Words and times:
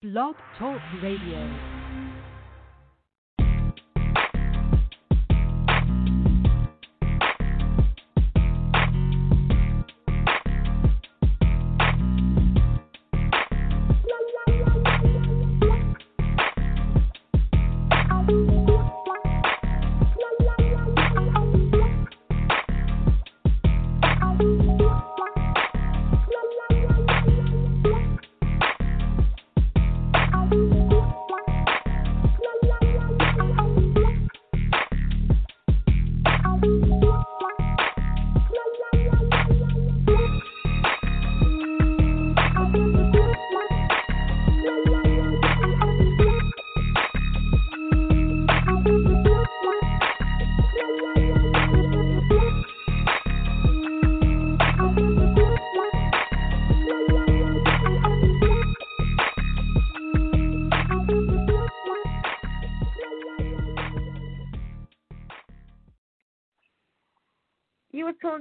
Blog 0.00 0.36
Talk 0.56 0.80
Radio. 1.02 1.77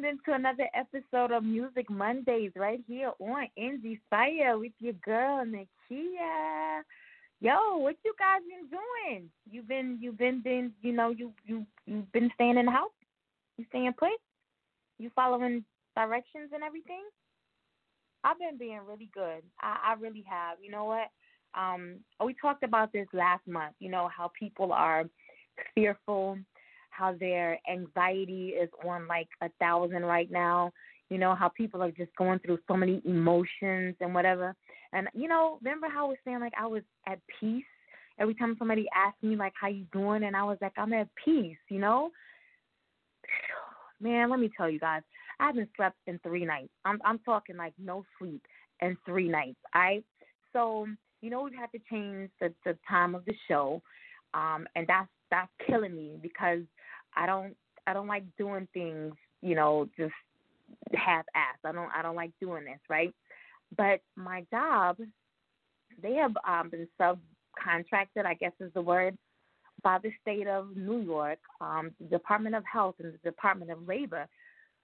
You 0.08 0.14
tuned 0.14 0.22
into 0.26 0.36
another 0.36 0.70
episode 0.74 1.32
of 1.32 1.44
Music 1.44 1.90
Mondays 1.90 2.52
right 2.56 2.80
here 2.88 3.12
on 3.20 3.48
NG 3.58 4.00
Fire 4.10 4.58
with 4.58 4.72
your 4.80 4.94
girl 4.94 5.44
Nakia. 5.46 6.82
Yo, 7.42 7.78
what 7.78 7.96
you 8.06 8.14
guys 8.18 8.40
been 8.48 8.70
doing? 8.70 9.30
You've 9.50 9.68
been 9.68 9.98
you've 10.00 10.18
been 10.18 10.42
been 10.42 10.72
you 10.82 10.94
know 10.94 11.10
you 11.10 11.34
you 11.46 11.66
you've 11.86 12.10
been 12.14 12.30
staying 12.36 12.58
in 12.58 12.68
the 12.68 12.72
house. 12.72 12.92
You 13.58 13.66
staying 13.70 13.92
put. 13.98 14.12
You 14.98 15.12
following 15.14 15.66
directions 15.96 16.52
and 16.54 16.64
everything. 16.64 17.04
I've 18.24 18.40
been 18.40 18.58
being 18.58 18.80
really 18.88 19.10
good. 19.14 19.44
I, 19.60 19.78
I 19.90 19.94
really 20.00 20.24
have. 20.30 20.58
You 20.62 20.72
know 20.72 20.86
what? 20.86 21.10
Um, 21.60 21.96
we 22.24 22.34
talked 22.42 22.64
about 22.64 22.94
this 22.94 23.08
last 23.14 23.46
month. 23.46 23.76
You 23.80 23.90
know 23.90 24.10
how 24.16 24.32
people 24.40 24.72
are 24.72 25.04
fearful 25.76 26.38
how 26.98 27.14
their 27.14 27.60
anxiety 27.72 28.50
is 28.50 28.70
on 28.86 29.08
like 29.08 29.28
a 29.42 29.50
thousand 29.60 30.04
right 30.04 30.32
now. 30.32 30.72
You 31.10 31.18
know 31.18 31.36
how 31.36 31.50
people 31.50 31.82
are 31.82 31.92
just 31.92 32.16
going 32.18 32.40
through 32.40 32.60
so 32.68 32.76
many 32.76 33.02
emotions 33.06 33.96
and 34.02 34.14
whatever. 34.14 34.56
And 34.94 35.08
you 35.14 35.28
know, 35.28 35.60
remember 35.62 35.88
how 35.90 36.06
I 36.06 36.10
was 36.10 36.18
saying 36.26 36.40
like 36.40 36.54
I 36.60 36.68
was 36.68 36.84
at 37.08 37.20
peace 37.40 37.64
every 38.20 38.34
time 38.34 38.56
somebody 38.58 38.88
asked 38.96 39.22
me 39.22 39.36
like 39.36 39.54
how 39.60 39.68
you 39.68 39.86
doing, 39.94 40.24
and 40.24 40.36
I 40.36 40.44
was 40.44 40.58
like 40.62 40.74
I'm 40.78 40.94
at 40.94 41.08
peace. 41.24 41.58
You 41.70 41.80
know, 41.80 42.10
man, 44.02 44.30
let 44.30 44.40
me 44.40 44.50
tell 44.58 44.70
you 44.70 44.80
guys, 44.80 45.02
I 45.40 45.48
haven't 45.48 45.70
slept 45.76 45.98
in 46.08 46.20
three 46.20 46.46
nights. 46.46 46.74
I'm 46.86 47.00
I'm 47.06 47.20
talking 47.20 47.58
like 47.58 47.74
no 47.78 48.04
sleep 48.20 48.42
in 48.82 48.98
three 49.06 49.30
nights. 49.30 49.60
I 49.74 50.04
so 50.54 50.88
you 51.22 51.30
know 51.30 51.44
we've 51.44 51.54
had 51.54 51.72
to 51.72 51.80
change 51.90 52.30
the 52.42 52.54
the 52.66 52.78
time 52.90 53.16
of 53.16 53.24
the 53.26 53.34
show, 53.48 53.82
um, 54.34 54.68
and 54.76 54.88
that's 54.88 55.10
that's 55.32 55.52
killing 55.66 55.96
me 55.96 56.18
because 56.22 56.62
I 57.18 57.26
don't 57.26 57.56
I 57.88 57.94
don't 57.94 58.08
like 58.08 58.24
doing 58.38 58.68
things, 58.74 59.14
you 59.42 59.56
know, 59.56 59.90
just 59.98 60.14
half 60.94 61.26
ass. 61.36 61.58
I 61.66 61.72
don't 61.72 61.90
I 61.96 62.02
don't 62.02 62.16
like 62.16 62.32
doing 62.40 62.66
this, 62.66 62.80
right? 62.90 63.14
But 63.76 64.02
my 64.16 64.46
job, 64.52 64.98
they 66.02 66.14
have 66.14 66.34
um, 66.48 66.70
been 66.70 66.88
subcontracted, 67.00 68.26
I 68.26 68.36
guess 68.36 68.54
is 68.60 68.72
the 68.74 68.82
word, 68.82 69.18
by 69.84 69.98
the 70.02 70.12
state 70.22 70.48
of 70.48 70.76
New 70.76 71.02
York, 71.02 71.40
um, 71.60 71.92
the 72.00 72.08
Department 72.08 72.56
of 72.56 72.64
Health 72.72 72.96
and 73.00 73.14
the 73.14 73.30
Department 73.30 73.72
of 73.72 73.88
Labor, 73.88 74.28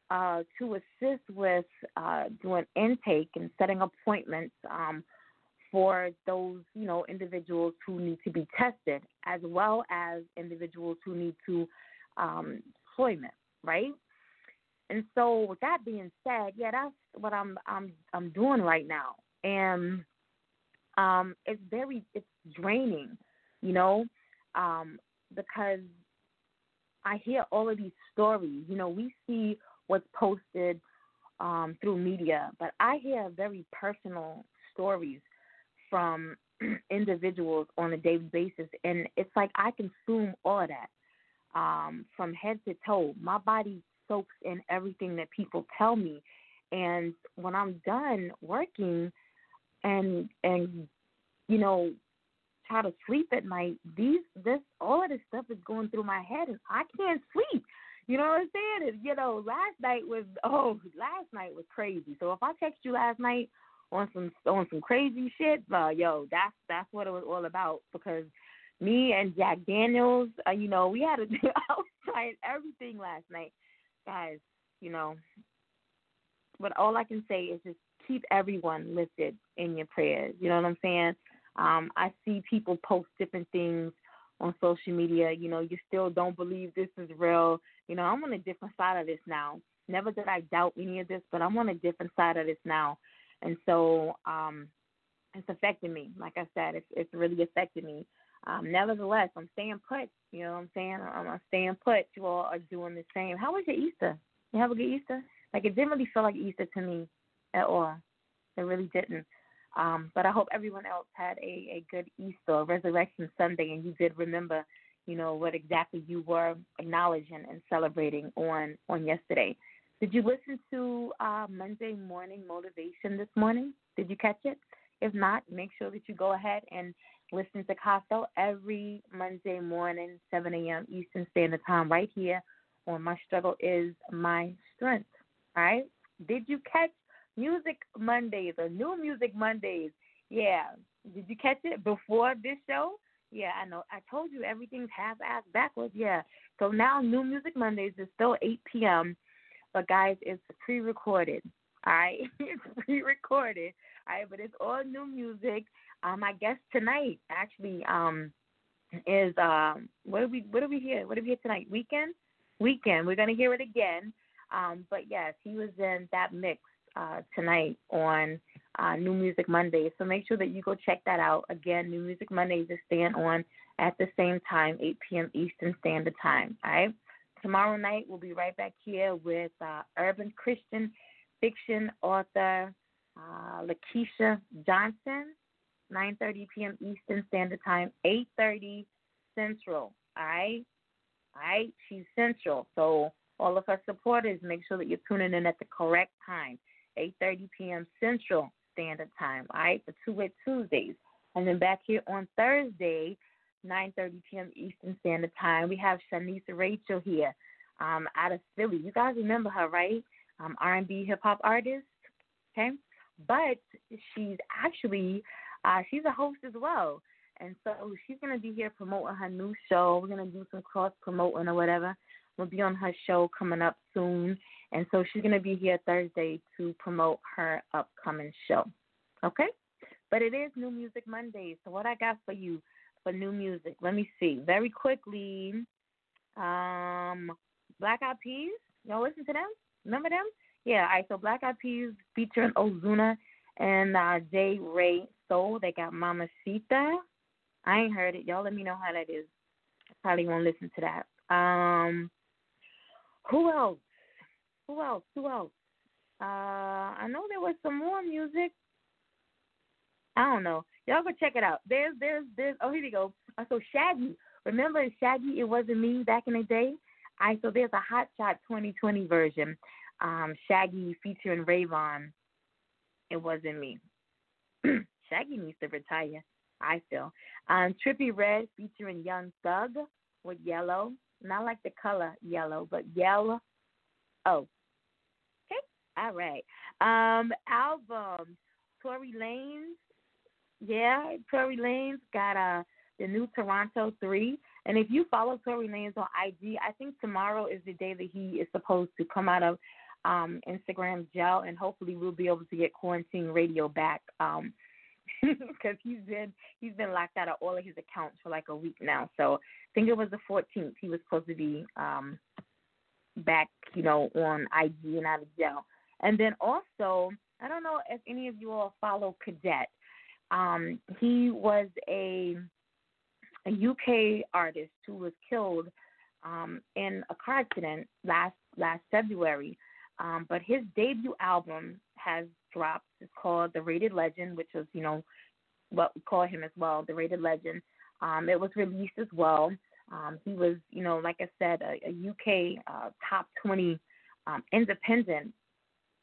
uh, 0.09 0.43
to 0.59 0.75
assist 0.75 1.23
with 1.33 1.65
uh, 1.97 2.25
doing 2.41 2.65
intake 2.75 3.29
and 3.35 3.49
setting 3.57 3.81
appointments 3.81 4.53
um, 4.69 5.03
for 5.71 6.11
those, 6.27 6.59
you 6.75 6.85
know, 6.85 7.05
individuals 7.07 7.73
who 7.85 7.99
need 7.99 8.19
to 8.23 8.29
be 8.29 8.45
tested, 8.57 9.01
as 9.25 9.39
well 9.43 9.83
as 9.89 10.21
individuals 10.37 10.97
who 11.03 11.15
need 11.15 11.35
to 11.45 11.67
um, 12.17 12.61
employment, 12.91 13.33
right? 13.63 13.91
And 14.89 15.03
so, 15.15 15.45
with 15.49 15.59
that 15.61 15.79
being 15.85 16.11
said, 16.23 16.53
yeah, 16.55 16.71
that's 16.71 16.93
what 17.19 17.33
I'm 17.33 17.57
I'm 17.67 17.93
I'm 18.13 18.29
doing 18.29 18.61
right 18.61 18.87
now, 18.87 19.15
and 19.43 20.03
um, 20.97 21.35
it's 21.45 21.61
very 21.69 22.03
it's 22.13 22.25
draining, 22.53 23.17
you 23.61 23.73
know, 23.73 24.05
um, 24.55 24.99
because 25.35 25.79
I 27.05 27.17
hear 27.23 27.45
all 27.51 27.69
of 27.69 27.77
these 27.77 27.91
stories. 28.11 28.63
You 28.67 28.75
know, 28.75 28.89
we 28.89 29.13
see 29.25 29.57
what's 29.87 30.05
posted 30.13 30.79
um, 31.39 31.77
through 31.81 31.97
media, 31.97 32.51
but 32.59 32.71
I 32.79 32.97
hear 33.01 33.29
very 33.35 33.65
personal 33.71 34.45
stories 34.73 35.19
from 35.89 36.35
individuals 36.91 37.67
on 37.77 37.93
a 37.93 37.97
daily 37.97 38.29
basis, 38.31 38.67
and 38.83 39.07
it's 39.17 39.31
like 39.35 39.49
I 39.55 39.71
consume 39.71 40.35
all 40.45 40.61
of 40.61 40.67
that 40.67 40.87
um, 41.55 42.05
from 42.15 42.33
head 42.33 42.59
to 42.67 42.75
toe. 42.85 43.13
My 43.19 43.37
body 43.37 43.81
soaks 44.07 44.35
in 44.43 44.61
everything 44.69 45.15
that 45.17 45.29
people 45.31 45.65
tell 45.77 45.95
me, 45.95 46.21
and 46.71 47.13
when 47.35 47.55
I'm 47.55 47.81
done 47.85 48.31
working, 48.41 49.11
and 49.83 50.29
and 50.43 50.87
you 51.47 51.57
know 51.57 51.91
try 52.67 52.81
to 52.81 52.93
sleep 53.05 53.27
at 53.31 53.45
night, 53.45 53.77
these 53.97 54.21
this 54.43 54.59
all 54.81 55.03
of 55.03 55.09
this 55.09 55.19
stuff 55.27 55.45
is 55.49 55.57
going 55.65 55.89
through 55.89 56.03
my 56.03 56.21
head, 56.21 56.47
and 56.47 56.59
I 56.69 56.83
can't 56.97 57.21
sleep. 57.33 57.63
You 58.07 58.17
know 58.17 58.23
what 58.23 58.41
I'm 58.41 58.49
saying? 58.53 58.99
you 59.01 59.15
know, 59.15 59.43
last 59.45 59.79
night 59.81 60.01
was 60.05 60.25
oh, 60.43 60.79
last 60.97 61.27
night 61.33 61.55
was 61.55 61.65
crazy. 61.73 62.15
So 62.19 62.31
if 62.33 62.39
I 62.41 62.53
text 62.59 62.79
you 62.83 62.93
last 62.93 63.19
night 63.19 63.49
on 63.91 64.09
some 64.13 64.31
on 64.45 64.67
some 64.69 64.81
crazy 64.81 65.31
shit, 65.37 65.63
uh, 65.73 65.89
yo, 65.89 66.25
that's 66.31 66.55
that's 66.67 66.87
what 66.91 67.07
it 67.07 67.11
was 67.11 67.23
all 67.27 67.45
about 67.45 67.81
because 67.91 68.25
me 68.83 69.13
and 69.13 69.35
Jack 69.35 69.59
Daniels, 69.65 70.29
uh, 70.47 70.51
you 70.51 70.67
know, 70.67 70.89
we 70.89 71.01
had 71.01 71.15
to 71.17 71.25
do 71.25 71.37
I 71.43 71.73
was 71.75 71.85
trying 72.05 72.35
everything 72.43 72.99
last 72.99 73.23
night. 73.31 73.53
Guys, 74.05 74.39
you 74.81 74.91
know, 74.91 75.15
but 76.59 76.75
all 76.77 76.97
I 76.97 77.05
can 77.05 77.23
say 77.27 77.45
is 77.45 77.59
just 77.65 77.77
keep 78.07 78.23
everyone 78.31 78.93
lifted 78.93 79.35
in 79.57 79.77
your 79.77 79.87
prayers. 79.87 80.35
You 80.39 80.49
know 80.49 80.57
what 80.57 80.65
I'm 80.65 80.77
saying? 80.81 81.15
Um, 81.55 81.91
I 81.95 82.11
see 82.25 82.43
people 82.49 82.77
post 82.85 83.07
different 83.17 83.47
things 83.51 83.93
on 84.41 84.53
social 84.59 84.93
media. 84.93 85.31
You 85.31 85.49
know, 85.49 85.61
you 85.61 85.77
still 85.87 86.09
don't 86.09 86.35
believe 86.35 86.73
this 86.75 86.89
is 86.97 87.09
real. 87.17 87.61
You 87.87 87.95
know, 87.95 88.03
I'm 88.03 88.23
on 88.23 88.33
a 88.33 88.37
different 88.39 88.73
side 88.75 88.99
of 88.99 89.07
this 89.07 89.19
now. 89.25 89.59
Never 89.87 90.11
did 90.11 90.27
I 90.27 90.41
doubt 90.51 90.73
any 90.77 90.99
of 90.99 91.07
this, 91.07 91.21
but 91.31 91.41
I'm 91.41 91.57
on 91.57 91.69
a 91.69 91.75
different 91.75 92.11
side 92.15 92.37
of 92.37 92.47
this 92.47 92.57
now. 92.65 92.97
And 93.41 93.57
so 93.65 94.15
um, 94.25 94.67
it's 95.33 95.47
affecting 95.49 95.93
me. 95.93 96.11
Like 96.19 96.33
I 96.37 96.47
said, 96.53 96.75
it's, 96.75 96.87
it's 96.91 97.13
really 97.13 97.41
affected 97.43 97.83
me. 97.83 98.05
Um, 98.45 98.71
nevertheless, 98.71 99.29
I'm 99.35 99.49
staying 99.53 99.79
put. 99.87 100.09
You 100.31 100.43
know 100.43 100.53
what 100.53 100.59
I'm 100.59 100.69
saying? 100.73 100.97
I'm, 101.01 101.27
I'm 101.27 101.41
staying 101.47 101.77
put. 101.83 102.05
You 102.15 102.25
all 102.25 102.43
are 102.43 102.59
doing 102.59 102.95
the 102.95 103.05
same. 103.13 103.37
How 103.37 103.53
was 103.53 103.63
your 103.67 103.75
Easter? 103.75 104.17
You 104.51 104.59
have 104.59 104.71
a 104.71 104.75
good 104.75 104.83
Easter? 104.83 105.21
Like 105.53 105.65
it 105.65 105.75
didn't 105.75 105.91
really 105.91 106.09
feel 106.13 106.23
like 106.23 106.35
Easter 106.35 106.65
to 106.65 106.81
me 106.81 107.07
at 107.53 107.65
all. 107.65 107.95
It 108.57 108.61
really 108.61 108.89
didn't. 108.93 109.25
Um, 109.75 110.11
but 110.13 110.25
I 110.25 110.31
hope 110.31 110.47
everyone 110.51 110.85
else 110.85 111.07
had 111.13 111.37
a, 111.39 111.41
a 111.41 111.85
good 111.89 112.07
Easter, 112.19 112.63
Resurrection 112.63 113.29
Sunday, 113.37 113.71
and 113.71 113.83
you 113.83 113.95
did 113.97 114.17
remember, 114.17 114.65
you 115.07 115.15
know, 115.15 115.33
what 115.33 115.55
exactly 115.55 116.03
you 116.07 116.23
were 116.27 116.55
acknowledging 116.79 117.43
and 117.49 117.61
celebrating 117.69 118.31
on 118.35 118.77
on 118.89 119.05
yesterday. 119.05 119.55
Did 119.99 120.13
you 120.13 120.21
listen 120.21 120.59
to 120.71 121.11
uh, 121.19 121.47
Monday 121.49 121.93
morning 121.93 122.43
motivation 122.47 123.17
this 123.17 123.29
morning? 123.35 123.73
Did 123.95 124.09
you 124.09 124.17
catch 124.17 124.39
it? 124.43 124.57
If 125.01 125.13
not, 125.13 125.43
make 125.51 125.69
sure 125.77 125.89
that 125.91 126.01
you 126.07 126.15
go 126.15 126.33
ahead 126.33 126.63
and 126.71 126.93
listen 127.33 127.65
to 127.65 127.75
Caso 127.75 128.25
every 128.37 129.01
Monday 129.11 129.59
morning, 129.59 130.19
7 130.31 130.53
a.m. 130.53 130.85
Eastern 130.89 131.25
Standard 131.31 131.61
Time, 131.65 131.91
right 131.91 132.09
here 132.13 132.41
on 132.87 133.01
My 133.01 133.17
Struggle 133.25 133.55
is 133.59 133.93
My 134.11 134.53
Strength. 134.75 135.07
All 135.57 135.63
right? 135.63 135.85
Did 136.27 136.43
you 136.47 136.59
catch 136.71 136.91
Music 137.35 137.77
Mondays 137.97 138.53
or 138.57 138.69
New 138.69 138.99
Music 139.01 139.35
Mondays? 139.35 139.91
Yeah. 140.29 140.63
Did 141.13 141.25
you 141.27 141.35
catch 141.35 141.57
it 141.63 141.83
before 141.83 142.35
this 142.41 142.57
show? 142.69 142.93
Yeah, 143.31 143.51
I 143.59 143.65
know. 143.65 143.83
I 143.91 143.99
told 144.11 144.31
you 144.31 144.43
everything's 144.43 144.89
half 144.95 145.17
ass 145.21 145.43
backwards. 145.53 145.93
Yeah. 145.95 146.21
So 146.59 146.69
now 146.69 147.01
New 147.01 147.23
Music 147.23 147.55
Mondays 147.55 147.93
is 147.97 148.07
still 148.13 148.37
8 148.41 148.61
p.m. 148.71 149.17
But 149.73 149.87
guys, 149.87 150.17
it's 150.21 150.41
pre 150.63 150.81
recorded. 150.81 151.41
All 151.87 151.93
right. 151.93 152.19
it's 152.39 152.61
pre 152.85 153.01
recorded. 153.01 153.73
All 154.07 154.15
right, 154.15 154.29
but 154.29 154.39
it's 154.39 154.53
all 154.59 154.83
new 154.83 155.05
music. 155.05 155.65
Uh, 156.03 156.17
my 156.17 156.33
guest 156.33 156.59
tonight 156.71 157.19
actually 157.29 157.83
um, 157.85 158.31
is 159.07 159.33
um, 159.37 159.87
what 160.05 160.19
do 160.19 160.27
we 160.27 160.45
what 160.51 160.61
do 160.61 160.69
we 160.69 160.79
hear? 160.79 161.07
What 161.07 161.15
do 161.15 161.21
we 161.21 161.27
hear 161.29 161.37
tonight? 161.41 161.67
Weeknd, 161.71 162.11
Weeknd. 162.61 163.05
We're 163.05 163.15
gonna 163.15 163.33
hear 163.33 163.53
it 163.53 163.61
again. 163.61 164.13
Um, 164.53 164.85
but 164.89 165.09
yes, 165.09 165.33
he 165.43 165.55
was 165.55 165.69
in 165.77 166.07
that 166.11 166.33
mix 166.33 166.61
uh, 166.95 167.21
tonight 167.35 167.77
on 167.89 168.39
uh, 168.77 168.95
New 168.95 169.13
Music 169.13 169.49
Monday. 169.49 169.91
So 169.97 170.05
make 170.05 170.27
sure 170.27 170.37
that 170.37 170.49
you 170.49 170.61
go 170.61 170.75
check 170.75 171.01
that 171.05 171.19
out. 171.19 171.45
Again, 171.49 171.89
New 171.89 172.01
Music 172.01 172.29
Mondays 172.29 172.67
is 172.69 172.77
staying 172.85 173.15
on 173.15 173.43
at 173.79 173.97
the 173.97 174.07
same 174.15 174.39
time, 174.47 174.77
8 174.79 174.97
p.m. 175.09 175.31
Eastern 175.33 175.75
Standard 175.79 176.13
Time. 176.21 176.57
All 176.63 176.71
right. 176.71 176.93
Tomorrow 177.41 177.77
night 177.77 178.05
we'll 178.07 178.19
be 178.19 178.33
right 178.33 178.55
back 178.55 178.73
here 178.85 179.15
with 179.15 179.51
uh, 179.59 179.81
urban 179.97 180.31
Christian 180.37 180.91
fiction 181.41 181.91
author 182.01 182.73
uh, 183.17 183.63
Lakeisha 183.63 184.39
Johnson. 184.65 185.33
9:30 185.93 186.47
p.m. 186.53 186.77
Eastern 186.81 187.23
Standard 187.27 187.59
Time, 187.65 187.91
8:30 188.05 188.85
Central. 189.35 189.93
All 190.17 190.25
right, 190.25 190.63
all 191.35 191.41
right. 191.41 191.73
She's 191.87 192.03
Central, 192.15 192.67
so 192.75 193.11
all 193.39 193.57
of 193.57 193.65
her 193.67 193.81
supporters, 193.85 194.39
make 194.43 194.61
sure 194.67 194.77
that 194.77 194.87
you're 194.87 194.99
tuning 195.07 195.33
in 195.33 195.45
at 195.45 195.57
the 195.59 195.65
correct 195.75 196.11
time, 196.25 196.57
8:30 196.97 197.49
p.m. 197.57 197.87
Central 197.99 198.51
Standard 198.73 199.09
Time. 199.17 199.45
All 199.53 199.61
right, 199.61 199.81
for 199.85 199.93
two-way 200.05 200.31
Tuesdays, 200.43 200.95
and 201.35 201.47
then 201.47 201.59
back 201.59 201.79
here 201.85 202.01
on 202.07 202.27
Thursday, 202.37 203.17
9:30 203.65 204.21
p.m. 204.29 204.51
Eastern 204.55 204.95
Standard 204.99 205.31
Time, 205.39 205.69
we 205.69 205.75
have 205.77 205.99
Shanice 206.11 206.43
Rachel 206.49 207.01
here, 207.03 207.35
um, 207.79 208.07
out 208.15 208.31
of 208.31 208.39
Philly. 208.55 208.77
You 208.77 208.91
guys 208.91 209.15
remember 209.17 209.49
her, 209.49 209.67
right? 209.69 210.03
Um, 210.39 210.55
R&B 210.59 211.05
hip 211.05 211.19
hop 211.23 211.39
artist. 211.43 211.85
Okay, 212.51 212.71
but 213.27 213.57
she's 214.13 214.37
actually 214.63 215.23
uh, 215.65 215.81
she's 215.89 216.05
a 216.05 216.11
host 216.11 216.39
as 216.45 216.53
well. 216.59 217.01
And 217.39 217.55
so 217.63 217.93
she's 218.05 218.17
going 218.21 218.33
to 218.33 218.39
be 218.39 218.53
here 218.53 218.71
promoting 218.75 219.15
her 219.15 219.29
new 219.29 219.53
show. 219.69 219.99
We're 220.01 220.15
going 220.15 220.29
to 220.29 220.37
do 220.37 220.45
some 220.51 220.61
cross 220.61 220.91
promoting 221.01 221.47
or 221.47 221.53
whatever. 221.53 221.95
We'll 222.37 222.47
be 222.47 222.61
on 222.61 222.75
her 222.75 222.93
show 223.05 223.29
coming 223.37 223.61
up 223.61 223.75
soon. 223.93 224.37
And 224.71 224.85
so 224.91 225.03
she's 225.11 225.21
going 225.21 225.33
to 225.33 225.39
be 225.39 225.55
here 225.55 225.79
Thursday 225.85 226.39
to 226.57 226.73
promote 226.79 227.19
her 227.35 227.61
upcoming 227.73 228.31
show. 228.47 228.63
Okay? 229.23 229.47
But 230.09 230.21
it 230.21 230.33
is 230.33 230.51
New 230.55 230.71
Music 230.71 231.03
Monday. 231.07 231.57
So 231.63 231.71
what 231.71 231.85
I 231.85 231.95
got 231.95 232.17
for 232.25 232.33
you 232.33 232.61
for 233.03 233.11
new 233.11 233.31
music, 233.31 233.75
let 233.81 233.93
me 233.93 234.09
see. 234.19 234.41
Very 234.45 234.69
quickly, 234.69 235.53
um, 236.37 237.31
Black 237.79 238.01
Eyed 238.01 238.19
Peas. 238.23 238.51
Y'all 238.87 239.03
listen 239.03 239.25
to 239.25 239.33
them? 239.33 239.47
Remember 239.85 240.09
them? 240.09 240.25
Yeah, 240.65 240.83
all 240.83 240.95
right. 240.95 241.05
So 241.09 241.17
Black 241.17 241.43
Eyed 241.43 241.59
Peas 241.59 241.91
featuring 242.15 242.51
Ozuna 242.51 243.17
and 243.57 243.95
uh, 243.95 244.19
J. 244.31 244.59
Rey 244.61 245.07
Soul. 245.27 245.59
They 245.61 245.71
got 245.71 245.93
Mama 245.93 246.27
Sita. 246.43 246.97
I 247.65 247.79
ain't 247.79 247.95
heard 247.95 248.15
it. 248.15 248.25
Y'all 248.25 248.43
let 248.43 248.53
me 248.53 248.63
know 248.63 248.77
how 248.81 248.91
that 248.91 249.09
is. 249.09 249.25
I 249.89 249.93
probably 250.01 250.27
won't 250.27 250.43
listen 250.43 250.69
to 250.75 250.81
that. 250.81 251.33
Um, 251.33 252.09
who 253.29 253.49
else? 253.51 253.79
Who 254.67 254.81
else? 254.81 255.03
Who 255.15 255.29
else? 255.29 255.51
Uh, 256.21 256.25
I 256.25 257.07
know 257.09 257.23
there 257.29 257.39
was 257.39 257.55
some 257.63 257.79
more 257.79 258.01
music. 258.01 258.51
I 260.15 260.25
don't 260.25 260.43
know. 260.43 260.65
Y'all 260.87 261.03
go 261.03 261.11
check 261.19 261.35
it 261.35 261.43
out. 261.43 261.59
There's, 261.67 261.95
there's, 261.99 262.25
there's. 262.37 262.55
Oh, 262.61 262.71
here 262.71 262.83
we 262.83 262.91
go. 262.91 263.13
Uh, 263.37 263.45
so 263.49 263.59
Shaggy. 263.71 264.15
Remember 264.45 264.85
Shaggy? 264.99 265.39
It 265.39 265.45
wasn't 265.45 265.79
me 265.79 266.03
back 266.03 266.23
in 266.27 266.33
the 266.33 266.43
day. 266.43 266.73
I 267.19 267.37
so 267.41 267.51
there's 267.51 267.71
a 267.73 267.79
Hot 267.79 268.07
Shot 268.17 268.37
2020 268.47 269.07
version. 269.07 269.57
Um, 270.01 270.33
Shaggy 270.47 270.95
featuring 271.01 271.45
Rayvon. 271.45 272.11
It 273.09 273.17
wasn't 273.17 273.59
me. 273.59 273.79
Shaggy 275.13 275.37
needs 275.37 275.57
to 275.61 275.67
retire. 275.67 276.23
I 276.61 276.81
feel. 276.89 277.11
Um, 277.49 277.75
Trippie 277.85 278.15
Redd 278.15 278.47
featuring 278.55 279.03
Young 279.03 279.31
Thug 279.43 279.71
with 280.23 280.37
Yellow. 280.43 280.93
Not 281.21 281.45
like 281.45 281.57
the 281.63 281.71
color 281.81 282.15
yellow, 282.21 282.67
but 282.69 282.83
yellow. 282.95 283.39
Oh. 284.25 284.47
Okay. 285.51 285.61
All 285.97 286.13
right. 286.13 286.43
Um, 286.81 287.31
albums. 287.47 288.37
Tory 288.81 289.13
Lanez. 289.17 289.75
Yeah, 290.65 291.15
Tory 291.31 291.57
Lanez 291.57 291.99
got 292.13 292.37
uh 292.37 292.63
the 292.99 293.07
new 293.07 293.27
Toronto 293.35 293.93
three. 293.99 294.37
And 294.65 294.77
if 294.77 294.87
you 294.89 295.05
follow 295.09 295.39
Tory 295.43 295.67
Lanez 295.67 295.97
on 295.97 296.07
IG, 296.25 296.57
I 296.65 296.71
think 296.73 296.99
tomorrow 296.99 297.47
is 297.47 297.61
the 297.65 297.73
day 297.73 297.93
that 297.93 298.09
he 298.13 298.37
is 298.41 298.47
supposed 298.51 298.91
to 298.97 299.05
come 299.05 299.27
out 299.27 299.43
of 299.43 299.57
um, 300.05 300.41
Instagram 300.47 301.05
jail, 301.13 301.43
and 301.47 301.57
hopefully 301.57 301.95
we'll 301.95 302.11
be 302.11 302.27
able 302.27 302.45
to 302.49 302.55
get 302.55 302.73
quarantine 302.73 303.27
radio 303.27 303.67
back. 303.67 304.01
Um, 304.19 304.53
because 305.21 305.77
he's 305.83 305.99
been 306.07 306.33
he's 306.59 306.73
been 306.73 306.91
locked 306.91 307.17
out 307.17 307.29
of 307.29 307.35
all 307.41 307.57
of 307.57 307.63
his 307.63 307.75
accounts 307.77 308.17
for 308.21 308.29
like 308.29 308.45
a 308.49 308.55
week 308.55 308.75
now. 308.81 309.09
So 309.17 309.35
I 309.35 309.69
think 309.73 309.87
it 309.87 309.97
was 309.97 310.09
the 310.09 310.19
14th 310.29 310.73
he 310.79 310.89
was 310.89 310.99
supposed 311.05 311.27
to 311.27 311.35
be 311.35 311.65
um 311.77 312.19
back, 313.17 313.49
you 313.73 313.83
know, 313.83 314.09
on 314.15 314.47
IG 314.61 314.95
and 314.97 315.05
out 315.05 315.21
of 315.21 315.37
jail. 315.37 315.65
And 316.01 316.17
then 316.17 316.35
also, 316.41 317.11
I 317.41 317.47
don't 317.47 317.63
know 317.63 317.79
if 317.89 318.01
any 318.07 318.27
of 318.27 318.35
you 318.39 318.51
all 318.51 318.73
follow 318.81 319.15
Cadet. 319.23 319.69
Um, 320.31 320.79
he 320.99 321.29
was 321.31 321.67
a 321.87 322.37
a 323.45 323.49
UK 323.51 324.25
artist 324.33 324.71
who 324.85 324.95
was 324.95 325.11
killed 325.29 325.67
um, 326.23 326.61
in 326.75 327.03
a 327.09 327.15
car 327.15 327.39
accident 327.39 327.87
last 328.05 328.35
last 328.57 328.81
February. 328.91 329.57
Um, 329.99 330.25
but 330.27 330.41
his 330.41 330.61
debut 330.75 331.13
album 331.19 331.79
has 332.03 332.25
dropped. 332.51 332.85
It's 333.01 333.11
called 333.19 333.51
The 333.53 333.61
Rated 333.61 333.93
Legend, 333.93 334.37
which 334.37 334.49
was, 334.53 334.65
you 334.73 334.81
know, 334.81 335.03
what 335.69 335.91
we 335.95 336.01
call 336.01 336.27
him 336.27 336.43
as 336.43 336.51
well, 336.57 336.83
The 336.87 336.93
Rated 336.93 337.21
Legend. 337.21 337.61
Um, 338.01 338.29
it 338.29 338.39
was 338.39 338.51
released 338.55 338.97
as 338.99 339.07
well. 339.13 339.51
Um, 339.91 340.19
he 340.23 340.33
was, 340.33 340.55
you 340.71 340.83
know, 340.83 340.97
like 340.97 341.17
I 341.19 341.27
said, 341.39 341.61
a, 341.61 341.79
a 341.87 342.09
UK 342.09 342.63
uh, 342.67 342.89
top 343.09 343.27
20 343.45 343.79
um, 344.27 344.43
independent 344.51 345.31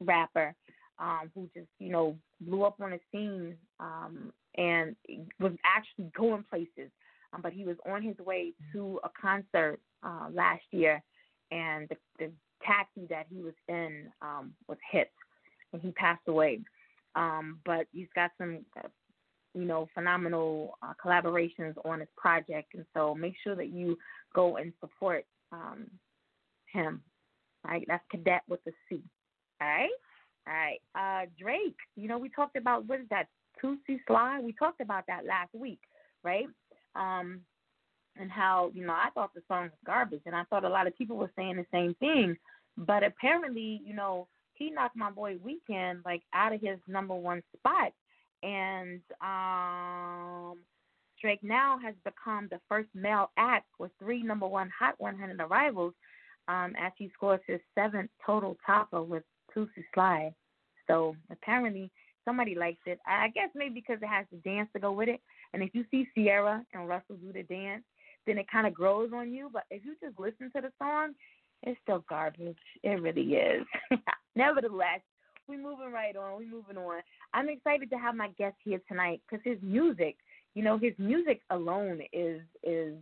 rapper 0.00 0.54
um, 0.98 1.30
who 1.34 1.48
just, 1.54 1.68
you 1.78 1.90
know, 1.90 2.16
blew 2.40 2.62
up 2.64 2.76
on 2.80 2.90
the 2.90 3.00
scene 3.10 3.56
um, 3.78 4.32
and 4.56 4.94
was 5.38 5.52
actually 5.64 6.10
going 6.16 6.44
places. 6.48 6.90
Um, 7.32 7.42
but 7.42 7.52
he 7.52 7.64
was 7.64 7.76
on 7.88 8.02
his 8.02 8.18
way 8.18 8.52
to 8.72 9.00
a 9.04 9.10
concert 9.20 9.78
uh, 10.02 10.28
last 10.32 10.64
year, 10.72 11.02
and 11.50 11.88
the, 11.88 11.96
the 12.18 12.30
taxi 12.66 13.06
that 13.08 13.26
he 13.32 13.40
was 13.40 13.54
in 13.68 14.06
um, 14.20 14.52
was 14.68 14.78
hit, 14.90 15.10
and 15.72 15.82
he 15.82 15.92
passed 15.92 16.26
away. 16.28 16.60
Um, 17.14 17.58
but 17.64 17.86
he's 17.92 18.08
got 18.14 18.30
some, 18.38 18.60
you 19.54 19.64
know, 19.64 19.88
phenomenal 19.94 20.78
uh, 20.82 20.92
collaborations 21.04 21.74
on 21.84 22.00
his 22.00 22.08
project, 22.16 22.74
and 22.74 22.84
so 22.94 23.14
make 23.14 23.34
sure 23.42 23.56
that 23.56 23.72
you 23.72 23.98
go 24.34 24.56
and 24.56 24.72
support 24.80 25.24
um, 25.52 25.86
him. 26.72 27.02
Right, 27.66 27.84
that's 27.88 28.04
Cadet 28.10 28.42
with 28.48 28.60
the 28.64 28.72
C. 28.88 29.02
All 29.60 29.68
right, 29.68 29.90
all 30.46 30.54
right. 30.54 30.80
Uh, 30.94 31.26
Drake, 31.38 31.76
you 31.94 32.08
know, 32.08 32.16
we 32.16 32.30
talked 32.30 32.56
about 32.56 32.86
what 32.86 33.00
is 33.00 33.06
that? 33.10 33.26
Toosie 33.62 34.00
Slide. 34.06 34.40
We 34.42 34.52
talked 34.52 34.80
about 34.80 35.04
that 35.08 35.26
last 35.26 35.52
week, 35.54 35.80
right? 36.24 36.46
Um, 36.94 37.40
and 38.16 38.30
how 38.30 38.70
you 38.74 38.86
know 38.86 38.92
I 38.92 39.08
thought 39.14 39.34
the 39.34 39.42
song 39.48 39.64
was 39.64 39.72
garbage, 39.84 40.22
and 40.26 40.34
I 40.34 40.44
thought 40.44 40.64
a 40.64 40.68
lot 40.68 40.86
of 40.86 40.96
people 40.96 41.16
were 41.16 41.32
saying 41.36 41.56
the 41.56 41.66
same 41.72 41.94
thing. 42.00 42.36
But 42.76 43.04
apparently, 43.04 43.82
you 43.84 43.94
know, 43.94 44.26
he 44.60 44.70
knocked 44.70 44.94
my 44.94 45.10
boy 45.10 45.36
Weeknd 45.38 46.04
like 46.04 46.22
out 46.32 46.52
of 46.52 46.60
his 46.60 46.78
number 46.86 47.14
one 47.14 47.42
spot, 47.56 47.92
and 48.42 49.00
um, 49.20 50.58
Drake 51.20 51.42
now 51.42 51.78
has 51.82 51.94
become 52.04 52.46
the 52.50 52.60
first 52.68 52.88
male 52.94 53.30
act 53.36 53.66
with 53.78 53.90
three 53.98 54.22
number 54.22 54.46
one 54.46 54.70
Hot 54.78 54.94
100 54.98 55.40
arrivals, 55.40 55.94
um, 56.46 56.74
as 56.78 56.92
he 56.96 57.10
scores 57.14 57.40
his 57.46 57.60
seventh 57.74 58.10
total 58.24 58.56
topper 58.64 59.02
with 59.02 59.24
Toosie 59.56 59.84
Slide. 59.94 60.34
So 60.86 61.16
apparently 61.32 61.90
somebody 62.24 62.54
likes 62.54 62.82
it. 62.86 62.98
I 63.06 63.28
guess 63.28 63.48
maybe 63.54 63.74
because 63.74 64.02
it 64.02 64.08
has 64.08 64.26
the 64.30 64.38
dance 64.38 64.68
to 64.74 64.80
go 64.80 64.92
with 64.92 65.08
it. 65.08 65.20
And 65.54 65.62
if 65.62 65.70
you 65.74 65.84
see 65.90 66.06
Ciara 66.14 66.64
and 66.74 66.86
Russell 66.86 67.16
do 67.16 67.32
the 67.32 67.42
dance, 67.42 67.82
then 68.26 68.38
it 68.38 68.46
kind 68.50 68.66
of 68.66 68.74
grows 68.74 69.10
on 69.14 69.32
you. 69.32 69.48
But 69.52 69.64
if 69.70 69.84
you 69.84 69.94
just 70.02 70.18
listen 70.18 70.50
to 70.54 70.60
the 70.60 70.72
song, 70.78 71.14
it's 71.62 71.78
still 71.82 72.04
garbage. 72.08 72.58
It 72.82 73.02
really 73.02 73.34
is. 73.34 73.66
Nevertheless, 74.36 75.00
we're 75.48 75.58
moving 75.62 75.92
right 75.92 76.16
on. 76.16 76.38
We're 76.38 76.50
moving 76.50 76.76
on. 76.76 77.00
I'm 77.34 77.48
excited 77.48 77.90
to 77.90 77.96
have 77.96 78.14
my 78.14 78.28
guest 78.38 78.56
here 78.64 78.80
tonight 78.88 79.20
because 79.28 79.44
his 79.44 79.58
music, 79.62 80.16
you 80.54 80.62
know, 80.62 80.78
his 80.78 80.92
music 80.98 81.40
alone 81.50 82.00
is 82.12 82.40
is 82.62 82.94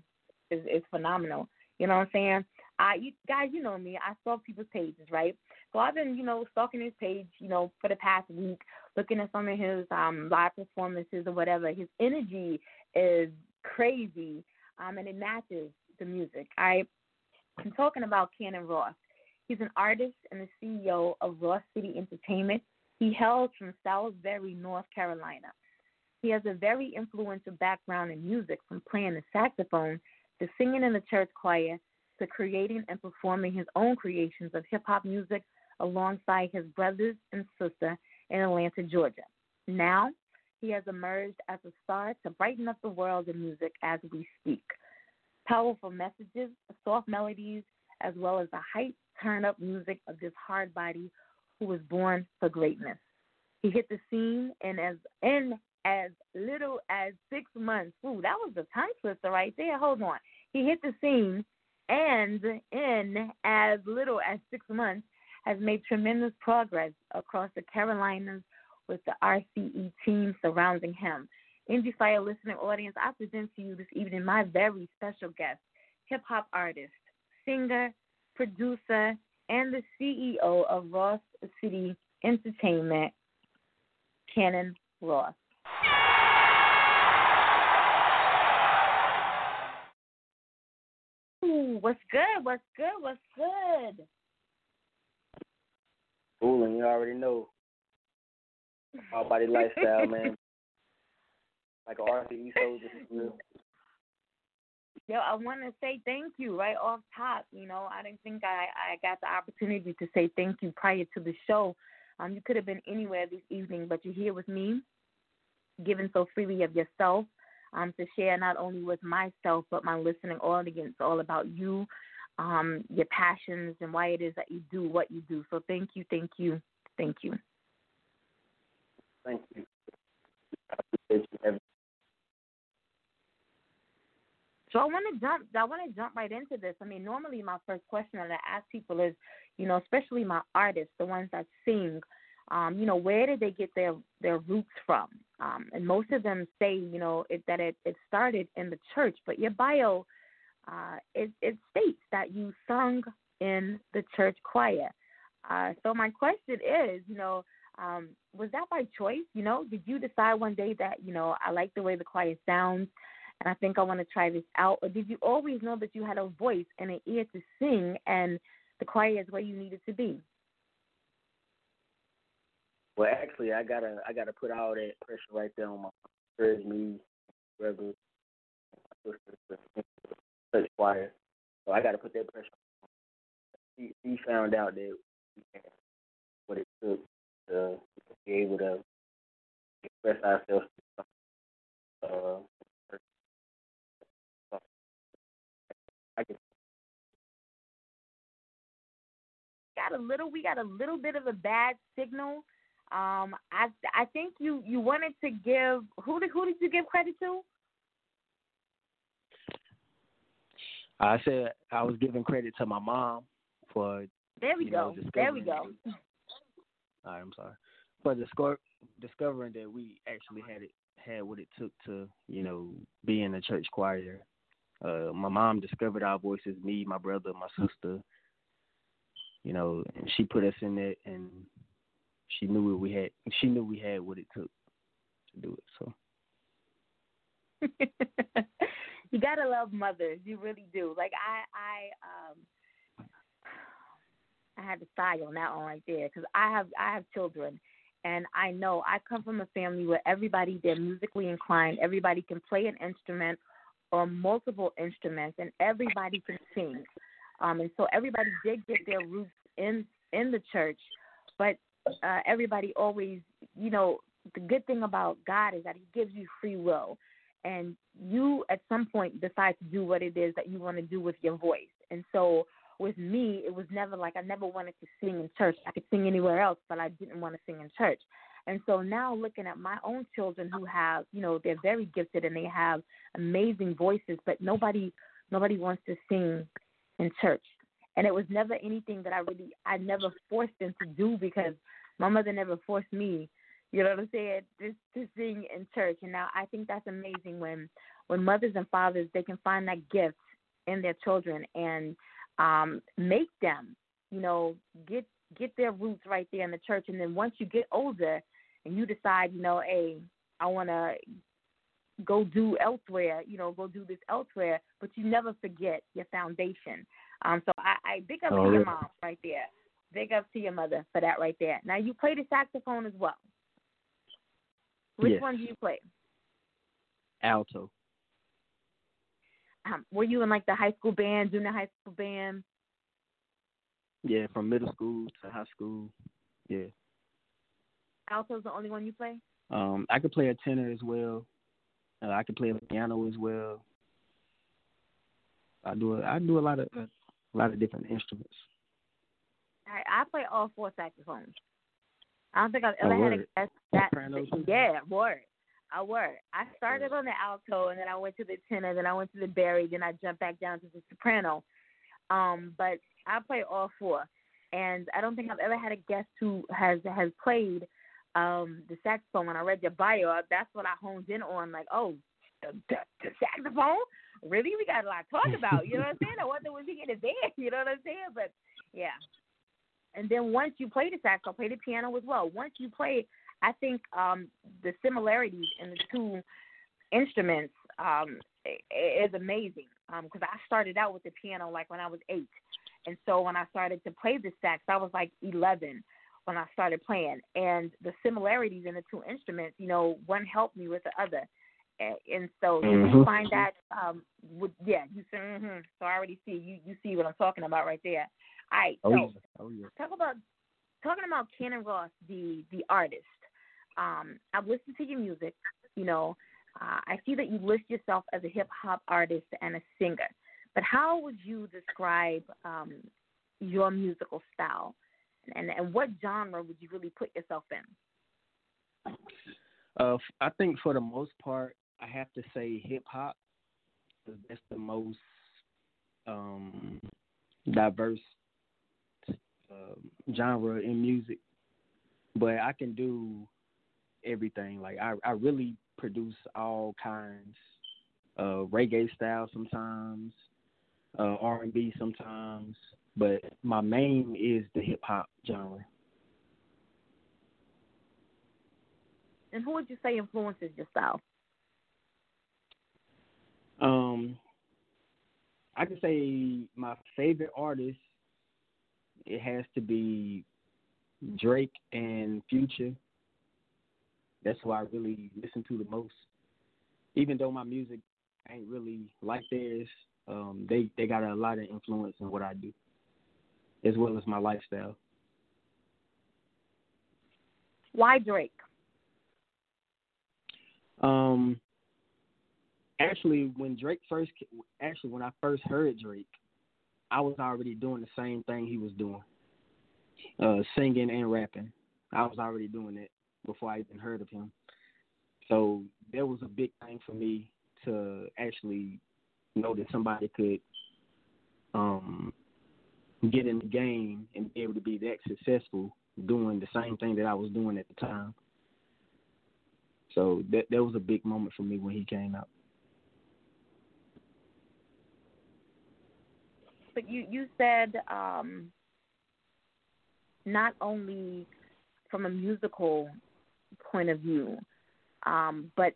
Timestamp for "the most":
430.75-431.13, 434.51-434.99, 475.59-475.95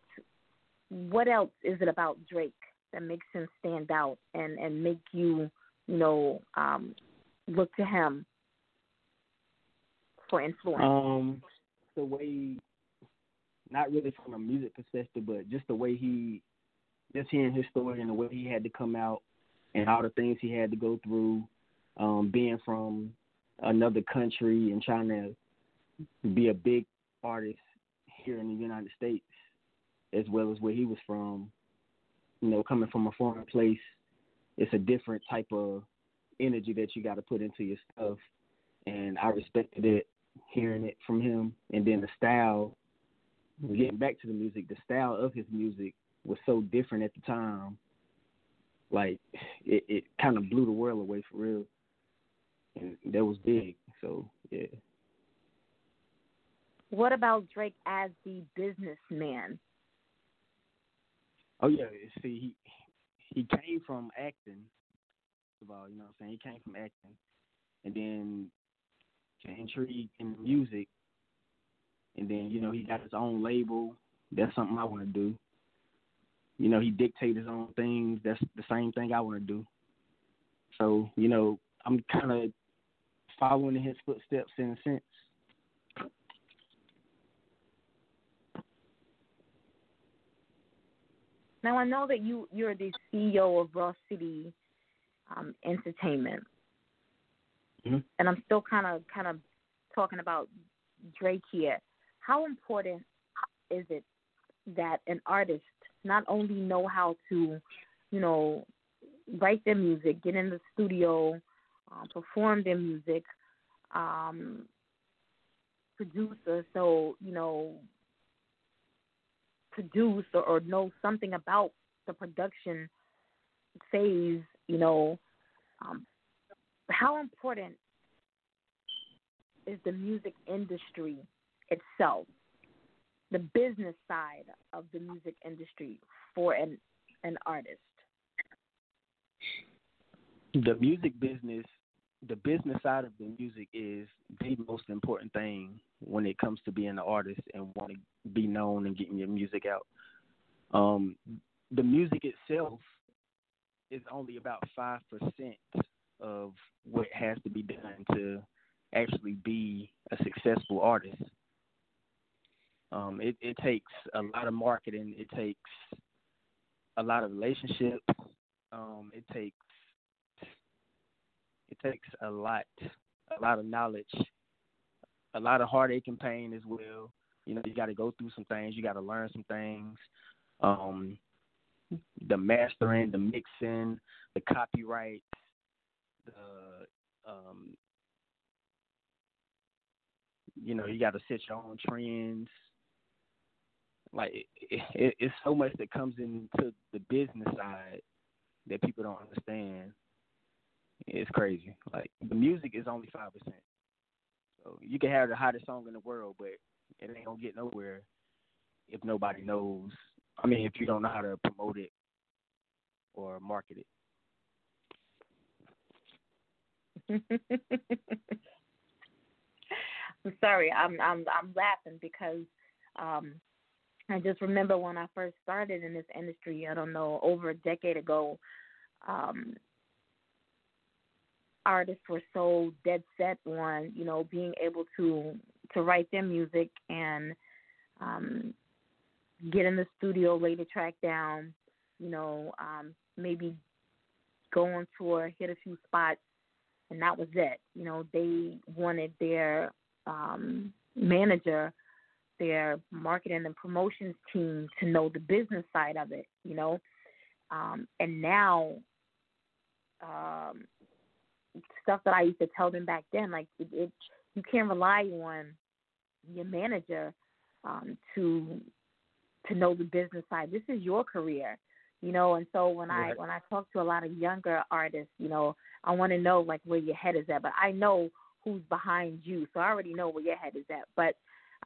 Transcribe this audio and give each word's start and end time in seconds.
what 0.91 1.27
else 1.27 1.51
is 1.65 1.81
it 1.81 1.89
about 1.89 2.19
Drake 2.31 2.53
that 2.93 3.03
makes 3.03 3.27
him 3.33 3.47
stand 3.59 3.91
out 3.91 4.19
and 4.35 4.59
and 4.59 4.83
make 4.83 5.01
you 5.13 5.51
you 5.87 5.97
know 5.97 6.41
um, 6.57 6.95
look 7.49 7.75
to 7.77 7.85
him 7.85 8.25
for 10.33 10.41
influence? 10.41 10.83
Um, 10.83 11.43
the 11.95 12.05
way, 12.05 12.57
not 13.71 13.93
really 13.93 14.13
from 14.25 14.35
a 14.35 14.39
music 14.39 14.75
perspective, 14.75 15.25
but 15.27 15.49
just 15.51 15.67
the 15.69 15.75
way 15.75 15.95
he, 15.95 16.41
just 17.15 17.29
hearing 17.31 17.53
his 17.53 17.67
story 17.71 18.01
and 18.01 18.09
the 18.09 18.15
way 18.15 18.29
he 18.31 18.47
had 18.47 18.65
to 18.65 18.71
come 18.71 18.97
out 18.97 19.23
and 19.75 19.89
all 19.89 20.03
the 20.03 20.09
things 20.11 20.39
he 20.41 20.53
had 20.53 20.71
to 20.71 20.77
go 20.77 20.99
through, 21.05 21.45
um, 21.99 22.31
being 22.33 22.59
from 22.65 23.13
another 23.63 24.01
country 24.03 24.73
and 24.73 24.83
trying 24.83 25.09
to 25.09 26.29
be 26.31 26.49
a 26.49 26.55
big 26.55 26.87
artist 27.23 27.59
here 28.25 28.39
in 28.39 28.49
the 28.49 28.55
United 28.55 28.91
States, 28.97 29.25
as 30.15 30.25
well 30.31 30.51
as 30.51 30.61
where 30.61 30.73
he 30.73 30.87
was 30.87 30.99
from. 31.07 31.51
You 32.43 32.49
know, 32.49 32.63
coming 32.63 32.91
from 32.91 33.07
a 33.07 33.13
foreign 33.13 33.47
place, 33.47 33.79
it's 34.59 34.73
a 34.75 34.79
different 34.79 35.23
type 35.31 35.47
of 35.53 35.85
energy 36.39 36.75
that 36.75 36.95
you 36.95 37.03
got 37.03 37.15
to 37.15 37.23
put 37.23 37.41
into 37.41 37.65
your 37.65 37.79
stuff, 37.95 38.19
and 38.87 39.17
I 39.19 39.29
respected 39.29 39.87
it 39.87 40.07
hearing 40.51 40.85
it 40.85 40.97
from 41.07 41.21
him, 41.21 41.55
and 41.73 41.87
then 41.87 42.01
the 42.01 42.09
style. 42.17 42.77
Getting 43.69 43.97
back 43.97 44.21
to 44.23 44.27
the 44.27 44.33
music, 44.33 44.69
the 44.69 44.75
style 44.85 45.15
of 45.15 45.33
his 45.35 45.45
music 45.53 45.95
was 46.25 46.39
so 46.47 46.63
different 46.63 47.05
at 47.05 47.15
the 47.15 47.21
time. 47.21 47.77
Like 48.91 49.19
it, 49.65 49.85
it 49.89 50.05
kind 50.21 50.37
of 50.37 50.51
blew 50.51 50.65
the 50.65 50.73
world 50.73 51.01
away 51.01 51.23
for 51.31 51.39
real, 51.39 51.65
and 52.81 52.97
that 53.13 53.25
was 53.25 53.37
big. 53.45 53.77
So 54.01 54.29
yeah. 54.51 54.67
What 56.91 57.13
about 57.13 57.47
Drake 57.55 57.77
as 57.87 58.11
the 58.25 58.43
businessman? 58.57 59.59
Oh 61.63 61.69
yeah, 61.69 61.85
see 62.23 62.39
he 62.41 62.53
he 63.35 63.45
came 63.45 63.81
from 63.87 64.11
acting. 64.19 64.65
First 65.61 65.71
of 65.71 65.71
all, 65.71 65.89
you 65.89 65.97
know 65.97 66.05
what 66.05 66.15
I'm 66.21 66.27
saying? 66.27 66.39
He 66.43 66.51
came 66.51 66.61
from 66.65 66.77
acting. 66.77 67.17
And 67.85 67.95
then 67.95 68.47
to 69.45 69.61
intrigue 69.61 70.11
in 70.21 70.37
music 70.41 70.89
and 72.17 72.29
then, 72.29 72.51
you 72.51 72.61
know, 72.61 72.71
he 72.71 72.83
got 72.83 73.03
his 73.03 73.15
own 73.15 73.43
label. 73.43 73.97
That's 74.33 74.55
something 74.55 74.79
I 74.79 74.85
wanna 74.85 75.07
do. 75.07 75.35
You 76.59 76.69
know, 76.69 76.81
he 76.81 76.91
dictates 76.91 77.39
his 77.39 77.49
own 77.49 77.69
things. 77.75 78.21
That's 78.25 78.41
the 78.57 78.65
same 78.71 78.93
thing 78.93 79.13
I 79.13 79.21
wanna 79.21 79.41
do. 79.41 79.65
So, 80.79 81.09
you 81.17 81.29
know, 81.29 81.59
I'm 81.85 82.01
kinda 82.11 82.53
following 83.39 83.77
in 83.77 83.83
his 83.83 83.97
footsteps 84.05 84.53
in 84.59 84.71
a 84.71 84.83
sense. 84.83 85.03
Now 91.63 91.79
I 91.79 91.85
know 91.85 92.07
that 92.09 92.23
you 92.23 92.49
you're 92.53 92.75
the 92.75 92.93
CEO 93.13 93.61
of 93.61 93.69
Ross 93.75 93.95
City 94.09 94.53
um, 95.35 95.55
Entertainment, 95.65 96.45
mm-hmm. 97.87 97.99
and 98.19 98.29
I'm 98.29 98.43
still 98.47 98.63
kind 98.63 98.87
of 98.87 99.03
kind 99.13 99.27
of 99.27 99.37
talking 99.95 100.19
about 100.19 100.49
Drake 101.19 101.43
here. 101.51 101.79
How 102.21 102.47
important 102.47 103.03
is 103.71 103.85
it 103.89 104.05
that 104.77 104.99
an 105.07 105.21
artist 105.27 105.63
not 106.05 106.25
only 106.29 106.55
know 106.55 106.87
how 106.87 107.17
to, 107.29 107.61
you 108.11 108.21
know, 108.21 108.65
write 109.39 109.65
their 109.65 109.75
music, 109.75 110.23
get 110.23 110.35
in 110.35 110.51
the 110.51 110.61
studio, 110.75 111.41
um, 111.91 112.09
perform 112.13 112.63
their 112.63 112.77
music, 112.77 113.25
um, 113.95 114.63
producer, 115.97 116.65
so 116.75 117.17
you 117.25 117.33
know, 117.33 117.73
produce 119.73 120.27
or, 120.35 120.43
or 120.43 120.61
know 120.61 120.91
something 121.01 121.35
about 121.35 121.73
the 122.07 122.13
production 122.13 122.89
phase, 123.91 124.43
you 124.69 124.79
know, 124.79 125.19
um, 125.81 126.07
how 126.91 127.21
important 127.21 127.75
is 129.67 129.79
the 129.85 129.93
music 129.93 130.35
industry 130.47 131.19
itself, 131.71 132.27
the 133.31 133.39
business 133.39 133.95
side 134.09 134.45
of 134.73 134.85
the 134.93 135.01
music 135.01 135.35
industry 135.45 135.99
for 136.35 136.55
an 136.55 136.79
an 137.25 137.37
artist? 137.47 137.79
The 140.55 140.75
music 140.81 141.19
business, 141.21 141.65
the 142.29 142.37
business 142.37 142.77
side 142.83 143.05
of 143.05 143.13
the 143.19 143.33
music 143.39 143.69
is 143.73 144.07
the 144.41 144.57
most 144.69 144.85
important 144.89 145.33
thing 145.33 145.81
when 146.05 146.27
it 146.27 146.39
comes 146.39 146.61
to 146.65 146.73
being 146.73 146.91
an 146.91 146.99
artist 146.99 147.41
and 147.55 147.73
want 147.75 147.93
to 147.93 148.29
be 148.31 148.47
known 148.47 148.87
and 148.87 148.97
getting 148.97 149.19
your 149.19 149.29
music 149.29 149.65
out. 149.67 149.87
Um, 150.77 151.17
the 151.71 151.83
music 151.83 152.25
itself 152.25 152.81
is 153.91 154.03
only 154.11 154.37
about 154.37 154.63
five 154.75 155.01
percent 155.11 155.57
of 156.21 156.53
what 156.85 157.07
has 157.13 157.37
to 157.43 157.51
be 157.51 157.63
done 157.63 158.05
to 158.15 158.43
actually 158.95 159.37
be 159.45 159.91
a 160.11 160.17
successful 160.23 160.81
artist. 160.81 161.23
Um, 162.93 163.21
it, 163.23 163.37
it 163.41 163.57
takes 163.63 163.91
a 164.15 164.21
lot 164.21 164.47
of 164.47 164.55
marketing. 164.55 165.15
It 165.19 165.29
takes 165.35 165.71
a 166.99 167.03
lot 167.03 167.25
of 167.25 167.31
relationships. 167.31 168.05
Um, 168.71 169.11
it 169.15 169.25
takes 169.33 169.57
it 171.71 171.79
takes 171.83 172.09
a 172.23 172.31
lot, 172.31 172.65
a 172.83 173.43
lot 173.43 173.59
of 173.59 173.65
knowledge, 173.65 174.13
a 175.35 175.41
lot 175.41 175.61
of 175.61 175.69
heartache 175.69 176.09
and 176.09 176.19
pain 176.19 176.53
as 176.53 176.63
well. 176.67 177.11
You 177.47 177.55
know, 177.55 177.63
you 177.65 177.75
got 177.75 177.87
to 177.87 177.95
go 177.95 178.13
through 178.19 178.31
some 178.35 178.45
things. 178.45 178.77
You 178.77 178.83
got 178.83 178.93
to 178.95 179.01
learn 179.01 179.29
some 179.33 179.45
things. 179.49 179.97
Um, 180.61 181.19
the 182.29 182.37
mastering, 182.37 183.11
the 183.11 183.19
mixing, 183.19 183.99
the 184.35 184.41
copyright, 184.53 185.23
the 186.25 186.87
um, 187.29 187.77
you 190.63 190.75
know, 190.75 190.87
you 190.87 190.99
got 190.99 191.13
to 191.13 191.21
set 191.29 191.41
your 191.49 191.59
own 191.59 191.77
trends. 191.87 192.49
Like 194.13 194.33
it, 194.35 194.47
it, 194.95 195.15
it's 195.19 195.35
so 195.45 195.55
much 195.55 195.73
that 195.79 195.91
comes 195.91 196.15
into 196.19 196.73
the 196.93 197.01
business 197.09 197.49
side 197.57 198.01
that 198.69 198.83
people 198.83 199.03
don't 199.05 199.21
understand. 199.21 199.93
It's 201.07 201.31
crazy. 201.31 201.75
Like 201.93 202.11
the 202.29 202.35
music 202.35 202.73
is 202.75 202.87
only 202.87 203.09
five 203.13 203.33
percent. 203.33 203.63
You 204.81 204.99
can 204.99 205.11
have 205.11 205.29
the 205.29 205.37
hottest 205.37 205.67
song 205.67 205.85
in 205.87 205.93
the 205.93 206.01
world, 206.01 206.37
but 206.39 206.49
it 207.01 207.11
ain't 207.17 207.25
gonna 207.25 207.41
get 207.41 207.57
nowhere 207.57 208.03
if 208.89 209.03
nobody 209.05 209.43
knows. 209.43 209.91
I 210.43 210.47
mean, 210.47 210.67
if 210.67 210.73
you 210.81 210.87
don't 210.87 211.03
know 211.03 211.09
how 211.09 211.21
to 211.21 211.37
promote 211.45 211.79
it 211.79 211.91
or 213.15 213.41
market 213.41 213.79
it. 213.79 213.87
I'm 220.25 220.37
sorry. 220.41 220.71
I'm 220.73 221.01
I'm 221.01 221.25
I'm 221.33 221.53
laughing 221.57 221.99
because 222.01 222.43
um 222.99 223.35
I 224.09 224.19
just 224.19 224.41
remember 224.41 224.77
when 224.79 224.99
I 224.99 225.07
first 225.15 225.35
started 225.43 225.83
in 225.83 225.95
this 225.95 226.05
industry, 226.17 226.67
I 226.71 226.75
don't 226.75 226.93
know, 226.93 227.19
over 227.23 227.51
a 227.51 227.55
decade 227.55 227.97
ago, 227.97 228.39
um 229.09 229.55
artists 231.67 232.03
were 232.09 232.23
so 232.33 232.73
dead 232.85 233.03
set 233.17 233.39
on, 233.47 233.93
you 233.95 234.05
know, 234.05 234.27
being 234.31 234.53
able 234.63 234.85
to 234.97 235.37
to 235.75 235.83
write 235.83 236.09
their 236.13 236.23
music 236.23 236.71
and 236.89 237.35
um 238.01 238.53
get 239.51 239.67
in 239.67 239.77
the 239.77 239.87
studio, 239.99 240.37
lay 240.37 240.55
the 240.55 240.65
track 240.67 240.95
down, 241.03 241.53
you 241.99 242.11
know, 242.11 242.53
um, 242.59 242.95
maybe 243.17 243.55
go 244.53 244.67
on 244.67 244.87
tour, 244.99 245.33
hit 245.39 245.51
a 245.51 245.57
few 245.63 245.77
spots, 245.87 246.21
and 246.91 247.01
that 247.01 247.17
was 247.17 247.29
it. 247.35 247.59
You 247.75 247.85
know, 247.85 248.05
they 248.13 248.59
wanted 248.77 249.13
their 249.19 249.73
um, 250.07 250.73
manager, 250.95 251.73
their 252.39 252.79
marketing 252.91 253.45
and 253.47 253.57
promotions 253.57 254.15
team 254.33 254.69
to 254.81 254.87
know 254.87 255.09
the 255.09 255.21
business 255.21 255.65
side 255.73 255.97
of 255.97 256.13
it, 256.13 256.27
you 256.45 256.55
know. 256.55 256.79
Um, 257.51 257.87
and 258.01 258.21
now, 258.21 258.73
um, 260.03 260.65
stuff 261.83 262.01
that 262.05 262.15
I 262.15 262.23
used 262.23 262.39
to 262.39 262.49
tell 262.57 262.71
them 262.71 262.85
back 262.85 263.05
then, 263.13 263.31
like 263.31 263.47
it, 263.59 263.69
it 263.73 263.93
you 264.35 264.43
can't 264.51 264.69
rely 264.69 265.03
on 265.13 265.47
your 266.33 266.45
manager 266.45 267.13
um, 267.65 267.97
to 268.15 268.61
to 269.49 269.55
know 269.55 269.75
the 269.75 269.85
business 269.85 270.25
side. 270.31 270.51
This 270.51 270.63
is 270.69 270.83
your 270.83 271.05
career, 271.05 271.59
you 272.01 272.13
know. 272.13 272.35
And 272.35 272.47
so 272.53 272.69
when 272.69 272.89
right. 272.89 273.13
I 273.13 273.21
when 273.21 273.31
I 273.31 273.41
talk 273.51 273.71
to 273.73 273.81
a 273.81 273.83
lot 273.83 274.05
of 274.05 274.13
younger 274.13 274.63
artists, 274.71 275.13
you 275.19 275.29
know, 275.29 275.57
I 275.85 275.93
want 275.93 276.13
to 276.13 276.19
know 276.19 276.41
like 276.41 276.61
where 276.65 276.79
your 276.79 276.97
head 276.97 277.17
is 277.17 277.25
at. 277.29 277.43
But 277.43 277.53
I 277.61 277.73
know 277.73 278.11
who's 278.45 278.63
behind 278.69 279.21
you. 279.25 279.47
So 279.53 279.61
I 279.61 279.71
already 279.71 279.95
know 279.95 280.09
where 280.09 280.25
your 280.25 280.37
head 280.37 280.57
is 280.57 280.65
at. 280.71 280.85
But 280.97 281.15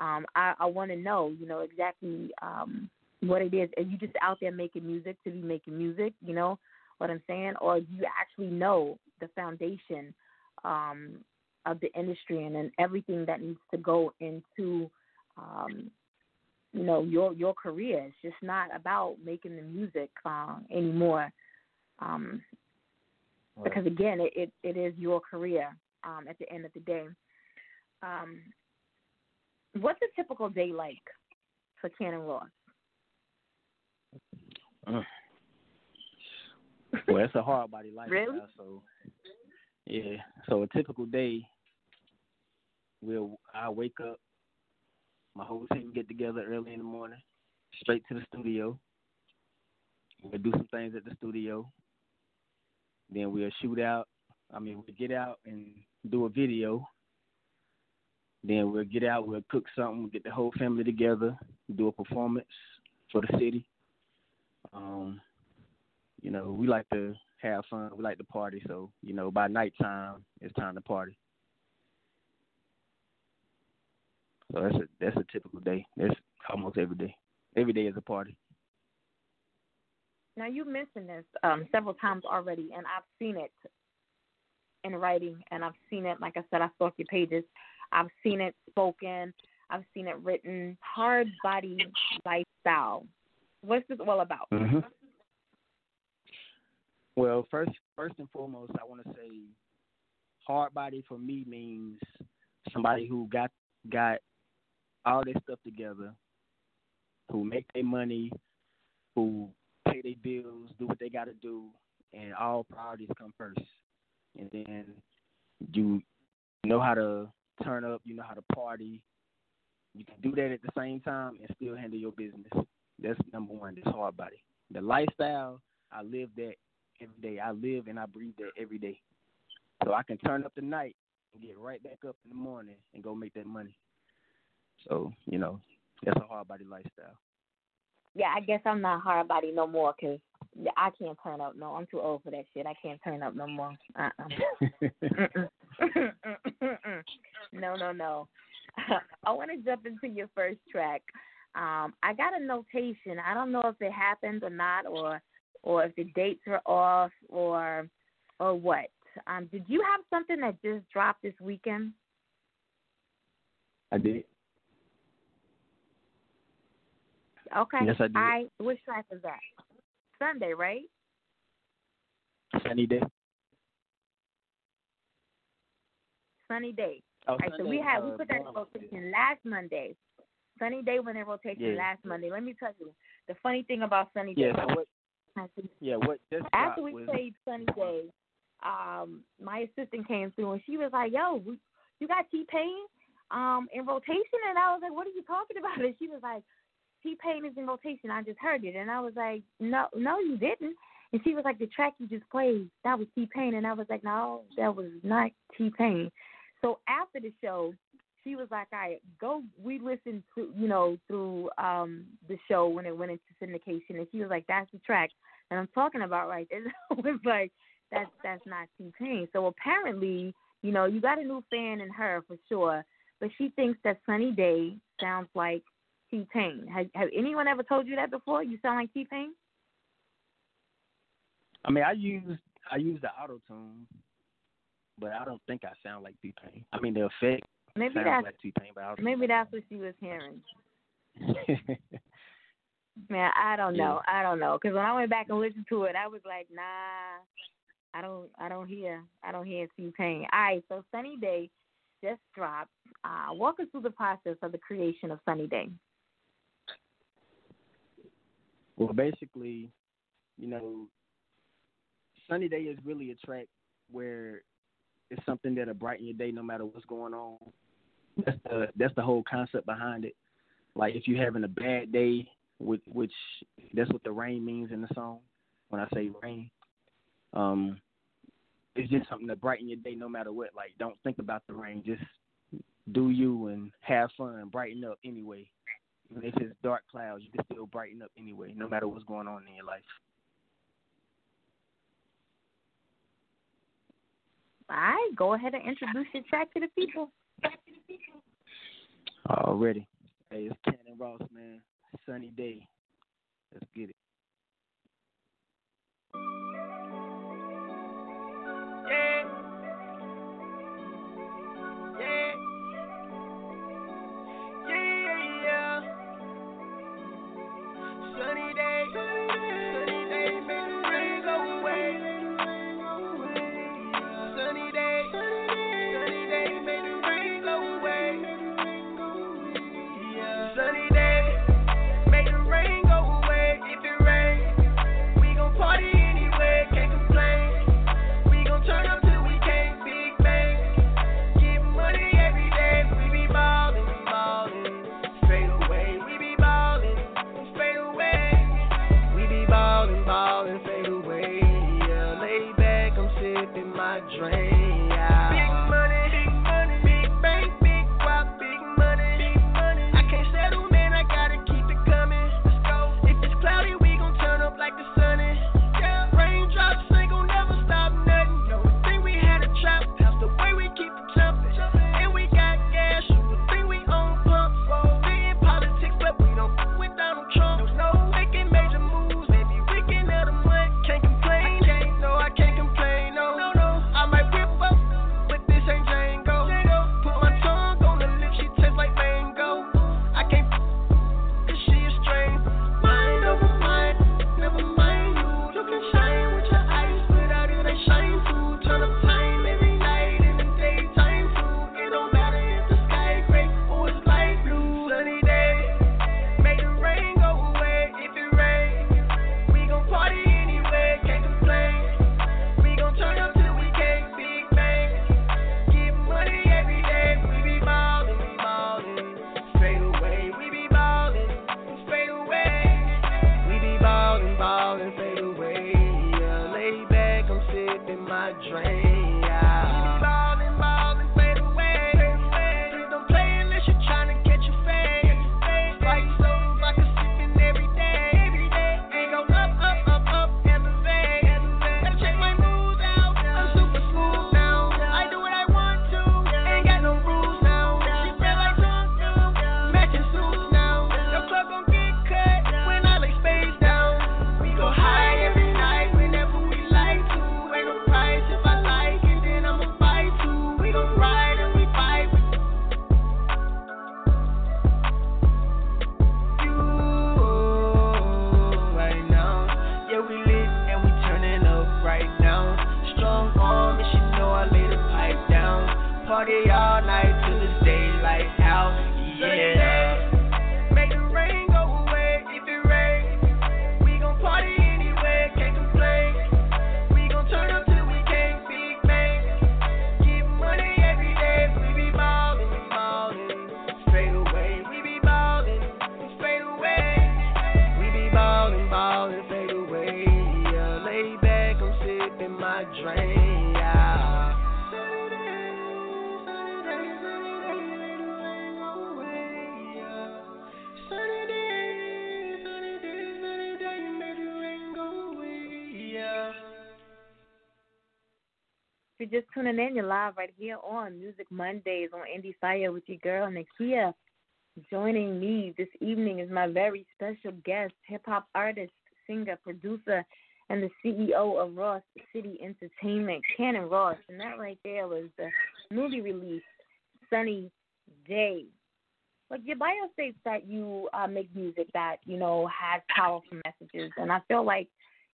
um, 0.04 0.26
I, 0.34 0.54
I 0.60 0.66
want 0.66 0.90
to 0.90 0.96
know, 0.96 1.32
you 1.38 1.46
know, 1.46 1.60
exactly 1.60 2.30
um, 2.42 2.90
what 3.20 3.40
it 3.40 3.54
is. 3.54 3.70
Are 3.78 3.82
you 3.82 3.96
just 3.96 4.12
out 4.22 4.38
there 4.40 4.52
making 4.52 4.86
music 4.86 5.16
to 5.24 5.30
be 5.30 5.40
making 5.40 5.78
music? 5.78 6.12
You 6.20 6.34
know 6.34 6.58
what 6.98 7.10
I'm 7.10 7.22
saying? 7.26 7.54
Or 7.60 7.78
you 7.78 8.04
actually 8.18 8.48
know 8.48 8.98
the 9.20 9.28
foundation 9.28 10.14
um, 10.64 11.18
of 11.64 11.80
the 11.80 11.92
industry 11.98 12.44
and 12.44 12.54
then 12.54 12.70
everything 12.78 13.24
that 13.26 13.40
needs 13.40 13.58
to 13.72 13.78
go 13.78 14.12
into, 14.20 14.90
um, 15.36 15.90
you 16.72 16.82
know, 16.82 17.02
your 17.02 17.32
your 17.34 17.54
career? 17.54 18.04
It's 18.06 18.16
just 18.22 18.42
not 18.42 18.74
about 18.74 19.16
making 19.24 19.56
the 19.56 19.62
music 19.62 20.10
uh, 20.24 20.56
anymore. 20.70 21.30
Um, 21.98 22.42
right. 23.56 23.64
Because 23.64 23.86
again, 23.86 24.20
it, 24.20 24.32
it, 24.36 24.52
it 24.62 24.76
is 24.76 24.94
your 24.98 25.20
career 25.20 25.74
um, 26.04 26.26
at 26.28 26.38
the 26.38 26.50
end 26.52 26.64
of 26.64 26.72
the 26.74 26.80
day. 26.80 27.06
Um, 28.02 28.40
what's 29.80 30.00
a 30.02 30.20
typical 30.20 30.48
day 30.48 30.72
like 30.72 31.02
for 31.80 31.90
Cannon 31.90 32.20
Ross? 32.20 32.44
Uh, 34.86 35.00
well, 37.08 37.24
it's 37.24 37.34
a 37.34 37.42
hard 37.42 37.70
body 37.70 37.90
lifestyle. 37.94 38.18
really? 38.18 38.40
So, 38.56 38.82
yeah. 39.86 40.16
So 40.48 40.62
a 40.62 40.66
typical 40.68 41.06
day, 41.06 41.42
we'll 43.02 43.38
I 43.54 43.70
wake 43.70 43.98
up, 44.00 44.18
my 45.34 45.44
whole 45.44 45.66
team 45.72 45.92
get 45.94 46.08
together 46.08 46.44
early 46.48 46.72
in 46.72 46.78
the 46.78 46.84
morning, 46.84 47.20
straight 47.80 48.02
to 48.08 48.14
the 48.14 48.24
studio. 48.32 48.78
We'll 50.22 50.40
do 50.40 50.52
some 50.52 50.68
things 50.70 50.94
at 50.96 51.04
the 51.04 51.14
studio. 51.18 51.70
Then 53.10 53.32
we'll 53.32 53.50
shoot 53.62 53.80
out. 53.80 54.08
I 54.52 54.58
mean, 54.58 54.76
we'll 54.76 54.96
get 54.96 55.16
out 55.16 55.38
and 55.44 55.66
do 56.10 56.24
a 56.24 56.28
video. 56.28 56.86
Then 58.42 58.72
we'll 58.72 58.84
get 58.84 59.04
out, 59.04 59.26
we'll 59.26 59.42
cook 59.50 59.64
something, 59.76 60.02
we'll 60.02 60.10
get 60.10 60.22
the 60.22 60.30
whole 60.30 60.52
family 60.56 60.84
together, 60.84 61.36
do 61.74 61.88
a 61.88 61.92
performance 61.92 62.46
for 63.10 63.20
the 63.20 63.38
city. 63.38 63.66
Um, 64.72 65.20
you 66.26 66.32
know, 66.32 66.50
we 66.50 66.66
like 66.66 66.88
to 66.88 67.14
have 67.40 67.62
fun, 67.70 67.88
we 67.96 68.02
like 68.02 68.18
to 68.18 68.24
party, 68.24 68.60
so, 68.66 68.90
you 69.00 69.14
know, 69.14 69.30
by 69.30 69.46
nighttime 69.46 70.24
it's 70.40 70.52
time 70.54 70.74
to 70.74 70.80
party. 70.80 71.16
So 74.52 74.60
that's 74.60 74.74
a 74.74 74.88
that's 75.00 75.16
a 75.16 75.24
typical 75.32 75.60
day. 75.60 75.86
That's 75.96 76.14
almost 76.50 76.78
every 76.78 76.96
day. 76.96 77.14
Every 77.56 77.72
day 77.72 77.82
is 77.82 77.94
a 77.96 78.00
party. 78.00 78.36
Now 80.36 80.46
you 80.46 80.64
mentioned 80.64 81.08
this 81.08 81.24
um, 81.44 81.66
several 81.70 81.94
times 81.94 82.24
already, 82.24 82.70
and 82.76 82.84
I've 82.86 83.04
seen 83.20 83.36
it 83.36 83.52
in 84.82 84.96
writing, 84.96 85.36
and 85.52 85.64
I've 85.64 85.74
seen 85.88 86.06
it. 86.06 86.20
Like 86.20 86.36
I 86.36 86.42
said, 86.50 86.60
I 86.60 86.68
stalk 86.74 86.94
your 86.96 87.06
pages. 87.06 87.44
I've 87.92 88.10
seen 88.24 88.40
it 88.40 88.54
spoken. 88.68 89.32
I've 89.70 89.84
seen 89.94 90.08
it 90.08 90.18
written. 90.24 90.76
Hard 90.80 91.28
body 91.44 91.78
lifestyle. 92.24 93.06
What's 93.60 93.86
this 93.88 93.98
all 94.04 94.20
about? 94.22 94.48
Mm-hmm. 94.52 94.80
Well, 97.16 97.46
first, 97.50 97.72
first 97.96 98.14
and 98.18 98.28
foremost, 98.30 98.72
I 98.78 98.84
want 98.84 99.02
to 99.02 99.10
say, 99.14 99.40
hard 100.46 100.74
body 100.74 101.02
for 101.08 101.18
me 101.18 101.44
means 101.48 101.98
somebody 102.72 103.06
who 103.06 103.26
got 103.32 103.50
got 103.90 104.18
all 105.06 105.22
their 105.24 105.34
stuff 105.42 105.58
together, 105.64 106.12
who 107.30 107.44
make 107.44 107.64
their 107.72 107.84
money, 107.84 108.30
who 109.14 109.48
pay 109.88 110.02
their 110.02 110.14
bills, 110.22 110.68
do 110.78 110.86
what 110.86 110.98
they 110.98 111.08
got 111.08 111.24
to 111.24 111.34
do, 111.40 111.68
and 112.12 112.34
all 112.34 112.64
priorities 112.64 113.08
come 113.18 113.32
first. 113.38 113.60
And 114.38 114.50
then 114.52 114.84
you 115.72 116.02
know 116.64 116.80
how 116.80 116.94
to 116.94 117.28
turn 117.64 117.84
up, 117.84 118.02
you 118.04 118.14
know 118.14 118.24
how 118.26 118.34
to 118.34 118.42
party. 118.54 119.00
You 119.94 120.04
can 120.04 120.16
do 120.20 120.32
that 120.32 120.52
at 120.52 120.60
the 120.60 120.68
same 120.78 121.00
time 121.00 121.38
and 121.40 121.48
still 121.56 121.76
handle 121.76 121.98
your 121.98 122.12
business. 122.12 122.52
That's 123.02 123.18
number 123.32 123.54
one. 123.54 123.74
This 123.74 123.84
hard 123.86 124.16
body. 124.16 124.42
The 124.70 124.82
lifestyle, 124.82 125.62
I 125.90 126.02
live 126.02 126.28
that 126.36 126.54
every 127.00 127.20
day. 127.20 127.38
I 127.40 127.52
live 127.52 127.88
and 127.88 127.98
I 127.98 128.06
breathe 128.06 128.34
that 128.38 128.50
every 128.60 128.78
day. 128.78 129.00
So 129.84 129.92
I 129.92 130.02
can 130.02 130.18
turn 130.18 130.44
up 130.44 130.52
the 130.54 130.62
night 130.62 130.96
and 131.34 131.42
get 131.42 131.58
right 131.58 131.82
back 131.82 131.98
up 132.08 132.16
in 132.24 132.30
the 132.30 132.36
morning 132.36 132.76
and 132.94 133.02
go 133.02 133.14
make 133.14 133.34
that 133.34 133.46
money. 133.46 133.76
So 134.88 135.12
you 135.26 135.38
know, 135.38 135.60
that's 136.04 136.20
a 136.20 136.26
hard 136.26 136.48
body 136.48 136.64
lifestyle. 136.64 137.16
Yeah, 138.14 138.32
I 138.34 138.40
guess 138.40 138.60
I'm 138.64 138.80
not 138.80 139.02
hard 139.02 139.28
body 139.28 139.52
no 139.52 139.66
more 139.66 139.94
because 139.98 140.18
I 140.76 140.90
can't 140.98 141.18
turn 141.22 141.40
up. 141.40 141.54
No, 141.56 141.74
I'm 141.74 141.86
too 141.90 142.00
old 142.00 142.22
for 142.22 142.30
that 142.30 142.44
shit. 142.54 142.66
I 142.66 142.74
can't 142.82 143.00
turn 143.04 143.22
up 143.22 143.34
no 143.34 143.46
more. 143.46 143.76
Uh-uh. 143.98 144.28
no, 147.52 147.74
no, 147.76 147.92
no. 147.92 148.28
I 149.24 149.32
want 149.32 149.50
to 149.50 149.58
jump 149.58 149.86
into 149.86 150.08
your 150.08 150.28
first 150.34 150.60
track. 150.70 151.02
Um, 151.54 151.94
I 152.02 152.12
got 152.16 152.38
a 152.38 152.44
notation. 152.44 153.18
I 153.24 153.34
don't 153.34 153.52
know 153.52 153.62
if 153.64 153.76
it 153.80 153.92
happened 153.92 154.42
or 154.42 154.50
not, 154.50 154.86
or 154.86 155.20
or 155.66 155.82
if 155.82 155.94
the 155.96 156.04
dates 156.14 156.42
are 156.46 156.62
off, 156.64 157.10
or 157.28 157.88
or 158.38 158.54
what. 158.54 158.86
Um, 159.26 159.48
did 159.50 159.64
you 159.66 159.82
have 159.82 160.00
something 160.08 160.40
that 160.40 160.62
just 160.62 160.88
dropped 160.90 161.22
this 161.22 161.34
weekend? 161.40 161.92
I 163.90 163.98
did. 163.98 164.24
Okay. 167.56 167.78
Yes, 167.84 167.96
I 167.98 168.06
did. 168.06 168.16
I 168.16 168.44
which 168.58 168.78
track 168.84 169.06
was 169.10 169.20
that? 169.22 169.40
Sunday, 170.20 170.52
right? 170.54 170.82
Sunny 172.62 172.86
day. 172.86 173.02
Sunny 176.48 176.72
day. 176.72 177.02
Oh, 177.26 177.32
All 177.32 177.38
right, 177.38 177.50
Sunday, 177.50 177.64
so 177.64 177.70
we 177.70 177.78
had 177.78 177.98
uh, 177.98 178.06
we 178.06 178.10
put 178.12 178.28
that 178.28 178.36
in 178.36 178.54
rotation 178.54 179.10
last 179.10 179.40
Monday. 179.44 179.96
Sunny 180.60 180.82
day 180.82 181.00
went 181.00 181.18
in 181.18 181.26
rotation 181.26 181.72
Yeah. 181.72 181.78
last 181.78 182.04
Monday. 182.04 182.30
Let 182.30 182.44
me 182.44 182.54
tell 182.54 182.72
you, 182.78 182.94
the 183.26 183.34
funny 183.42 183.64
thing 183.64 183.82
about 183.82 184.12
Sunny 184.14 184.34
Yeah. 184.36 184.52
day. 184.52 184.62
Yeah. 185.80 185.96
What? 185.96 186.18
Just 186.32 186.46
After 186.52 186.82
we 186.82 186.94
was, 186.94 187.04
played 187.06 187.34
Sunny 187.44 187.66
Day, 187.76 188.02
um, 188.64 189.20
my 189.42 189.68
assistant 189.70 190.08
came 190.08 190.30
through 190.32 190.52
and 190.52 190.62
she 190.66 190.76
was 190.76 190.90
like, 190.92 191.12
"Yo, 191.12 191.42
we, 191.46 191.58
you 192.00 192.08
got 192.08 192.30
T 192.30 192.44
Pain 192.48 192.84
um 193.30 193.68
in 193.72 193.86
rotation?" 193.86 194.40
And 194.48 194.58
I 194.58 194.72
was 194.72 194.80
like, 194.82 194.92
"What 194.92 195.06
are 195.06 195.10
you 195.10 195.22
talking 195.22 195.56
about?" 195.58 195.84
And 195.84 195.94
she 195.98 196.08
was 196.08 196.20
like, 196.22 196.42
"T 197.02 197.16
Pain 197.22 197.44
is 197.44 197.52
in 197.56 197.66
rotation. 197.66 198.10
I 198.10 198.22
just 198.22 198.38
heard 198.38 198.64
it." 198.64 198.76
And 198.76 198.90
I 198.90 199.00
was 199.00 199.14
like, 199.16 199.42
"No, 199.60 199.86
no, 199.96 200.18
you 200.18 200.36
didn't." 200.36 200.76
And 201.12 201.20
she 201.24 201.34
was 201.34 201.44
like, 201.44 201.58
"The 201.58 201.66
track 201.68 201.94
you 201.98 202.06
just 202.06 202.28
played, 202.30 202.68
that 202.84 202.98
was 202.98 203.08
T 203.14 203.28
Pain." 203.32 203.54
And 203.54 203.66
I 203.66 203.72
was 203.72 203.86
like, 203.88 204.04
"No, 204.04 204.42
that 204.56 204.74
was 204.74 204.90
not 205.02 205.30
T 205.56 205.70
Pain." 205.76 206.10
So 206.62 206.78
after 206.88 207.20
the 207.20 207.32
show, 207.42 207.74
she 208.26 208.34
was 208.34 208.48
like, 208.50 208.66
"I 208.72 208.76
right, 208.76 209.02
go." 209.20 209.42
We 209.62 209.78
listened 209.78 210.24
to 210.34 210.48
you 210.56 210.68
know 210.68 210.98
through 211.06 211.50
um 211.58 212.04
the 212.28 212.36
show 212.48 212.66
when 212.68 212.86
it 212.86 212.96
went 212.96 213.12
into 213.12 213.22
syndication, 213.40 213.98
and 213.98 214.06
she 214.10 214.20
was 214.20 214.30
like, 214.30 214.46
"That's 214.48 214.70
the 214.72 214.78
track." 214.78 215.10
that 215.50 215.56
I'm 215.58 215.68
talking 215.74 216.02
about 216.02 216.28
right 216.28 216.48
there. 216.50 216.72
I 216.90 216.94
was 216.94 217.20
like, 217.24 217.52
that's 217.92 218.10
that's 218.22 218.42
not 218.46 218.68
T 218.78 218.92
Pain. 218.98 219.28
So 219.32 219.46
apparently, 219.46 220.34
you 220.62 220.72
know, 220.72 220.86
you 220.86 221.00
got 221.00 221.20
a 221.20 221.24
new 221.24 221.42
fan 221.50 221.80
in 221.80 221.88
her 221.90 222.24
for 222.26 222.36
sure, 222.48 222.84
but 223.20 223.30
she 223.38 223.50
thinks 223.50 223.78
that 223.84 224.00
Sunny 224.06 224.32
Day 224.32 224.76
sounds 225.00 225.28
like 225.34 225.62
T 226.10 226.26
Pain. 226.32 226.66
Has 226.74 226.86
have 226.94 227.08
anyone 227.16 227.46
ever 227.48 227.62
told 227.62 227.86
you 227.86 227.96
that 227.96 228.10
before? 228.10 228.42
You 228.42 228.58
sound 228.62 228.78
like 228.78 228.92
T 228.92 229.06
Pain? 229.08 229.32
I 231.64 231.70
mean, 231.70 231.84
I 231.84 231.92
use 231.92 232.38
I 232.70 232.76
use 232.76 233.00
the 233.00 233.08
auto 233.22 233.40
tune, 233.46 233.86
but 234.98 235.12
I 235.12 235.24
don't 235.24 235.42
think 235.46 235.62
I 235.64 235.72
sound 235.86 236.02
like 236.02 236.14
T 236.20 236.34
Pain. 236.42 236.64
I 236.72 236.80
mean, 236.80 236.94
the 236.94 237.06
effect 237.06 237.46
Maybe 237.76 237.94
sounds 237.94 238.06
that's 238.06 238.24
like 238.24 238.38
T 238.40 238.52
Pain, 238.58 238.72
but 238.74 239.02
maybe 239.02 239.26
that's 239.26 239.52
what 239.52 239.62
she 239.68 239.76
was 239.76 239.94
hearing. 240.00 240.40
Man, 243.10 243.30
I 243.36 243.56
don't 243.56 243.74
Yeah. 243.74 243.84
know. 243.84 244.00
I 244.08 244.22
don't 244.22 244.40
know. 244.40 244.58
Because 244.60 244.74
when 244.74 244.84
I 244.84 244.94
went 244.94 245.10
back 245.10 245.26
and 245.28 245.38
listened 245.38 245.66
to 245.68 245.84
it, 245.84 245.94
I 245.96 246.06
was 246.08 246.22
like, 246.24 246.46
nah, 246.50 246.62
I 247.92 248.00
don't, 248.00 248.30
I 248.38 248.48
don't 248.48 248.66
hear, 248.66 249.04
I 249.22 249.32
don't 249.32 249.46
hear 249.46 249.66
T 249.76 249.92
Pain. 249.96 250.26
All 250.32 250.40
right, 250.40 250.64
so 250.68 250.82
Sunny 250.90 251.16
Day 251.20 251.50
just 252.02 252.20
dropped. 252.34 252.70
Uh, 253.04 253.32
walk 253.34 253.60
us 253.60 253.66
through 253.70 253.82
the 253.82 253.90
process 253.90 254.36
of 254.42 254.52
the 254.52 254.58
creation 254.58 255.10
of 255.10 255.18
Sunny 255.26 255.46
Day. 255.46 255.68
well, 258.76 258.92
basically, 258.92 259.70
you 260.38 260.48
know, 260.48 260.88
Sunny 262.28 262.48
Day 262.48 262.62
is 262.62 262.78
really 262.84 263.10
a 263.10 263.26
track 263.26 263.46
where 263.90 264.42
it's 265.10 265.24
something 265.24 265.54
that'll 265.54 265.74
brighten 265.74 266.06
your 266.06 266.14
day 266.14 266.30
no 266.30 266.42
matter 266.42 266.64
what's 266.64 266.84
going 266.86 267.14
on. 267.14 267.38
That's 268.24 268.38
the 268.44 268.68
that's 268.76 268.94
the 268.94 269.02
whole 269.02 269.24
concept 269.28 269.66
behind 269.66 270.04
it. 270.04 270.14
Like 270.74 270.94
if 270.94 271.06
you're 271.06 271.22
having 271.22 271.44
a 271.44 271.48
bad 271.48 271.92
day, 271.92 272.28
which, 272.58 272.82
which 272.86 273.12
that's 273.74 273.90
what 273.90 274.02
the 274.04 274.12
rain 274.12 274.44
means 274.44 274.72
in 274.72 274.80
the 274.80 274.88
song. 274.94 275.18
When 275.68 275.80
I 275.80 275.88
say 275.92 276.10
rain, 276.22 276.48
um, 277.32 277.78
it's 278.76 278.90
just 278.90 279.08
something 279.08 279.26
to 279.28 279.36
brighten 279.36 279.68
your 279.68 279.78
day 279.78 279.94
no 279.94 280.08
matter 280.08 280.32
what. 280.32 280.50
Like 280.56 280.72
don't 280.78 280.96
think 281.02 281.18
about 281.18 281.42
the 281.46 281.54
rain, 281.54 281.82
just 281.84 282.02
do 282.92 283.10
you 283.10 283.48
and 283.48 283.72
have 283.80 284.10
fun, 284.16 284.48
brighten 284.50 284.84
up 284.84 284.98
anyway. 285.04 285.48
Even 286.10 286.28
if 286.28 286.36
it's 286.36 286.54
dark 286.62 286.82
clouds, 286.90 287.24
you 287.24 287.30
can 287.32 287.44
still 287.52 287.66
brighten 287.66 288.00
up 288.00 288.12
anyway, 288.16 288.54
no 288.56 288.68
matter 288.68 288.86
what's 288.86 289.04
going 289.04 289.26
on 289.26 289.42
in 289.48 289.56
your 289.56 289.64
life. 289.64 289.80
All 294.70 294.76
right, 294.76 295.10
go 295.16 295.34
ahead 295.34 295.54
and 295.54 295.62
introduce 295.66 296.06
your 296.12 296.22
track 296.28 296.52
to 296.54 296.60
the 296.60 296.68
people. 296.76 297.10
Already. 299.28 299.86
Hey, 300.30 300.48
it's 300.50 300.56
Cannon 300.64 300.98
Ross, 300.98 301.20
man. 301.32 301.60
Sunny 302.06 302.28
day. 302.36 302.66
Let's 303.52 303.66
get 303.74 303.90
it. 303.90 303.96
Yeah. 308.88 309.45
If 518.98 519.12
you're 519.12 519.20
just 519.20 519.32
tuning 519.34 519.58
in, 519.58 519.76
you're 519.76 519.84
live 519.84 520.16
right 520.16 520.32
here 520.38 520.56
on 520.64 520.98
Music 520.98 521.26
Mondays 521.30 521.90
on 521.92 522.00
Indie 522.00 522.34
Fire 522.40 522.72
with 522.72 522.84
your 522.86 522.96
girl 522.98 523.28
Nakia. 523.28 523.92
Joining 524.70 525.20
me 525.20 525.52
this 525.58 525.68
evening 525.82 526.20
is 526.20 526.30
my 526.30 526.46
very 526.46 526.86
special 526.94 527.32
guest, 527.44 527.74
hip 527.86 528.00
hop 528.06 528.26
artist, 528.34 528.72
singer, 529.06 529.38
producer, 529.44 530.02
and 530.48 530.62
the 530.62 530.70
CEO 530.82 531.38
of 531.38 531.54
Ross 531.54 531.82
City 532.10 532.38
Entertainment, 532.42 533.22
Cannon 533.36 533.68
Ross. 533.68 533.98
And 534.08 534.18
that 534.18 534.38
right 534.38 534.58
there 534.64 534.88
was 534.88 535.10
the 535.18 535.28
movie 535.70 536.00
release, 536.00 536.42
Sunny 537.10 537.50
Day. 538.08 538.46
Like 539.30 539.42
your 539.44 539.56
bio 539.56 539.74
states 539.92 540.16
that 540.24 540.48
you 540.48 540.88
uh, 540.94 541.06
make 541.06 541.28
music 541.36 541.66
that 541.74 541.96
you 542.06 542.16
know 542.16 542.46
has 542.46 542.80
powerful 542.96 543.42
messages, 543.44 543.92
and 543.98 544.10
I 544.10 544.20
feel 544.26 544.42
like 544.42 544.68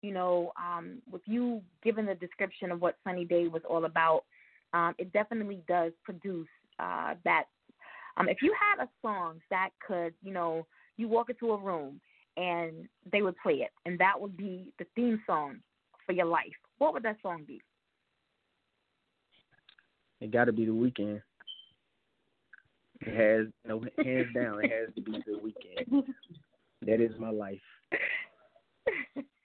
you 0.01 0.13
know, 0.13 0.51
um, 0.57 1.01
with 1.11 1.21
you 1.25 1.61
giving 1.83 2.05
the 2.05 2.15
description 2.15 2.71
of 2.71 2.81
what 2.81 2.97
Sunny 3.03 3.25
Day 3.25 3.47
was 3.47 3.61
all 3.69 3.85
about, 3.85 4.23
um, 4.73 4.95
it 4.97 5.11
definitely 5.13 5.61
does 5.67 5.91
produce 6.03 6.47
uh, 6.79 7.15
that. 7.23 7.45
Um, 8.17 8.27
if 8.27 8.37
you 8.41 8.53
had 8.59 8.83
a 8.83 8.89
song 9.01 9.39
that 9.49 9.69
could, 9.85 10.13
you 10.21 10.33
know, 10.33 10.65
you 10.97 11.07
walk 11.07 11.29
into 11.29 11.51
a 11.51 11.57
room 11.57 12.01
and 12.37 12.87
they 13.11 13.21
would 13.21 13.35
play 13.41 13.55
it, 13.55 13.71
and 13.85 13.97
that 13.99 14.19
would 14.19 14.35
be 14.35 14.73
the 14.77 14.85
theme 14.95 15.21
song 15.25 15.59
for 16.05 16.11
your 16.11 16.25
life, 16.25 16.47
what 16.79 16.93
would 16.93 17.03
that 17.03 17.17
song 17.21 17.43
be? 17.47 17.61
It 20.21 20.31
got 20.31 20.45
to 20.45 20.51
be 20.51 20.65
the 20.65 20.73
weekend. 20.73 21.21
It 23.01 23.15
has 23.15 23.47
no 23.65 23.81
hands 24.03 24.27
down. 24.35 24.63
It 24.63 24.71
has 24.71 24.93
to 24.95 25.01
be 25.01 25.23
the 25.25 25.37
weekend. 25.37 26.03
That 26.85 27.01
is 27.01 27.11
my 27.19 27.29
life. 27.29 27.59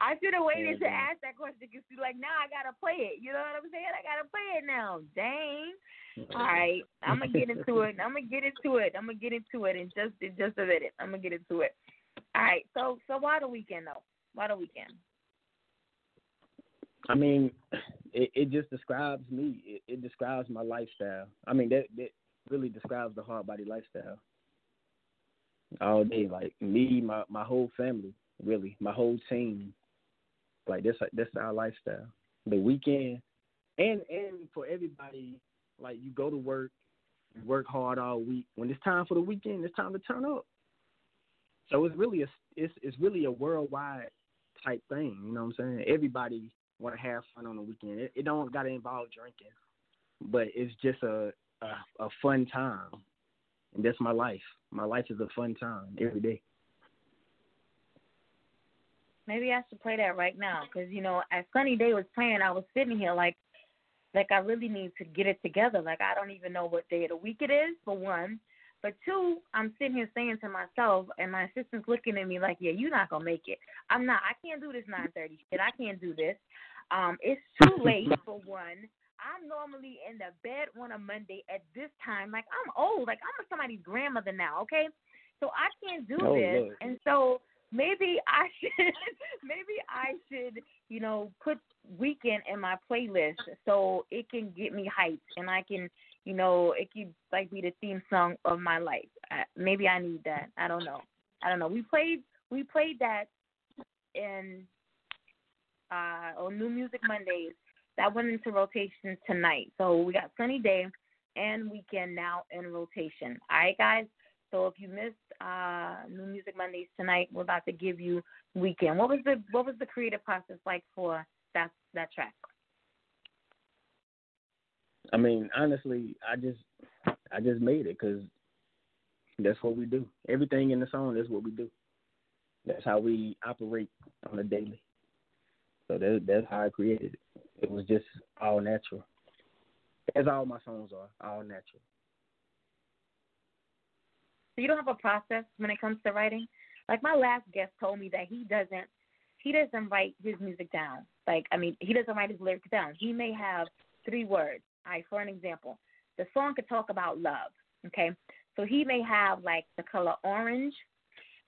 I 0.00 0.16
should 0.20 0.34
have 0.34 0.44
waited 0.44 0.80
to 0.80 0.86
ask 0.86 1.20
that 1.22 1.36
question 1.36 1.56
because 1.60 1.82
you're 1.88 2.00
like, 2.00 2.16
now 2.20 2.36
I 2.36 2.48
gotta 2.52 2.76
play 2.76 3.14
it. 3.14 3.22
You 3.22 3.32
know 3.32 3.40
what 3.40 3.56
I'm 3.56 3.70
saying? 3.72 3.88
I 3.88 4.02
gotta 4.04 4.28
play 4.28 4.58
it 4.58 4.64
now. 4.66 5.00
Dang. 5.16 5.72
All 6.34 6.46
right, 6.46 6.82
I'm 7.02 7.18
gonna 7.18 7.32
get 7.32 7.50
into 7.50 7.80
it. 7.80 7.96
I'm 8.02 8.14
gonna 8.14 8.26
get 8.26 8.44
into 8.44 8.76
it. 8.78 8.94
I'm 8.96 9.06
gonna 9.06 9.18
get 9.18 9.32
into 9.32 9.64
it 9.64 9.76
in 9.76 9.90
just 9.96 10.14
in 10.20 10.36
just 10.38 10.58
a 10.58 10.66
minute. 10.66 10.92
I'm 11.00 11.10
gonna 11.10 11.22
get 11.22 11.32
into 11.32 11.62
it. 11.62 11.74
All 12.34 12.42
right. 12.42 12.66
So 12.74 12.98
so 13.06 13.18
why 13.18 13.40
the 13.40 13.48
weekend 13.48 13.86
though? 13.86 14.02
Why 14.34 14.48
the 14.48 14.56
weekend? 14.56 14.92
I 17.08 17.14
mean, 17.14 17.50
it, 18.12 18.30
it 18.34 18.50
just 18.50 18.70
describes 18.70 19.24
me. 19.30 19.62
It, 19.66 19.82
it 19.88 20.02
describes 20.02 20.48
my 20.48 20.62
lifestyle. 20.62 21.26
I 21.46 21.52
mean, 21.52 21.68
that 21.70 21.84
that 21.96 22.10
really 22.50 22.68
describes 22.68 23.14
the 23.14 23.22
hard 23.22 23.46
body 23.46 23.64
lifestyle. 23.64 24.18
All 25.80 26.04
day, 26.04 26.28
like 26.30 26.52
me, 26.60 27.00
my 27.00 27.24
my 27.28 27.44
whole 27.44 27.70
family, 27.76 28.12
really, 28.44 28.76
my 28.80 28.92
whole 28.92 29.18
team. 29.28 29.72
Like 30.66 30.82
this, 30.82 30.96
that's 31.12 31.30
our 31.38 31.52
lifestyle. 31.52 32.06
The 32.46 32.56
weekend, 32.56 33.20
and 33.78 34.00
and 34.08 34.48
for 34.52 34.66
everybody, 34.66 35.40
like 35.80 35.98
you 36.02 36.10
go 36.12 36.30
to 36.30 36.36
work, 36.36 36.70
work 37.44 37.66
hard 37.66 37.98
all 37.98 38.20
week. 38.20 38.46
When 38.54 38.70
it's 38.70 38.82
time 38.82 39.04
for 39.06 39.14
the 39.14 39.20
weekend, 39.20 39.64
it's 39.64 39.74
time 39.74 39.92
to 39.92 39.98
turn 39.98 40.24
up. 40.24 40.46
So 41.70 41.84
it's 41.84 41.96
really 41.96 42.22
a 42.22 42.26
it's 42.56 42.72
it's 42.82 42.98
really 42.98 43.24
a 43.24 43.30
worldwide 43.30 44.08
type 44.64 44.82
thing. 44.88 45.18
You 45.24 45.32
know 45.32 45.44
what 45.44 45.54
I'm 45.58 45.78
saying? 45.78 45.84
Everybody 45.88 46.50
want 46.78 46.94
to 46.94 47.00
have 47.00 47.22
fun 47.34 47.46
on 47.46 47.56
the 47.56 47.62
weekend. 47.62 48.00
It, 48.00 48.12
it 48.14 48.24
don't 48.24 48.52
got 48.52 48.64
to 48.64 48.68
involve 48.68 49.08
drinking, 49.12 49.48
but 50.20 50.48
it's 50.54 50.74
just 50.82 51.02
a, 51.02 51.32
a 51.62 52.04
a 52.04 52.08
fun 52.22 52.46
time, 52.46 52.90
and 53.74 53.84
that's 53.84 54.00
my 54.00 54.12
life. 54.12 54.42
My 54.70 54.84
life 54.84 55.06
is 55.10 55.20
a 55.20 55.28
fun 55.34 55.54
time 55.54 55.96
every 56.00 56.20
day. 56.20 56.40
Maybe 59.26 59.52
I 59.52 59.62
should 59.68 59.80
play 59.80 59.96
that 59.96 60.16
right 60.16 60.38
now 60.38 60.62
because 60.66 60.90
you 60.90 61.00
know, 61.00 61.22
as 61.32 61.44
Sunny 61.52 61.76
Day 61.76 61.94
was 61.94 62.04
playing, 62.14 62.40
I 62.42 62.50
was 62.50 62.64
sitting 62.74 62.98
here 62.98 63.14
like, 63.14 63.36
like 64.14 64.30
I 64.30 64.38
really 64.38 64.68
need 64.68 64.92
to 64.98 65.04
get 65.04 65.26
it 65.26 65.40
together. 65.42 65.80
Like 65.80 66.00
I 66.00 66.14
don't 66.14 66.30
even 66.30 66.52
know 66.52 66.66
what 66.66 66.88
day 66.88 67.04
of 67.04 67.10
the 67.10 67.16
week 67.16 67.38
it 67.40 67.50
is 67.50 67.76
for 67.84 67.96
one, 67.96 68.38
but 68.82 68.92
two, 69.02 69.38
I'm 69.54 69.72
sitting 69.78 69.96
here 69.96 70.10
saying 70.14 70.38
to 70.42 70.48
myself, 70.50 71.06
and 71.18 71.32
my 71.32 71.44
assistant's 71.44 71.88
looking 71.88 72.18
at 72.18 72.28
me 72.28 72.38
like, 72.38 72.58
yeah, 72.60 72.72
you're 72.72 72.90
not 72.90 73.08
gonna 73.08 73.24
make 73.24 73.44
it. 73.46 73.58
I'm 73.88 74.04
not. 74.04 74.20
I 74.28 74.34
can't 74.46 74.60
do 74.60 74.72
this 74.72 74.84
9:30 74.86 75.38
shit. 75.50 75.58
I 75.58 75.70
can't 75.82 75.98
do 76.00 76.14
this. 76.14 76.36
Um, 76.90 77.16
it's 77.22 77.40
too 77.62 77.82
late 77.82 78.12
for 78.26 78.40
one. 78.44 78.86
I'm 79.20 79.48
normally 79.48 79.98
in 80.08 80.18
the 80.18 80.30
bed 80.42 80.68
on 80.80 80.92
a 80.92 80.98
Monday 80.98 81.44
at 81.52 81.62
this 81.74 81.90
time. 82.04 82.30
Like 82.30 82.44
I'm 82.50 82.72
old. 82.76 83.06
Like 83.06 83.18
I'm 83.22 83.44
somebody's 83.48 83.80
grandmother 83.82 84.32
now. 84.32 84.62
Okay, 84.62 84.86
so 85.40 85.50
I 85.50 85.68
can't 85.86 86.08
do 86.08 86.16
Oh, 86.22 86.34
this. 86.34 86.60
Lord. 86.60 86.76
And 86.80 86.98
so 87.04 87.40
maybe 87.72 88.18
I 88.28 88.46
should 88.60 88.94
maybe 89.42 89.76
I 89.88 90.14
should, 90.28 90.62
you 90.88 91.00
know, 91.00 91.30
put 91.42 91.58
weekend 91.98 92.42
in 92.52 92.60
my 92.60 92.76
playlist 92.90 93.36
so 93.64 94.06
it 94.10 94.28
can 94.30 94.52
get 94.56 94.72
me 94.72 94.90
hyped 94.90 95.18
and 95.36 95.50
I 95.50 95.62
can, 95.62 95.90
you 96.24 96.34
know, 96.34 96.72
it 96.78 96.90
could 96.92 97.12
like 97.32 97.50
be 97.50 97.60
the 97.60 97.72
theme 97.80 98.02
song 98.08 98.36
of 98.44 98.58
my 98.60 98.78
life. 98.78 99.08
Uh, 99.30 99.42
maybe 99.56 99.86
I 99.88 99.98
need 100.00 100.22
that. 100.24 100.48
I 100.56 100.68
don't 100.68 100.84
know. 100.84 101.00
I 101.42 101.50
don't 101.50 101.58
know. 101.58 101.68
We 101.68 101.82
played 101.82 102.20
we 102.50 102.62
played 102.62 102.98
that 103.00 103.24
in 104.14 104.62
uh 105.90 106.32
on 106.38 106.58
New 106.58 106.70
Music 106.70 107.00
Mondays. 107.06 107.52
That 107.96 108.14
went 108.14 108.28
into 108.28 108.50
rotation 108.50 109.16
tonight. 109.26 109.72
So 109.78 110.02
we 110.02 110.12
got 110.12 110.30
Sunny 110.36 110.58
Day 110.58 110.86
and 111.36 111.70
Weekend 111.70 112.14
now 112.14 112.42
in 112.50 112.72
rotation. 112.72 113.38
All 113.50 113.58
right, 113.58 113.78
guys. 113.78 114.06
So 114.50 114.66
if 114.66 114.74
you 114.76 114.88
missed 114.88 115.14
uh, 115.40 115.96
New 116.08 116.26
Music 116.26 116.56
Mondays 116.56 116.86
tonight, 116.98 117.28
we're 117.32 117.42
about 117.42 117.64
to 117.66 117.72
give 117.72 118.00
you 118.00 118.22
Weekend. 118.54 118.98
What 118.98 119.08
was 119.08 119.18
the 119.24 119.42
what 119.50 119.66
was 119.66 119.74
the 119.78 119.86
creative 119.86 120.24
process 120.24 120.58
like 120.64 120.84
for 120.94 121.26
that 121.54 121.70
that 121.94 122.12
track? 122.12 122.34
I 125.12 125.16
mean, 125.16 125.50
honestly, 125.56 126.16
I 126.28 126.36
just 126.36 126.60
I 127.32 127.40
just 127.40 127.60
made 127.60 127.86
it 127.86 127.98
because 127.98 128.22
that's 129.38 129.60
what 129.62 129.76
we 129.76 129.86
do. 129.86 130.06
Everything 130.28 130.70
in 130.70 130.80
the 130.80 130.86
song 130.90 131.16
is 131.16 131.28
what 131.28 131.42
we 131.42 131.50
do. 131.50 131.68
That's 132.66 132.84
how 132.84 132.98
we 132.98 133.36
operate 133.44 133.90
on 134.30 134.38
a 134.38 134.44
daily. 134.44 134.80
So 135.88 135.98
that, 135.98 136.22
that's 136.26 136.46
how 136.48 136.62
I 136.62 136.68
created 136.70 137.14
it. 137.14 137.20
It 137.60 137.70
was 137.70 137.84
just 137.86 138.04
all 138.40 138.60
natural. 138.60 139.04
As 140.14 140.26
all 140.26 140.44
my 140.44 140.58
songs 140.64 140.90
are, 140.92 141.08
all 141.26 141.42
natural. 141.42 141.80
So 144.54 144.62
you 144.62 144.68
don't 144.68 144.76
have 144.76 144.88
a 144.88 144.94
process 144.94 145.44
when 145.58 145.70
it 145.70 145.80
comes 145.80 145.98
to 146.04 146.12
writing. 146.12 146.46
Like 146.88 147.02
my 147.02 147.14
last 147.14 147.44
guest 147.52 147.72
told 147.80 147.98
me 147.98 148.08
that 148.10 148.26
he 148.28 148.44
doesn't 148.44 148.86
he 149.38 149.52
doesn't 149.52 149.88
write 149.88 150.14
his 150.22 150.34
music 150.40 150.70
down. 150.72 151.06
Like 151.26 151.46
I 151.52 151.56
mean, 151.56 151.76
he 151.80 151.92
doesn't 151.92 152.14
write 152.14 152.30
his 152.30 152.40
lyrics 152.40 152.68
down. 152.70 152.94
He 152.98 153.12
may 153.12 153.32
have 153.32 153.66
three 154.04 154.24
words. 154.24 154.62
All 154.86 154.92
right, 154.92 155.04
for 155.08 155.20
an 155.20 155.28
example, 155.28 155.78
the 156.18 156.26
song 156.34 156.54
could 156.54 156.68
talk 156.68 156.90
about 156.90 157.20
love. 157.20 157.50
Okay, 157.86 158.10
so 158.56 158.64
he 158.64 158.84
may 158.84 159.02
have 159.02 159.42
like 159.42 159.64
the 159.76 159.82
color 159.82 160.14
orange, 160.22 160.74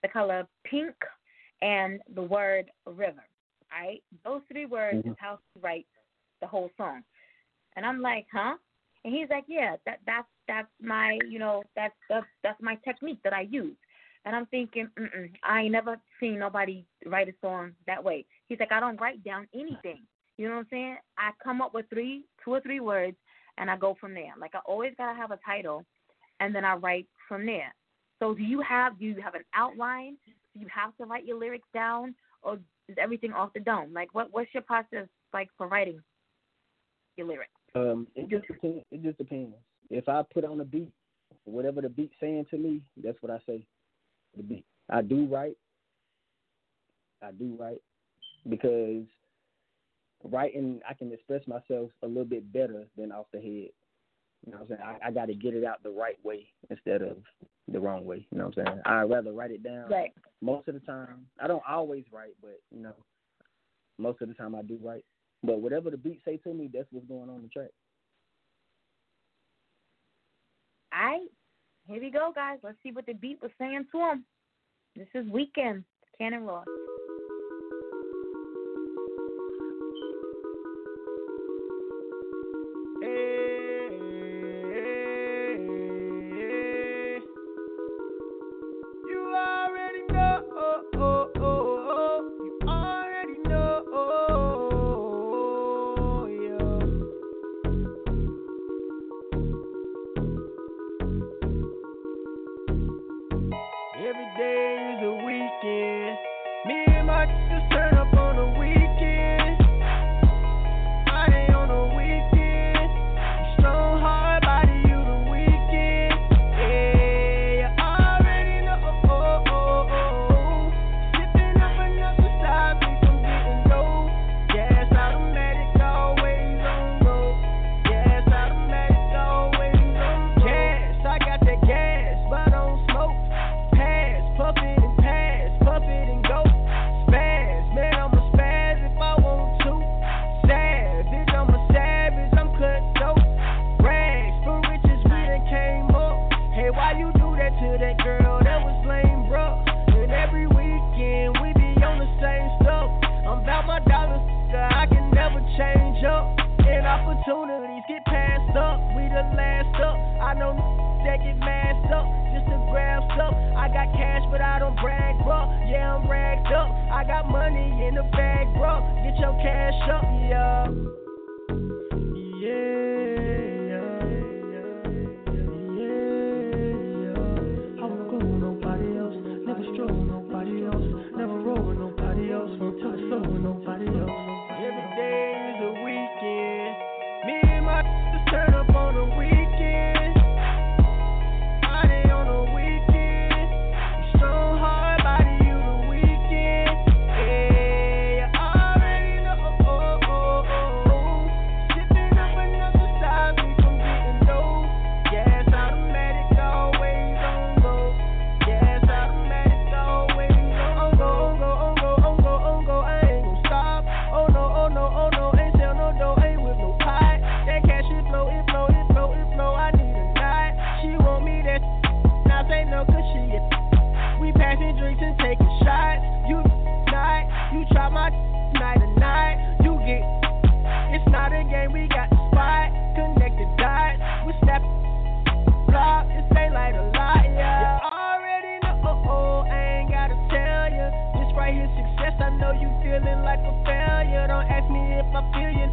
the 0.02 0.08
color 0.08 0.46
pink, 0.64 0.94
and 1.62 2.00
the 2.14 2.22
word 2.22 2.70
river. 2.86 3.24
All 3.72 3.86
right, 3.86 4.02
those 4.24 4.42
three 4.50 4.66
words 4.66 5.04
Mhm. 5.04 5.12
is 5.12 5.16
how 5.18 5.38
he 5.54 5.60
writes 5.60 5.88
the 6.40 6.46
whole 6.46 6.70
song. 6.76 7.02
And 7.76 7.84
I'm 7.84 8.00
like, 8.00 8.26
huh? 8.32 8.56
And 9.04 9.14
he's 9.14 9.28
like, 9.30 9.44
yeah, 9.46 9.76
that 9.86 10.00
that's 10.06 10.26
that's 10.48 10.68
my 10.80 11.18
you 11.28 11.38
know 11.38 11.62
that's 11.74 11.94
that's 12.08 12.26
that's 12.42 12.60
my 12.60 12.76
technique 12.84 13.20
that 13.24 13.32
I 13.32 13.42
use. 13.42 13.76
And 14.24 14.34
I'm 14.34 14.46
thinking, 14.46 14.88
Mm-mm, 14.98 15.30
I 15.44 15.62
ain't 15.62 15.72
never 15.72 15.96
seen 16.18 16.40
nobody 16.40 16.84
write 17.04 17.28
a 17.28 17.34
song 17.40 17.72
that 17.86 18.02
way. 18.02 18.24
He's 18.48 18.58
like, 18.58 18.72
I 18.72 18.80
don't 18.80 19.00
write 19.00 19.22
down 19.22 19.46
anything. 19.54 20.00
You 20.36 20.48
know 20.48 20.54
what 20.56 20.60
I'm 20.62 20.66
saying? 20.70 20.96
I 21.16 21.30
come 21.42 21.60
up 21.62 21.72
with 21.72 21.86
three, 21.88 22.24
two 22.44 22.52
or 22.54 22.60
three 22.60 22.80
words, 22.80 23.16
and 23.58 23.70
I 23.70 23.76
go 23.76 23.96
from 24.00 24.14
there. 24.14 24.32
Like 24.38 24.54
I 24.54 24.58
always 24.66 24.92
gotta 24.98 25.16
have 25.16 25.30
a 25.30 25.38
title, 25.46 25.84
and 26.40 26.54
then 26.54 26.64
I 26.64 26.74
write 26.74 27.06
from 27.28 27.46
there. 27.46 27.72
So 28.18 28.34
do 28.34 28.42
you 28.42 28.60
have 28.62 28.98
do 28.98 29.04
you 29.04 29.20
have 29.22 29.34
an 29.34 29.44
outline? 29.54 30.16
Do 30.26 30.60
you 30.60 30.66
have 30.74 30.96
to 30.96 31.04
write 31.04 31.24
your 31.24 31.38
lyrics 31.38 31.68
down, 31.72 32.14
or 32.42 32.58
is 32.88 32.96
everything 32.98 33.32
off 33.32 33.52
the 33.54 33.60
dome? 33.60 33.92
Like 33.92 34.08
what 34.12 34.28
what's 34.32 34.52
your 34.52 34.62
process 34.64 35.06
like 35.32 35.48
for 35.56 35.68
writing 35.68 36.02
your 37.16 37.26
lyrics? 37.26 37.50
Um, 37.74 38.06
it 38.14 38.28
just 38.28 38.46
depends. 38.46 38.84
It 38.90 39.02
just 39.02 39.18
depends. 39.18 39.54
If 39.90 40.08
I 40.08 40.22
put 40.32 40.44
on 40.44 40.60
a 40.60 40.64
beat, 40.64 40.92
whatever 41.44 41.80
the 41.80 41.88
beat's 41.88 42.14
saying 42.20 42.46
to 42.50 42.58
me, 42.58 42.82
that's 43.02 43.20
what 43.20 43.30
I 43.30 43.38
say. 43.46 43.64
The 44.36 44.42
beat. 44.42 44.64
I 44.90 45.02
do 45.02 45.26
write. 45.26 45.56
I 47.22 47.32
do 47.32 47.56
write 47.58 47.82
because 48.48 49.04
writing 50.24 50.80
I 50.88 50.94
can 50.94 51.12
express 51.12 51.46
myself 51.46 51.90
a 52.02 52.06
little 52.06 52.24
bit 52.24 52.52
better 52.52 52.84
than 52.96 53.12
off 53.12 53.26
the 53.32 53.40
head. 53.40 53.70
You 54.44 54.52
know 54.52 54.58
what 54.58 54.62
I'm 54.62 54.68
saying? 54.68 54.98
I, 55.02 55.08
I 55.08 55.10
got 55.10 55.26
to 55.26 55.34
get 55.34 55.54
it 55.54 55.64
out 55.64 55.82
the 55.82 55.90
right 55.90 56.18
way 56.22 56.46
instead 56.70 57.02
of 57.02 57.16
the 57.68 57.80
wrong 57.80 58.04
way. 58.04 58.26
You 58.30 58.38
know 58.38 58.46
what 58.46 58.58
I'm 58.58 58.64
saying? 58.64 58.80
I'd 58.84 59.10
rather 59.10 59.32
write 59.32 59.50
it 59.50 59.62
down. 59.62 59.88
Right. 59.90 60.12
Most 60.40 60.68
of 60.68 60.74
the 60.74 60.80
time, 60.80 61.26
I 61.40 61.46
don't 61.46 61.62
always 61.68 62.04
write, 62.12 62.34
but 62.40 62.60
you 62.70 62.82
know, 62.82 62.94
most 63.98 64.20
of 64.22 64.28
the 64.28 64.34
time 64.34 64.54
I 64.54 64.62
do 64.62 64.78
write. 64.82 65.04
But 65.46 65.60
whatever 65.60 65.90
the 65.90 65.96
beat 65.96 66.20
say 66.24 66.38
to 66.38 66.52
me, 66.52 66.68
that's 66.72 66.88
what's 66.90 67.06
going 67.06 67.30
on 67.30 67.42
the 67.42 67.48
track. 67.48 67.70
All 70.92 71.04
right, 71.04 71.28
here 71.86 72.00
we 72.00 72.10
go, 72.10 72.32
guys. 72.34 72.58
Let's 72.62 72.78
see 72.82 72.90
what 72.90 73.06
the 73.06 73.12
beat 73.12 73.40
was 73.40 73.50
saying 73.58 73.86
to 73.92 73.98
him. 73.98 74.24
This 74.96 75.08
is 75.14 75.30
Weekend, 75.30 75.84
Cannon 76.18 76.44
Ross. 76.44 76.66
Opportunities 157.26 157.82
get 157.88 158.04
passed 158.04 158.56
up. 158.56 158.78
We 158.94 159.02
the 159.08 159.24
last 159.36 159.74
up. 159.82 159.96
I 160.22 160.34
know 160.34 160.54
that 161.04 161.18
get 161.18 161.38
masked 161.38 161.92
up 161.92 162.06
just 162.34 162.46
to 162.46 162.58
grab 162.70 163.02
stuff. 163.14 163.34
I 163.56 163.68
got 163.68 163.92
cash, 163.94 164.22
but 164.30 164.40
I 164.40 164.58
don't 164.58 164.76
brag, 164.76 165.16
bro. 165.24 165.50
Yeah, 165.68 165.96
I'm 165.96 166.08
ragged 166.10 166.52
up. 166.52 166.70
I 166.90 167.04
got 167.04 167.28
money 167.28 167.86
in 167.86 167.94
the 167.94 168.04
bag, 168.12 168.46
bro. 168.54 168.80
Get 169.02 169.18
your 169.18 169.34
cash 169.42 169.74
up, 169.90 170.04
yeah. 170.28 170.95
Feel 245.32 245.52
you. 245.52 245.68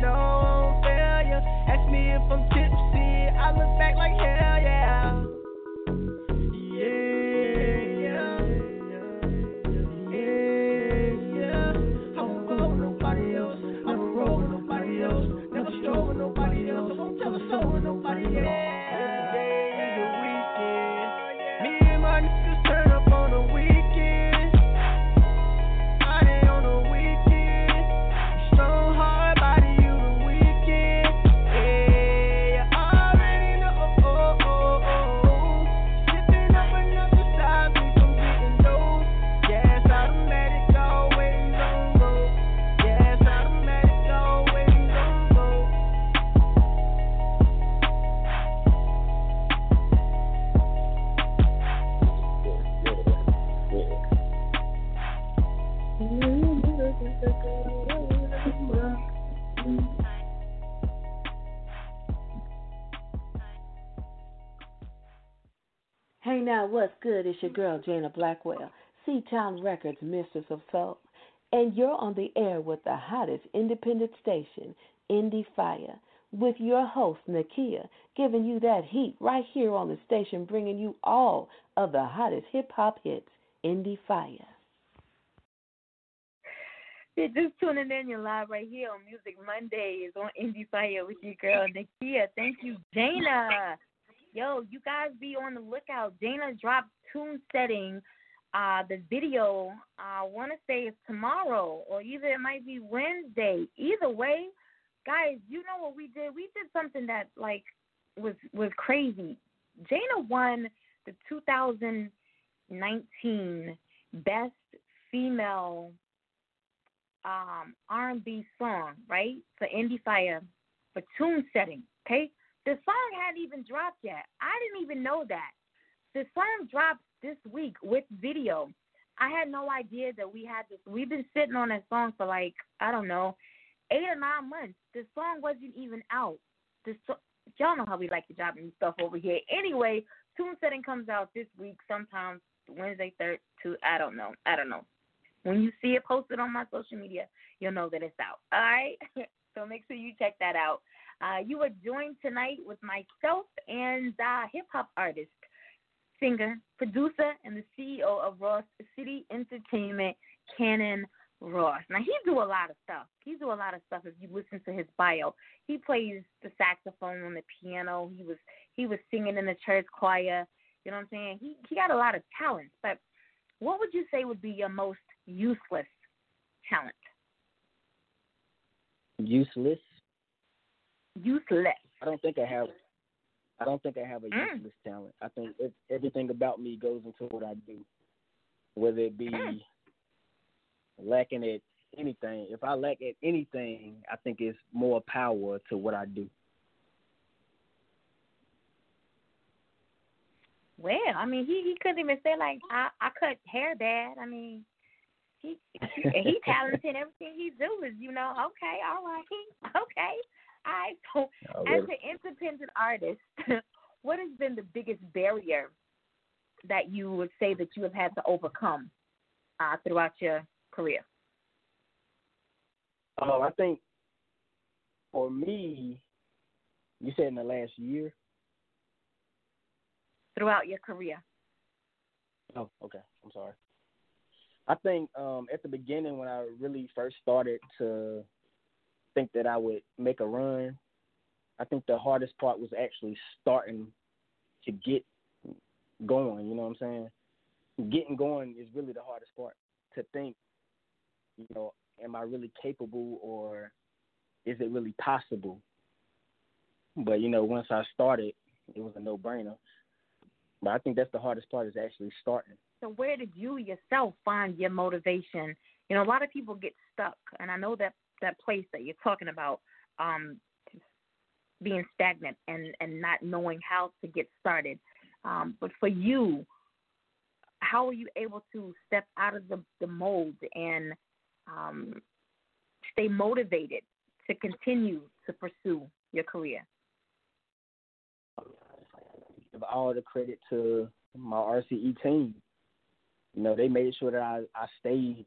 No, 0.00 0.12
I 0.12 0.62
don't 0.62 0.82
fail 0.82 1.20
you. 1.30 1.38
Ask 1.68 1.90
me 1.90 2.10
if 2.10 2.22
I'm 2.30 2.42
tipsy. 2.50 3.10
I 3.36 3.52
look 3.52 3.78
back 3.78 3.94
like 3.96 4.12
hell, 4.12 4.47
It's 67.40 67.42
your 67.44 67.52
girl 67.52 67.80
Jana 67.86 68.08
Blackwell, 68.08 68.68
C 69.06 69.22
Town 69.30 69.62
Records, 69.62 69.98
Mistress 70.02 70.44
of 70.50 70.60
Soul, 70.72 70.98
and 71.52 71.72
you're 71.76 71.94
on 71.94 72.14
the 72.14 72.32
air 72.34 72.60
with 72.60 72.82
the 72.82 72.96
hottest 72.96 73.44
independent 73.54 74.10
station, 74.20 74.74
Indie 75.08 75.46
Fire, 75.54 75.94
with 76.32 76.56
your 76.58 76.84
host 76.84 77.20
Nakia, 77.30 77.86
giving 78.16 78.44
you 78.44 78.58
that 78.58 78.82
heat 78.88 79.14
right 79.20 79.44
here 79.52 79.72
on 79.72 79.86
the 79.86 79.98
station, 80.04 80.46
bringing 80.46 80.80
you 80.80 80.96
all 81.04 81.48
of 81.76 81.92
the 81.92 82.04
hottest 82.04 82.46
hip 82.50 82.72
hop 82.74 82.98
hits, 83.04 83.28
Indie 83.64 83.98
Fire. 84.08 84.48
You're 87.14 87.28
just 87.28 87.54
tuning 87.60 87.88
in. 87.92 88.08
You're 88.08 88.18
live 88.18 88.50
right 88.50 88.66
here 88.68 88.90
on 88.90 89.04
Music 89.04 89.36
Mondays 89.46 90.10
on 90.16 90.30
Indie 90.42 90.68
Fire 90.70 91.06
with 91.06 91.18
your 91.22 91.34
girl 91.40 91.68
Nakia. 91.68 92.26
Thank 92.34 92.58
you, 92.62 92.76
Jana. 92.92 93.78
Yo, 94.38 94.62
you 94.70 94.78
guys 94.84 95.08
be 95.20 95.34
on 95.34 95.54
the 95.54 95.60
lookout. 95.60 96.14
Jana 96.22 96.54
dropped 96.54 96.90
tune 97.12 97.40
setting. 97.50 98.00
Uh, 98.54 98.84
the 98.88 99.02
video, 99.10 99.72
I 99.98 100.22
want 100.22 100.52
to 100.52 100.58
say 100.64 100.82
it's 100.82 100.96
tomorrow, 101.08 101.82
or 101.88 102.02
either 102.02 102.28
it 102.28 102.38
might 102.38 102.64
be 102.64 102.78
Wednesday. 102.78 103.66
Either 103.76 104.08
way, 104.08 104.46
guys, 105.04 105.38
you 105.48 105.64
know 105.64 105.78
what 105.80 105.96
we 105.96 106.06
did? 106.06 106.36
We 106.36 106.50
did 106.54 106.66
something 106.72 107.04
that 107.06 107.30
like 107.36 107.64
was 108.16 108.36
was 108.52 108.70
crazy. 108.76 109.36
Jana 109.90 110.20
won 110.28 110.70
the 111.04 111.16
2019 111.28 113.76
Best 114.12 114.52
Female 115.10 115.90
um, 117.24 117.74
R&B 117.90 118.46
song, 118.56 118.92
right? 119.08 119.34
For 119.58 119.66
Indie 119.66 120.00
Fire 120.04 120.44
for 120.92 121.02
tune 121.18 121.44
setting. 121.52 121.82
Okay, 122.06 122.30
the 122.68 122.78
song 122.84 123.08
hadn't 123.16 123.40
even 123.40 123.64
dropped 123.66 123.96
yet. 124.02 124.26
I 124.42 124.52
didn't 124.60 124.84
even 124.84 125.02
know 125.02 125.24
that. 125.26 125.52
The 126.12 126.26
song 126.34 126.68
dropped 126.70 127.00
this 127.22 127.38
week 127.50 127.76
with 127.82 128.04
video. 128.20 128.68
I 129.18 129.30
had 129.30 129.50
no 129.50 129.70
idea 129.70 130.12
that 130.18 130.30
we 130.30 130.44
had 130.44 130.66
this. 130.68 130.78
We've 130.86 131.08
been 131.08 131.24
sitting 131.32 131.56
on 131.56 131.70
that 131.70 131.84
song 131.88 132.12
for 132.18 132.26
like 132.26 132.52
I 132.78 132.92
don't 132.92 133.08
know, 133.08 133.36
eight 133.90 134.04
or 134.04 134.20
nine 134.20 134.50
months. 134.50 134.74
The 134.92 135.06
song 135.14 135.40
wasn't 135.40 135.72
even 135.74 136.02
out. 136.12 136.36
The 136.84 136.94
so- 137.06 137.16
y'all 137.56 137.74
know 137.74 137.86
how 137.88 137.96
we 137.96 138.10
like 138.10 138.28
to 138.28 138.34
drop 138.34 138.56
new 138.56 138.70
stuff 138.76 138.96
over 139.00 139.16
here. 139.16 139.38
Anyway, 139.50 140.04
tune 140.36 140.54
setting 140.60 140.82
comes 140.82 141.08
out 141.08 141.30
this 141.34 141.46
week, 141.58 141.78
sometimes 141.88 142.42
Wednesday, 142.68 143.14
third, 143.18 143.38
to 143.62 143.76
I 143.82 143.96
don't 143.96 144.14
know, 144.14 144.34
I 144.44 144.56
don't 144.56 144.68
know. 144.68 144.84
When 145.44 145.62
you 145.62 145.72
see 145.80 145.94
it 145.94 146.04
posted 146.04 146.38
on 146.38 146.52
my 146.52 146.64
social 146.70 146.98
media, 146.98 147.28
you'll 147.60 147.72
know 147.72 147.88
that 147.88 148.02
it's 148.02 148.20
out. 148.20 148.40
All 148.52 148.60
right, 148.60 148.98
so 149.54 149.64
make 149.64 149.84
sure 149.88 149.96
you 149.96 150.12
check 150.18 150.34
that 150.38 150.54
out. 150.54 150.82
Uh, 151.20 151.38
you 151.44 151.60
are 151.62 151.70
joined 151.84 152.16
tonight 152.22 152.58
with 152.64 152.78
myself 152.82 153.46
and 153.66 154.14
uh, 154.20 154.42
hip 154.52 154.66
hop 154.72 154.88
artist, 154.96 155.28
singer, 156.20 156.58
producer, 156.76 157.32
and 157.44 157.56
the 157.56 157.64
CEO 157.76 158.20
of 158.20 158.40
Ross 158.40 158.64
City 158.96 159.26
Entertainment, 159.32 160.16
Cannon 160.56 161.06
Ross. 161.40 161.82
Now 161.90 161.98
he 161.98 162.12
do 162.24 162.38
a 162.38 162.44
lot 162.44 162.70
of 162.70 162.76
stuff. 162.84 163.06
He 163.24 163.34
do 163.34 163.46
a 163.46 163.54
lot 163.54 163.74
of 163.74 163.80
stuff. 163.86 164.02
If 164.04 164.14
you 164.20 164.28
listen 164.32 164.60
to 164.64 164.72
his 164.72 164.86
bio, 164.96 165.34
he 165.66 165.78
plays 165.78 166.22
the 166.42 166.50
saxophone 166.56 167.22
on 167.22 167.34
the 167.34 167.42
piano. 167.60 168.10
He 168.16 168.22
was 168.22 168.36
he 168.76 168.86
was 168.86 168.98
singing 169.10 169.38
in 169.38 169.46
the 169.46 169.56
church 169.64 169.86
choir. 169.92 170.46
You 170.84 170.92
know 170.92 170.98
what 170.98 171.02
I'm 171.02 171.08
saying? 171.10 171.38
He 171.40 171.56
he 171.68 171.74
got 171.74 171.90
a 171.90 171.96
lot 171.96 172.14
of 172.14 172.22
talent. 172.40 172.70
But 172.82 172.98
what 173.58 173.80
would 173.80 173.92
you 173.92 174.04
say 174.12 174.24
would 174.24 174.42
be 174.42 174.50
your 174.50 174.68
most 174.68 174.98
useless 175.26 175.86
talent? 176.68 176.94
Useless. 179.18 179.78
Useless. 181.22 181.74
I 182.02 182.04
don't 182.04 182.20
think 182.22 182.38
I 182.38 182.44
have. 182.46 182.68
I 183.60 183.64
don't 183.64 183.82
think 183.82 183.96
I 183.98 184.06
have 184.06 184.22
a 184.24 184.28
Mm. 184.28 184.52
useless 184.54 184.74
talent. 184.86 185.14
I 185.20 185.28
think 185.28 185.50
it, 185.58 185.72
everything 185.90 186.30
about 186.30 186.60
me 186.60 186.76
goes 186.76 187.02
into 187.04 187.24
what 187.34 187.44
I 187.44 187.54
do, 187.66 187.78
whether 188.74 189.00
it 189.00 189.18
be 189.18 189.30
Mm. 189.30 189.60
lacking 191.02 191.44
at 191.44 191.60
anything. 191.98 192.46
If 192.50 192.62
I 192.62 192.74
lack 192.74 193.02
at 193.02 193.16
anything, 193.22 193.96
I 194.10 194.16
think 194.16 194.40
it's 194.40 194.58
more 194.72 195.00
power 195.02 195.58
to 195.70 195.76
what 195.76 195.94
I 195.94 196.06
do. 196.06 196.28
Well, 200.78 200.96
I 201.16 201.26
mean, 201.26 201.44
he 201.44 201.62
he 201.62 201.76
couldn't 201.82 201.98
even 201.98 202.18
say 202.22 202.36
like 202.38 202.60
I 202.70 202.88
I 203.00 203.10
cut 203.18 203.36
hair 203.46 203.74
bad. 203.74 204.16
I 204.18 204.26
mean, 204.26 204.64
he 205.40 205.58
he, 205.72 206.02
he 206.12 206.38
talented. 206.44 206.94
Everything 206.94 207.34
he 207.36 207.50
do 207.58 207.84
is 207.84 207.94
you 207.98 208.12
know 208.12 208.30
okay, 208.46 208.78
all 208.86 209.04
right, 209.04 209.24
okay, 209.76 210.14
all 210.66 210.72
right. 210.72 210.96
So 211.14 211.30
Oh, 211.56 211.62
as 211.66 211.82
an 211.84 212.10
independent 212.10 212.70
artist, 212.80 213.20
what 214.02 214.18
has 214.18 214.28
been 214.38 214.54
the 214.54 214.66
biggest 214.74 215.00
barrier 215.12 215.70
that 216.68 216.90
you 216.90 217.10
would 217.12 217.30
say 217.38 217.54
that 217.54 217.68
you 217.76 217.82
have 217.82 217.94
had 217.94 218.14
to 218.16 218.22
overcome 218.26 218.90
uh, 219.60 219.76
throughout 219.84 220.12
your 220.20 220.44
career? 220.70 221.00
Oh, 223.20 223.42
I 223.42 223.50
think 223.50 223.80
for 225.12 225.30
me, 225.30 226.00
you 227.00 227.12
said 227.16 227.26
in 227.26 227.34
the 227.34 227.42
last 227.44 227.72
year. 227.76 228.12
Throughout 230.36 230.68
your 230.68 230.78
career, 230.78 231.22
Oh, 232.56 232.70
okay. 232.82 233.00
I'm 233.24 233.30
sorry. 233.32 233.52
I 234.68 234.74
think 234.76 235.10
um, 235.18 235.46
at 235.52 235.62
the 235.62 235.68
beginning 235.68 236.18
when 236.18 236.28
I 236.28 236.46
really 236.60 236.88
first 236.94 237.16
started 237.22 237.60
to 237.78 238.22
think 239.18 239.32
that 239.32 239.48
I 239.48 239.56
would 239.56 239.82
make 239.98 240.20
a 240.20 240.26
run, 240.26 240.78
I 241.58 241.64
think 241.64 241.84
the 241.86 241.98
hardest 241.98 242.38
part 242.38 242.60
was 242.60 242.70
actually 242.80 243.16
starting 243.40 243.88
to 244.64 244.70
get 244.70 245.04
going. 246.06 246.46
You 246.46 246.54
know 246.54 246.62
what 246.62 246.68
I'm 246.68 246.76
saying? 246.80 247.90
Getting 247.90 248.14
going 248.14 248.54
is 248.58 248.68
really 248.74 248.92
the 248.92 249.02
hardest 249.04 249.32
part. 249.36 249.54
To 249.96 250.04
think, 250.12 250.36
you 251.36 251.46
know, 251.52 251.72
am 252.02 252.14
I 252.14 252.22
really 252.22 252.52
capable 252.62 253.18
or 253.20 253.72
is 254.46 254.60
it 254.60 254.70
really 254.70 254.94
possible? 255.00 255.60
But 256.96 257.20
you 257.20 257.28
know, 257.28 257.42
once 257.42 257.66
I 257.70 257.82
started, 257.92 258.34
it 258.74 258.80
was 258.80 258.92
a 258.94 259.00
no-brainer. 259.00 259.56
But 260.62 260.70
I 260.70 260.78
think 260.78 260.94
that's 260.94 261.10
the 261.10 261.18
hardest 261.18 261.50
part 261.50 261.66
is 261.66 261.74
actually 261.76 262.12
starting. 262.20 262.54
So 262.80 262.90
where 262.90 263.16
did 263.16 263.30
you 263.34 263.56
yourself 263.56 264.14
find 264.24 264.56
your 264.56 264.70
motivation? 264.70 265.56
You 265.88 265.96
know, 265.96 266.02
a 266.02 266.04
lot 266.04 266.22
of 266.22 266.30
people 266.30 266.54
get 266.54 266.74
stuck, 266.92 267.16
and 267.40 267.50
I 267.50 267.56
know 267.56 267.74
that 267.76 267.94
that 268.22 268.38
place 268.40 268.64
that 268.72 268.84
you're 268.84 268.94
talking 269.02 269.28
about, 269.28 269.60
um, 269.98 270.38
being 271.62 271.84
stagnant 271.94 272.36
and 272.46 272.74
and 272.80 273.00
not 273.00 273.22
knowing 273.22 273.58
how 273.68 273.90
to 274.00 274.08
get 274.08 274.28
started. 274.40 274.78
Um, 275.24 275.54
but 275.60 275.70
for 275.80 275.88
you, 275.88 276.46
how 277.60 277.88
are 277.88 277.92
you 277.92 278.08
able 278.16 278.44
to 278.52 278.72
step 278.86 279.04
out 279.18 279.36
of 279.36 279.48
the 279.48 279.60
the 279.80 279.86
mold 279.86 280.34
and 280.54 280.92
um, 281.46 281.94
stay 282.92 283.08
motivated 283.08 283.82
to 284.28 284.34
continue 284.36 285.00
to 285.26 285.32
pursue 285.32 285.82
your 286.12 286.24
career? 286.24 286.64
give 289.58 289.62
all 289.62 289.94
the 289.94 290.02
credit 290.02 290.38
to 290.50 290.88
my 291.16 291.36
RCE 291.36 292.00
team. 292.02 292.34
You 293.34 293.42
know, 293.42 293.54
they 293.54 293.68
made 293.68 293.94
sure 293.98 294.10
that 294.10 294.22
I, 294.22 294.42
I 294.54 294.66
stayed 294.80 295.26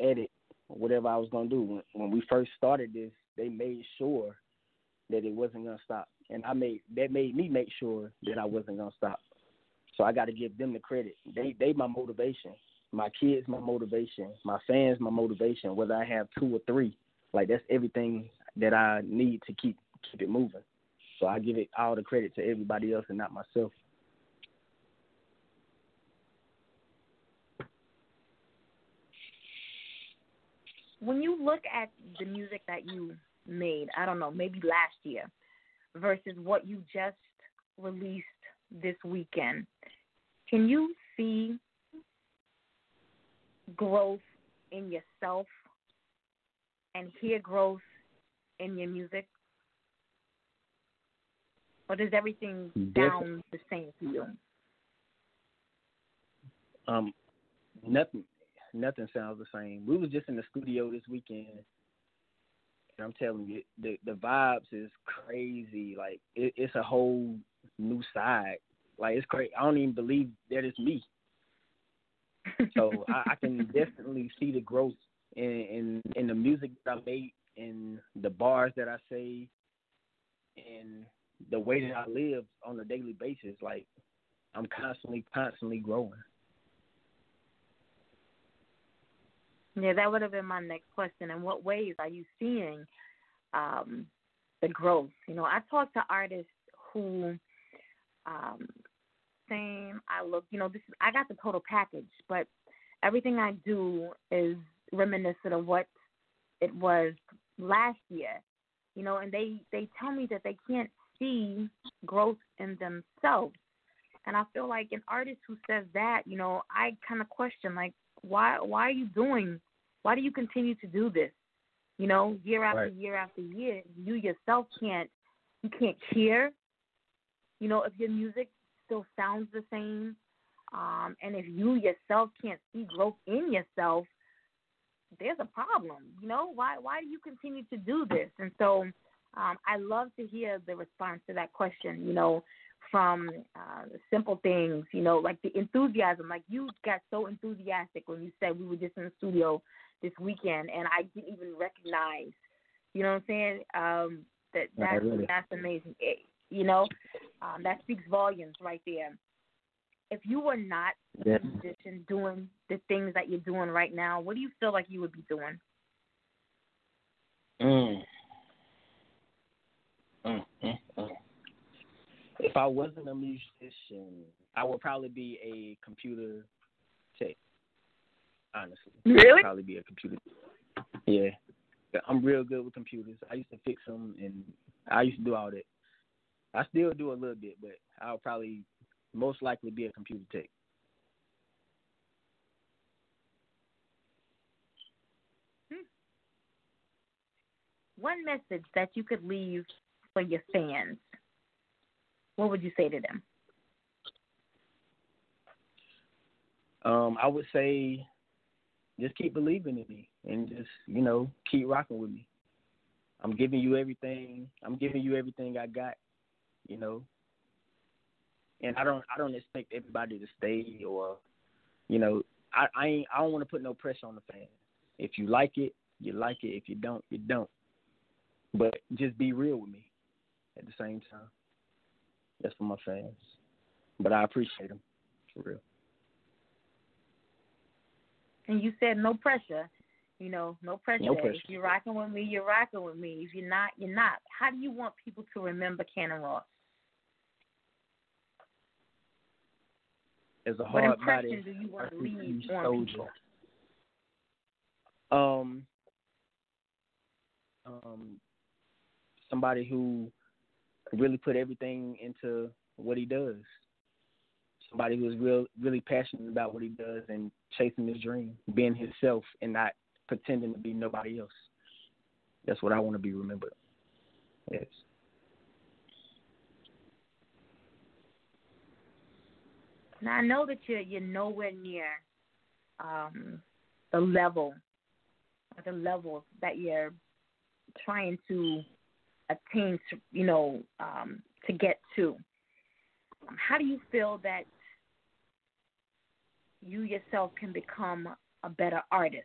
at 0.00 0.18
it, 0.18 0.25
whatever 0.68 1.08
I 1.08 1.16
was 1.16 1.28
gonna 1.30 1.48
do. 1.48 1.62
When, 1.62 1.82
when 1.94 2.10
we 2.10 2.22
first 2.28 2.50
started 2.56 2.92
this, 2.92 3.12
they 3.36 3.48
made 3.48 3.82
sure 3.98 4.36
that 5.10 5.24
it 5.24 5.34
wasn't 5.34 5.64
gonna 5.64 5.78
stop, 5.84 6.08
and 6.30 6.44
I 6.44 6.52
made 6.52 6.80
that 6.96 7.10
made 7.10 7.36
me 7.36 7.48
make 7.48 7.68
sure 7.78 8.12
that 8.24 8.38
I 8.38 8.44
wasn't 8.44 8.78
gonna 8.78 8.90
stop. 8.96 9.20
So 9.96 10.04
I 10.04 10.12
got 10.12 10.26
to 10.26 10.32
give 10.32 10.56
them 10.58 10.72
the 10.72 10.78
credit. 10.78 11.16
They 11.34 11.54
they 11.58 11.72
my 11.72 11.86
motivation. 11.86 12.52
My 12.92 13.08
kids 13.20 13.46
my 13.48 13.58
motivation. 13.58 14.32
My 14.44 14.58
fans 14.66 14.98
my 15.00 15.10
motivation. 15.10 15.76
Whether 15.76 15.94
I 15.94 16.04
have 16.04 16.28
two 16.38 16.54
or 16.54 16.60
three, 16.66 16.96
like 17.32 17.48
that's 17.48 17.64
everything 17.70 18.28
that 18.56 18.74
I 18.74 19.02
need 19.04 19.42
to 19.46 19.52
keep 19.54 19.76
keep 20.10 20.22
it 20.22 20.28
moving. 20.28 20.62
So 21.18 21.26
I 21.26 21.38
give 21.38 21.56
it 21.56 21.70
all 21.78 21.96
the 21.96 22.02
credit 22.02 22.34
to 22.36 22.42
everybody 22.42 22.92
else 22.92 23.06
and 23.08 23.18
not 23.18 23.32
myself. 23.32 23.72
When 31.06 31.22
you 31.22 31.38
look 31.42 31.60
at 31.72 31.88
the 32.18 32.24
music 32.24 32.62
that 32.66 32.84
you 32.84 33.14
made, 33.46 33.86
I 33.96 34.04
don't 34.04 34.18
know, 34.18 34.32
maybe 34.32 34.60
last 34.64 34.96
year 35.04 35.22
versus 35.94 36.34
what 36.42 36.66
you 36.66 36.82
just 36.92 37.16
released 37.80 38.26
this 38.82 38.96
weekend, 39.04 39.66
can 40.50 40.68
you 40.68 40.94
see 41.16 41.54
growth 43.76 44.18
in 44.72 44.90
yourself 44.90 45.46
and 46.96 47.12
hear 47.20 47.38
growth 47.38 47.80
in 48.58 48.76
your 48.76 48.88
music? 48.88 49.28
Or 51.88 51.94
does 51.94 52.10
everything 52.12 52.72
sound 52.96 53.44
the 53.52 53.58
same 53.70 53.92
to 54.00 54.12
you? 54.12 54.24
Um, 56.88 57.14
nothing, 57.86 58.24
nothing 58.80 59.08
sounds 59.14 59.38
the 59.38 59.46
same. 59.52 59.84
We 59.86 59.96
was 59.96 60.10
just 60.10 60.28
in 60.28 60.36
the 60.36 60.42
studio 60.50 60.90
this 60.90 61.02
weekend, 61.10 61.46
and 62.98 63.04
I'm 63.04 63.12
telling 63.14 63.46
you, 63.46 63.62
the 63.80 63.98
the 64.04 64.12
vibes 64.12 64.72
is 64.72 64.90
crazy. 65.04 65.94
Like 65.96 66.20
it, 66.34 66.52
it's 66.56 66.74
a 66.74 66.82
whole 66.82 67.36
new 67.78 68.02
side. 68.14 68.58
Like 68.98 69.16
it's 69.16 69.26
crazy. 69.26 69.52
I 69.58 69.64
don't 69.64 69.78
even 69.78 69.94
believe 69.94 70.30
that 70.50 70.64
it's 70.64 70.78
me. 70.78 71.04
so 72.74 73.04
I, 73.10 73.32
I 73.32 73.34
can 73.36 73.66
definitely 73.66 74.30
see 74.38 74.52
the 74.52 74.60
growth 74.60 74.94
in, 75.36 75.44
in 75.44 76.02
in 76.14 76.26
the 76.26 76.34
music 76.34 76.70
that 76.84 76.98
I 76.98 77.00
make, 77.04 77.34
in 77.56 78.00
the 78.20 78.30
bars 78.30 78.72
that 78.76 78.88
I 78.88 78.96
say, 79.10 79.48
and 80.56 81.04
the 81.50 81.60
way 81.60 81.86
that 81.88 81.96
I 81.96 82.08
live 82.08 82.44
on 82.64 82.80
a 82.80 82.84
daily 82.84 83.12
basis. 83.12 83.56
Like 83.60 83.86
I'm 84.54 84.66
constantly, 84.66 85.24
constantly 85.34 85.78
growing. 85.78 86.12
Yeah, 89.80 89.92
that 89.92 90.10
would 90.10 90.22
have 90.22 90.30
been 90.32 90.46
my 90.46 90.60
next 90.60 90.86
question. 90.94 91.30
In 91.30 91.42
what 91.42 91.64
ways 91.64 91.94
are 91.98 92.08
you 92.08 92.24
seeing 92.38 92.86
um, 93.52 94.06
the 94.62 94.68
growth? 94.68 95.10
You 95.28 95.34
know, 95.34 95.44
I 95.44 95.58
talk 95.70 95.92
to 95.92 96.02
artists 96.08 96.50
who 96.92 97.36
um, 98.26 98.66
same. 99.48 100.00
I 100.08 100.24
look, 100.24 100.44
you 100.50 100.58
know, 100.58 100.68
this 100.68 100.82
is, 100.88 100.94
I 101.00 101.12
got 101.12 101.28
the 101.28 101.36
total 101.42 101.62
package, 101.68 102.04
but 102.28 102.46
everything 103.02 103.38
I 103.38 103.52
do 103.64 104.10
is 104.30 104.56
reminiscent 104.92 105.52
of 105.52 105.66
what 105.66 105.86
it 106.60 106.74
was 106.74 107.12
last 107.58 107.98
year. 108.08 108.40
You 108.94 109.02
know, 109.02 109.18
and 109.18 109.30
they 109.30 109.60
they 109.72 109.88
tell 110.00 110.10
me 110.10 110.26
that 110.30 110.40
they 110.42 110.56
can't 110.66 110.90
see 111.18 111.68
growth 112.06 112.38
in 112.58 112.78
themselves. 112.80 113.54
And 114.26 114.36
I 114.36 114.42
feel 114.52 114.68
like 114.68 114.88
an 114.90 115.02
artist 115.06 115.38
who 115.46 115.56
says 115.68 115.84
that, 115.94 116.22
you 116.24 116.36
know, 116.36 116.62
I 116.70 116.96
kind 117.06 117.20
of 117.20 117.28
question 117.28 117.74
like 117.74 117.92
why 118.22 118.58
why 118.60 118.88
are 118.88 118.90
you 118.90 119.06
doing 119.06 119.60
why 120.06 120.14
do 120.14 120.20
you 120.20 120.30
continue 120.30 120.76
to 120.76 120.86
do 120.86 121.10
this? 121.10 121.32
You 121.98 122.06
know, 122.06 122.36
year 122.44 122.62
after 122.62 122.82
right. 122.82 122.92
year 122.92 123.16
after 123.16 123.40
year, 123.40 123.82
you 124.00 124.14
yourself 124.14 124.66
can't 124.78 125.10
you 125.64 125.70
can't 125.80 125.96
hear. 126.10 126.52
You 127.58 127.68
know, 127.68 127.82
if 127.82 127.92
your 127.96 128.10
music 128.10 128.48
still 128.84 129.04
sounds 129.16 129.48
the 129.52 129.64
same, 129.68 130.14
um, 130.72 131.16
and 131.24 131.34
if 131.34 131.44
you 131.48 131.74
yourself 131.74 132.30
can't 132.40 132.60
see 132.72 132.84
growth 132.84 133.16
in 133.26 133.52
yourself, 133.52 134.06
there's 135.18 135.38
a 135.40 135.44
problem. 135.44 136.04
You 136.22 136.28
know, 136.28 136.52
why 136.54 136.76
why 136.80 137.00
do 137.00 137.08
you 137.08 137.18
continue 137.18 137.64
to 137.72 137.76
do 137.76 138.06
this? 138.08 138.30
And 138.38 138.52
so, 138.58 138.82
um, 139.36 139.56
I 139.66 139.76
love 139.76 140.08
to 140.20 140.24
hear 140.24 140.60
the 140.68 140.76
response 140.76 141.20
to 141.26 141.34
that 141.34 141.52
question. 141.52 142.06
You 142.06 142.12
know, 142.12 142.44
from 142.92 143.28
uh, 143.56 143.86
simple 144.12 144.38
things. 144.44 144.84
You 144.92 145.02
know, 145.02 145.18
like 145.18 145.42
the 145.42 145.50
enthusiasm. 145.58 146.28
Like 146.28 146.44
you 146.48 146.68
got 146.84 147.00
so 147.10 147.26
enthusiastic 147.26 148.04
when 148.06 148.22
you 148.22 148.30
said 148.38 148.56
we 148.56 148.68
were 148.68 148.76
just 148.76 148.96
in 148.96 149.02
the 149.02 149.12
studio 149.18 149.60
this 150.02 150.12
weekend, 150.20 150.70
and 150.70 150.86
I 150.88 151.02
didn't 151.14 151.32
even 151.32 151.54
recognize. 151.58 152.32
You 152.94 153.02
know 153.02 153.10
what 153.10 153.16
I'm 153.16 153.24
saying? 153.26 153.60
Um, 153.74 154.18
that 154.54 154.68
that's 154.78 155.04
really. 155.04 155.26
that's 155.26 155.50
amazing. 155.52 155.94
It, 156.00 156.18
you 156.50 156.64
know, 156.64 156.86
um, 157.42 157.62
that 157.62 157.80
speaks 157.82 158.02
volumes 158.10 158.54
right 158.60 158.80
there. 158.86 159.16
If 160.10 160.20
you 160.24 160.40
were 160.40 160.56
not 160.56 160.94
yeah. 161.24 161.36
a 161.36 161.44
musician 161.44 162.04
doing 162.08 162.48
the 162.68 162.80
things 162.86 163.12
that 163.14 163.28
you're 163.28 163.40
doing 163.40 163.68
right 163.70 163.94
now, 163.94 164.20
what 164.20 164.36
do 164.36 164.40
you 164.40 164.50
feel 164.60 164.72
like 164.72 164.86
you 164.88 165.00
would 165.00 165.12
be 165.12 165.24
doing? 165.28 165.58
Mm. 167.60 168.02
Mm, 170.24 170.44
mm, 170.62 170.78
mm. 170.98 171.08
If 172.38 172.56
I 172.56 172.66
wasn't 172.66 173.08
a 173.08 173.14
musician, 173.14 174.24
I 174.54 174.64
would 174.64 174.80
probably 174.80 175.08
be 175.08 175.38
a 175.42 175.84
computer 175.84 176.46
tech. 177.18 177.36
Honestly, 178.56 178.92
really? 179.04 179.40
I'd 179.40 179.42
probably 179.42 179.62
be 179.62 179.76
a 179.76 179.82
computer. 179.82 180.16
Yeah, 181.06 181.28
I'm 182.08 182.24
real 182.24 182.42
good 182.42 182.64
with 182.64 182.72
computers. 182.72 183.16
I 183.30 183.34
used 183.34 183.50
to 183.50 183.58
fix 183.66 183.82
them, 183.86 184.14
and 184.18 184.42
I 184.88 185.02
used 185.02 185.18
to 185.18 185.24
do 185.24 185.34
all 185.34 185.50
that. 185.50 185.64
I 186.54 186.64
still 186.70 186.92
do 186.92 187.12
a 187.12 187.14
little 187.14 187.34
bit, 187.34 187.56
but 187.60 187.72
I'll 188.00 188.16
probably 188.16 188.62
most 189.12 189.42
likely 189.42 189.70
be 189.70 189.84
a 189.84 189.92
computer 189.92 190.24
tech. 190.32 190.48
Hmm. 195.70 195.84
One 197.98 198.24
message 198.24 198.64
that 198.74 198.88
you 198.94 199.04
could 199.04 199.22
leave 199.22 199.66
for 200.14 200.22
your 200.22 200.42
fans, 200.50 200.96
what 202.36 202.48
would 202.48 202.62
you 202.62 202.72
say 202.74 202.88
to 202.88 203.00
them? 203.00 203.22
Um, 206.86 207.18
I 207.20 207.26
would 207.26 207.46
say 207.52 208.06
just 209.00 209.16
keep 209.16 209.34
believing 209.34 209.78
in 209.78 209.94
me 209.94 210.08
and 210.26 210.48
just, 210.48 210.68
you 210.86 211.02
know, 211.02 211.30
keep 211.50 211.66
rocking 211.68 211.98
with 211.98 212.10
me. 212.10 212.26
I'm 213.22 213.32
giving 213.32 213.60
you 213.60 213.76
everything. 213.76 214.48
I'm 214.64 214.76
giving 214.76 215.02
you 215.02 215.16
everything 215.16 215.58
I 215.58 215.66
got, 215.66 215.94
you 216.68 216.76
know. 216.76 217.02
And 218.62 218.76
I 218.76 218.84
don't 218.84 219.04
I 219.14 219.18
don't 219.18 219.34
expect 219.34 219.72
everybody 219.72 220.18
to 220.18 220.26
stay 220.38 220.84
or 220.84 221.18
you 221.88 221.98
know, 221.98 222.22
I 222.54 222.66
I 222.76 222.86
ain't 222.86 223.06
I 223.14 223.20
don't 223.20 223.32
want 223.32 223.42
to 223.42 223.50
put 223.50 223.62
no 223.62 223.74
pressure 223.74 224.06
on 224.06 224.14
the 224.14 224.22
fans. 224.32 224.48
If 224.98 225.18
you 225.18 225.26
like 225.26 225.52
it, 225.56 225.74
you 226.00 226.12
like 226.12 226.38
it. 226.42 226.48
If 226.48 226.68
you 226.68 226.74
don't, 226.74 227.04
you 227.10 227.18
don't. 227.18 227.50
But 228.54 228.74
just 228.94 229.16
be 229.18 229.32
real 229.32 229.56
with 229.58 229.70
me 229.70 229.86
at 230.58 230.64
the 230.64 230.72
same 230.78 231.00
time. 231.10 231.28
That's 232.42 232.54
for 232.56 232.64
my 232.64 232.76
fans. 232.84 233.14
But 234.00 234.12
I 234.12 234.24
appreciate 234.24 234.68
them 234.68 234.80
for 235.34 235.42
real. 235.42 235.60
And 238.48 238.62
you 238.62 238.72
said 238.80 238.96
no 238.96 239.14
pressure. 239.14 239.68
You 240.18 240.30
know, 240.30 240.56
no 240.62 240.78
pressure. 240.78 241.04
No 241.04 241.14
pressure. 241.14 241.34
If 241.34 241.42
you're 241.48 241.62
rocking 241.62 241.94
with 241.94 242.10
me, 242.10 242.22
you're 242.22 242.46
rocking 242.46 242.82
with 242.82 242.96
me. 242.96 243.26
If 243.28 243.34
you're 243.34 243.48
not, 243.48 243.70
you're 243.76 243.94
not. 243.94 244.18
How 244.38 244.50
do 244.50 244.56
you 244.56 244.70
want 244.70 244.94
people 245.04 245.24
to 245.34 245.40
remember 245.40 245.84
Cannon 245.94 246.22
Ross? 246.22 246.42
As 250.46 250.54
a 250.58 250.62
What 250.62 250.84
hard 250.84 250.98
impression 250.98 251.30
body 251.30 251.42
do 251.42 251.50
you 251.50 251.68
want 251.68 251.90
to 251.90 251.98
leave 251.98 252.50
on 252.50 252.64
soldier. 252.64 253.10
Um, 255.12 255.66
um, 257.66 258.16
somebody 259.28 259.66
who 259.68 260.10
really 260.92 261.16
put 261.18 261.36
everything 261.36 261.96
into 262.00 262.50
what 262.76 262.96
he 262.96 263.04
does. 263.04 263.36
Somebody 264.76 264.98
who's 264.98 265.16
real, 265.16 265.46
really 265.58 265.80
passionate 265.80 266.28
about 266.28 266.52
what 266.52 266.62
he 266.62 266.68
does 266.68 267.02
and 267.08 267.30
chasing 267.56 267.88
his 267.88 267.96
dream, 268.02 268.36
being 268.52 268.74
himself, 268.74 269.24
and 269.40 269.54
not 269.54 269.72
pretending 270.06 270.52
to 270.52 270.58
be 270.58 270.74
nobody 270.74 271.18
else. 271.18 271.30
That's 272.46 272.62
what 272.62 272.72
I 272.72 272.78
want 272.78 272.94
to 272.94 272.98
be 272.98 273.14
remembered. 273.14 273.54
Yes. 274.52 274.66
Now 280.02 280.12
I 280.12 280.20
know 280.20 280.44
that 280.44 280.58
you're 280.66 280.80
you're 280.80 281.00
nowhere 281.00 281.52
near 281.52 281.86
um, 282.78 283.40
the 283.92 284.00
level, 284.00 284.52
the 285.64 285.72
level 285.72 286.22
that 286.42 286.58
you're 286.58 286.92
trying 287.82 288.18
to 288.28 288.60
attain 289.30 289.78
to, 289.88 289.98
you 290.12 290.26
know, 290.26 290.62
um, 290.80 291.22
to 291.46 291.54
get 291.54 291.80
to. 291.96 292.14
How 293.38 293.56
do 293.56 293.64
you 293.64 293.80
feel 293.90 294.20
that 294.22 294.42
you 296.66 296.82
yourself 296.82 297.32
can 297.38 297.52
become 297.52 298.08
a 298.42 298.48
better 298.48 298.82
artist, 298.90 299.24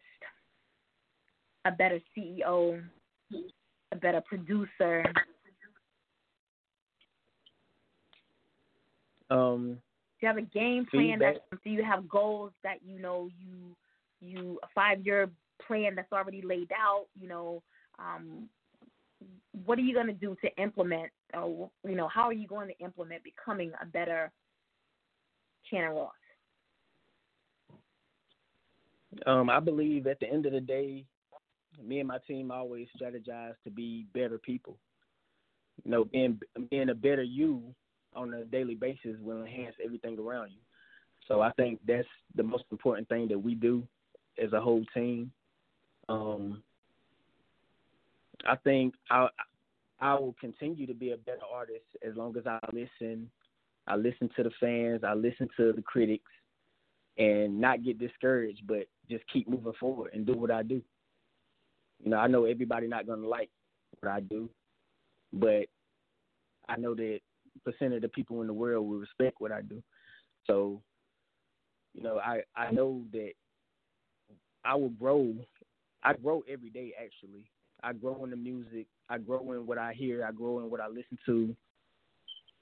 a 1.65 1.71
better 1.71 1.99
CEO, 2.15 2.81
a 3.91 3.95
better 3.95 4.21
producer? 4.21 5.03
Um, 9.29 9.77
Do 10.19 10.27
you 10.27 10.27
have 10.27 10.37
a 10.37 10.41
game 10.41 10.85
plan? 10.91 11.19
That, 11.19 11.37
do 11.63 11.69
you 11.69 11.83
have 11.83 12.09
goals 12.09 12.51
that 12.63 12.77
you 12.85 12.99
know 12.99 13.29
you 13.39 13.75
you 14.19 14.59
a 14.63 14.67
five 14.75 15.05
year 15.05 15.29
plan 15.65 15.95
that's 15.95 16.11
already 16.11 16.41
laid 16.41 16.71
out? 16.71 17.05
You 17.19 17.29
know, 17.29 17.63
um, 17.97 18.49
what 19.65 19.77
are 19.77 19.83
you 19.83 19.93
going 19.93 20.07
to 20.07 20.13
do 20.13 20.35
to 20.43 20.61
implement? 20.61 21.11
Or 21.33 21.69
you 21.87 21.95
know, 21.95 22.07
how 22.07 22.23
are 22.23 22.33
you 22.33 22.47
going 22.47 22.67
to 22.67 22.83
implement 22.83 23.23
becoming 23.23 23.71
a 23.81 23.85
better 23.85 24.31
Ross? 25.73 26.11
Um, 29.25 29.49
I 29.49 29.59
believe 29.59 30.07
at 30.07 30.19
the 30.19 30.29
end 30.29 30.45
of 30.45 30.53
the 30.53 30.61
day, 30.61 31.05
me 31.83 31.99
and 31.99 32.07
my 32.07 32.19
team 32.27 32.51
always 32.51 32.87
strategize 32.99 33.55
to 33.63 33.71
be 33.71 34.05
better 34.13 34.37
people. 34.37 34.77
You 35.83 35.91
know, 35.91 36.05
being 36.05 36.39
being 36.69 36.89
a 36.89 36.95
better 36.95 37.23
you 37.23 37.63
on 38.13 38.33
a 38.33 38.45
daily 38.45 38.75
basis 38.75 39.17
will 39.21 39.41
enhance 39.41 39.75
everything 39.83 40.19
around 40.19 40.51
you. 40.51 40.59
So 41.27 41.41
I 41.41 41.51
think 41.53 41.79
that's 41.87 42.07
the 42.35 42.43
most 42.43 42.65
important 42.71 43.07
thing 43.07 43.27
that 43.29 43.39
we 43.39 43.55
do 43.55 43.87
as 44.41 44.53
a 44.53 44.61
whole 44.61 44.83
team. 44.93 45.31
Um, 46.09 46.61
I 48.45 48.55
think 48.57 48.95
I 49.09 49.27
I 49.99 50.15
will 50.15 50.35
continue 50.39 50.87
to 50.87 50.93
be 50.93 51.11
a 51.11 51.17
better 51.17 51.39
artist 51.53 51.85
as 52.07 52.15
long 52.15 52.35
as 52.37 52.45
I 52.47 52.59
listen. 52.73 53.29
I 53.87 53.95
listen 53.95 54.29
to 54.35 54.43
the 54.43 54.51
fans. 54.59 55.03
I 55.03 55.13
listen 55.13 55.47
to 55.57 55.73
the 55.73 55.81
critics, 55.81 56.31
and 57.17 57.59
not 57.59 57.83
get 57.83 57.99
discouraged, 57.99 58.61
but 58.67 58.87
just 59.11 59.27
keep 59.31 59.47
moving 59.47 59.73
forward 59.79 60.11
and 60.13 60.25
do 60.25 60.33
what 60.33 60.51
I 60.51 60.63
do. 60.63 60.81
You 62.03 62.11
know, 62.11 62.17
I 62.17 62.27
know 62.27 62.45
everybody 62.45 62.87
not 62.87 63.05
gonna 63.05 63.27
like 63.27 63.49
what 63.99 64.11
I 64.11 64.21
do, 64.21 64.49
but 65.33 65.65
I 66.67 66.77
know 66.77 66.95
that 66.95 67.19
percent 67.63 67.93
of 67.93 68.01
the 68.01 68.07
people 68.07 68.41
in 68.41 68.47
the 68.47 68.53
world 68.53 68.87
will 68.87 68.97
respect 68.97 69.39
what 69.39 69.51
I 69.51 69.61
do. 69.61 69.83
So, 70.47 70.81
you 71.93 72.01
know, 72.01 72.17
I 72.17 72.41
I 72.55 72.71
know 72.71 73.03
that 73.11 73.31
I 74.63 74.75
will 74.75 74.89
grow. 74.89 75.35
I 76.03 76.13
grow 76.13 76.43
every 76.49 76.69
day. 76.69 76.93
Actually, 76.97 77.45
I 77.83 77.93
grow 77.93 78.23
in 78.23 78.31
the 78.31 78.35
music. 78.35 78.87
I 79.09 79.17
grow 79.17 79.51
in 79.51 79.67
what 79.67 79.77
I 79.77 79.93
hear. 79.93 80.25
I 80.25 80.31
grow 80.31 80.59
in 80.59 80.71
what 80.71 80.79
I 80.79 80.87
listen 80.87 81.19
to. 81.25 81.55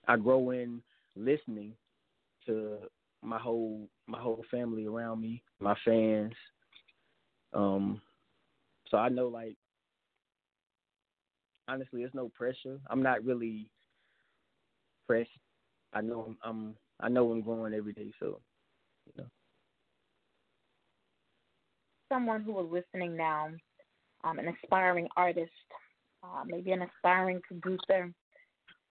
I 0.08 0.18
grow 0.18 0.50
in 0.50 0.82
listening 1.16 1.74
to 2.46 2.78
my 3.22 3.38
whole 3.38 3.88
my 4.08 4.20
whole 4.20 4.44
family 4.50 4.88
around 4.88 5.22
me, 5.22 5.44
my 5.60 5.76
fans. 5.86 6.34
Um, 7.54 8.02
so 8.90 8.98
I 8.98 9.10
know 9.10 9.28
like 9.28 9.56
honestly, 11.68 12.02
there's 12.02 12.14
no 12.14 12.30
pressure. 12.30 12.80
I'm 12.90 13.04
not 13.04 13.24
really 13.24 13.70
pressed. 15.08 15.30
I 15.94 16.02
know 16.02 16.26
I'm, 16.28 16.38
I'm 16.44 16.76
I 17.00 17.10
know 17.10 17.32
I'm 17.32 17.42
growing 17.42 17.74
every 17.74 17.94
day, 17.94 18.12
so 18.20 18.40
you 19.06 19.14
know. 19.18 19.30
Someone 22.12 22.44
who 22.44 22.60
is 22.60 22.72
listening 22.72 23.16
now, 23.16 23.50
um, 24.24 24.40
an 24.40 24.54
aspiring 24.64 25.08
artist, 25.16 25.52
uh, 26.24 26.44
maybe 26.46 26.72
an 26.72 26.82
aspiring 26.82 27.40
producer, 27.48 28.12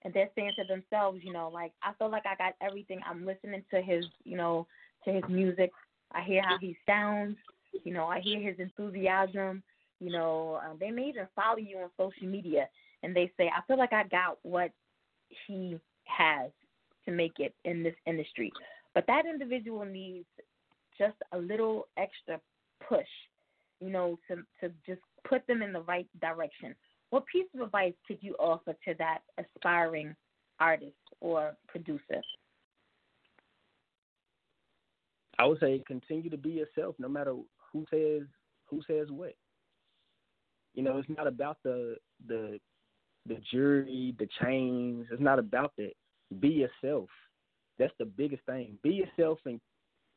and 0.03 0.13
they're 0.13 0.29
saying 0.35 0.53
to 0.57 0.63
themselves, 0.65 1.19
you 1.23 1.33
know, 1.33 1.49
like 1.53 1.73
I 1.83 1.93
feel 1.97 2.09
like 2.09 2.23
I 2.25 2.35
got 2.35 2.53
everything. 2.65 3.01
I'm 3.05 3.25
listening 3.25 3.63
to 3.71 3.81
his, 3.81 4.05
you 4.23 4.37
know, 4.37 4.67
to 5.05 5.11
his 5.11 5.23
music. 5.29 5.71
I 6.11 6.23
hear 6.23 6.41
how 6.43 6.57
he 6.59 6.77
sounds. 6.85 7.37
You 7.83 7.93
know, 7.93 8.05
I 8.05 8.19
hear 8.19 8.39
his 8.39 8.59
enthusiasm. 8.59 9.63
You 9.99 10.11
know, 10.11 10.59
um, 10.65 10.77
they 10.79 10.91
may 10.91 11.09
even 11.09 11.27
follow 11.35 11.57
you 11.57 11.77
on 11.79 11.89
social 11.97 12.27
media, 12.27 12.67
and 13.03 13.15
they 13.15 13.31
say, 13.37 13.51
I 13.55 13.61
feel 13.67 13.77
like 13.77 13.93
I 13.93 14.03
got 14.03 14.37
what 14.43 14.71
he 15.47 15.77
has 16.05 16.49
to 17.05 17.11
make 17.11 17.39
it 17.39 17.53
in 17.65 17.83
this 17.83 17.95
industry. 18.05 18.51
But 18.93 19.05
that 19.07 19.25
individual 19.25 19.85
needs 19.85 20.25
just 20.97 21.17
a 21.31 21.37
little 21.37 21.87
extra 21.97 22.39
push, 22.87 23.07
you 23.79 23.89
know, 23.89 24.17
to 24.27 24.37
to 24.61 24.73
just 24.85 25.01
put 25.27 25.45
them 25.47 25.61
in 25.61 25.73
the 25.73 25.81
right 25.81 26.07
direction. 26.21 26.75
What 27.09 27.25
piece 27.25 27.47
of 27.55 27.61
advice 27.61 27.93
could 28.07 28.19
you 28.21 28.35
offer 28.39 28.73
to 28.85 28.93
that 28.99 29.19
aspiring 29.37 30.15
artist 30.59 30.93
or 31.21 31.55
producer? 31.67 32.21
I 35.39 35.45
would 35.45 35.59
say 35.59 35.81
continue 35.87 36.29
to 36.29 36.37
be 36.37 36.49
yourself, 36.51 36.95
no 36.99 37.07
matter 37.07 37.33
who 37.71 37.85
says 37.89 38.27
who 38.65 38.81
says 38.85 39.07
what. 39.09 39.33
You 40.75 40.83
know, 40.83 40.97
it's 40.97 41.09
not 41.09 41.27
about 41.27 41.57
the 41.63 41.95
the 42.27 42.59
the 43.25 43.37
jury, 43.51 44.13
the 44.19 44.27
chains. 44.41 45.07
It's 45.11 45.21
not 45.21 45.39
about 45.39 45.71
that. 45.77 45.93
Be 46.39 46.49
yourself. 46.49 47.09
That's 47.79 47.93
the 47.97 48.05
biggest 48.05 48.45
thing. 48.45 48.77
Be 48.83 48.89
yourself 48.89 49.39
and 49.45 49.61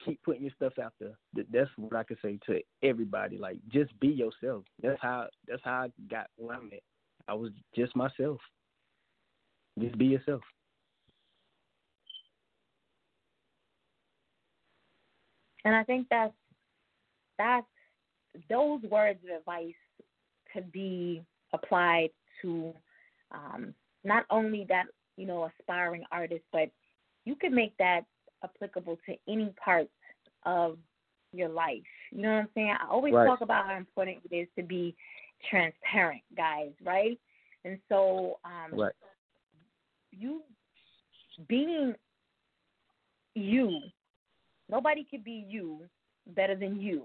keep 0.04 0.20
putting 0.24 0.42
your 0.42 0.52
stuff 0.56 0.72
out 0.82 0.92
there. 1.00 1.16
That's 1.52 1.70
what 1.76 1.94
I 1.94 2.02
can 2.02 2.16
say 2.20 2.38
to 2.46 2.60
everybody. 2.82 3.38
Like, 3.38 3.58
just 3.72 3.98
be 4.00 4.08
yourself. 4.08 4.64
That's 4.82 5.00
how. 5.00 5.28
That's 5.46 5.62
how 5.64 5.84
I 5.84 5.88
got 6.10 6.26
where 6.36 6.56
I'm 6.56 6.70
at. 6.72 6.82
I 7.28 7.34
was 7.34 7.52
just 7.76 7.94
myself. 7.94 8.40
Just 9.78 9.96
be 9.96 10.06
yourself. 10.06 10.42
And 15.64 15.74
I 15.74 15.84
think 15.84 16.06
that's 16.10 16.32
that's 17.38 17.66
those 18.48 18.82
words 18.82 19.18
of 19.24 19.38
advice 19.38 19.74
could 20.52 20.70
be 20.72 21.22
applied 21.52 22.10
to 22.42 22.72
um, 23.30 23.74
not 24.04 24.24
only 24.30 24.66
that 24.68 24.84
you 25.16 25.26
know 25.26 25.50
aspiring 25.60 26.04
artist, 26.10 26.44
but 26.52 26.70
you 27.24 27.36
can 27.36 27.54
make 27.54 27.76
that 27.78 28.02
applicable 28.44 28.98
to 29.06 29.14
any 29.28 29.52
part 29.62 29.88
of 30.44 30.78
your 31.32 31.48
life. 31.48 31.82
You 32.10 32.22
know 32.22 32.30
what 32.30 32.40
I'm 32.40 32.48
saying? 32.54 32.74
I 32.80 32.90
always 32.90 33.14
right. 33.14 33.26
talk 33.26 33.40
about 33.40 33.66
how 33.66 33.76
important 33.76 34.18
it 34.30 34.34
is 34.34 34.48
to 34.56 34.62
be 34.62 34.94
transparent, 35.50 36.22
guys, 36.36 36.70
right? 36.84 37.18
And 37.64 37.78
so, 37.88 38.38
um, 38.44 38.78
right. 38.78 38.92
you 40.10 40.42
being 41.48 41.94
you, 43.34 43.80
nobody 44.68 45.06
could 45.08 45.24
be 45.24 45.44
you 45.48 45.84
better 46.34 46.54
than 46.54 46.80
you, 46.80 47.04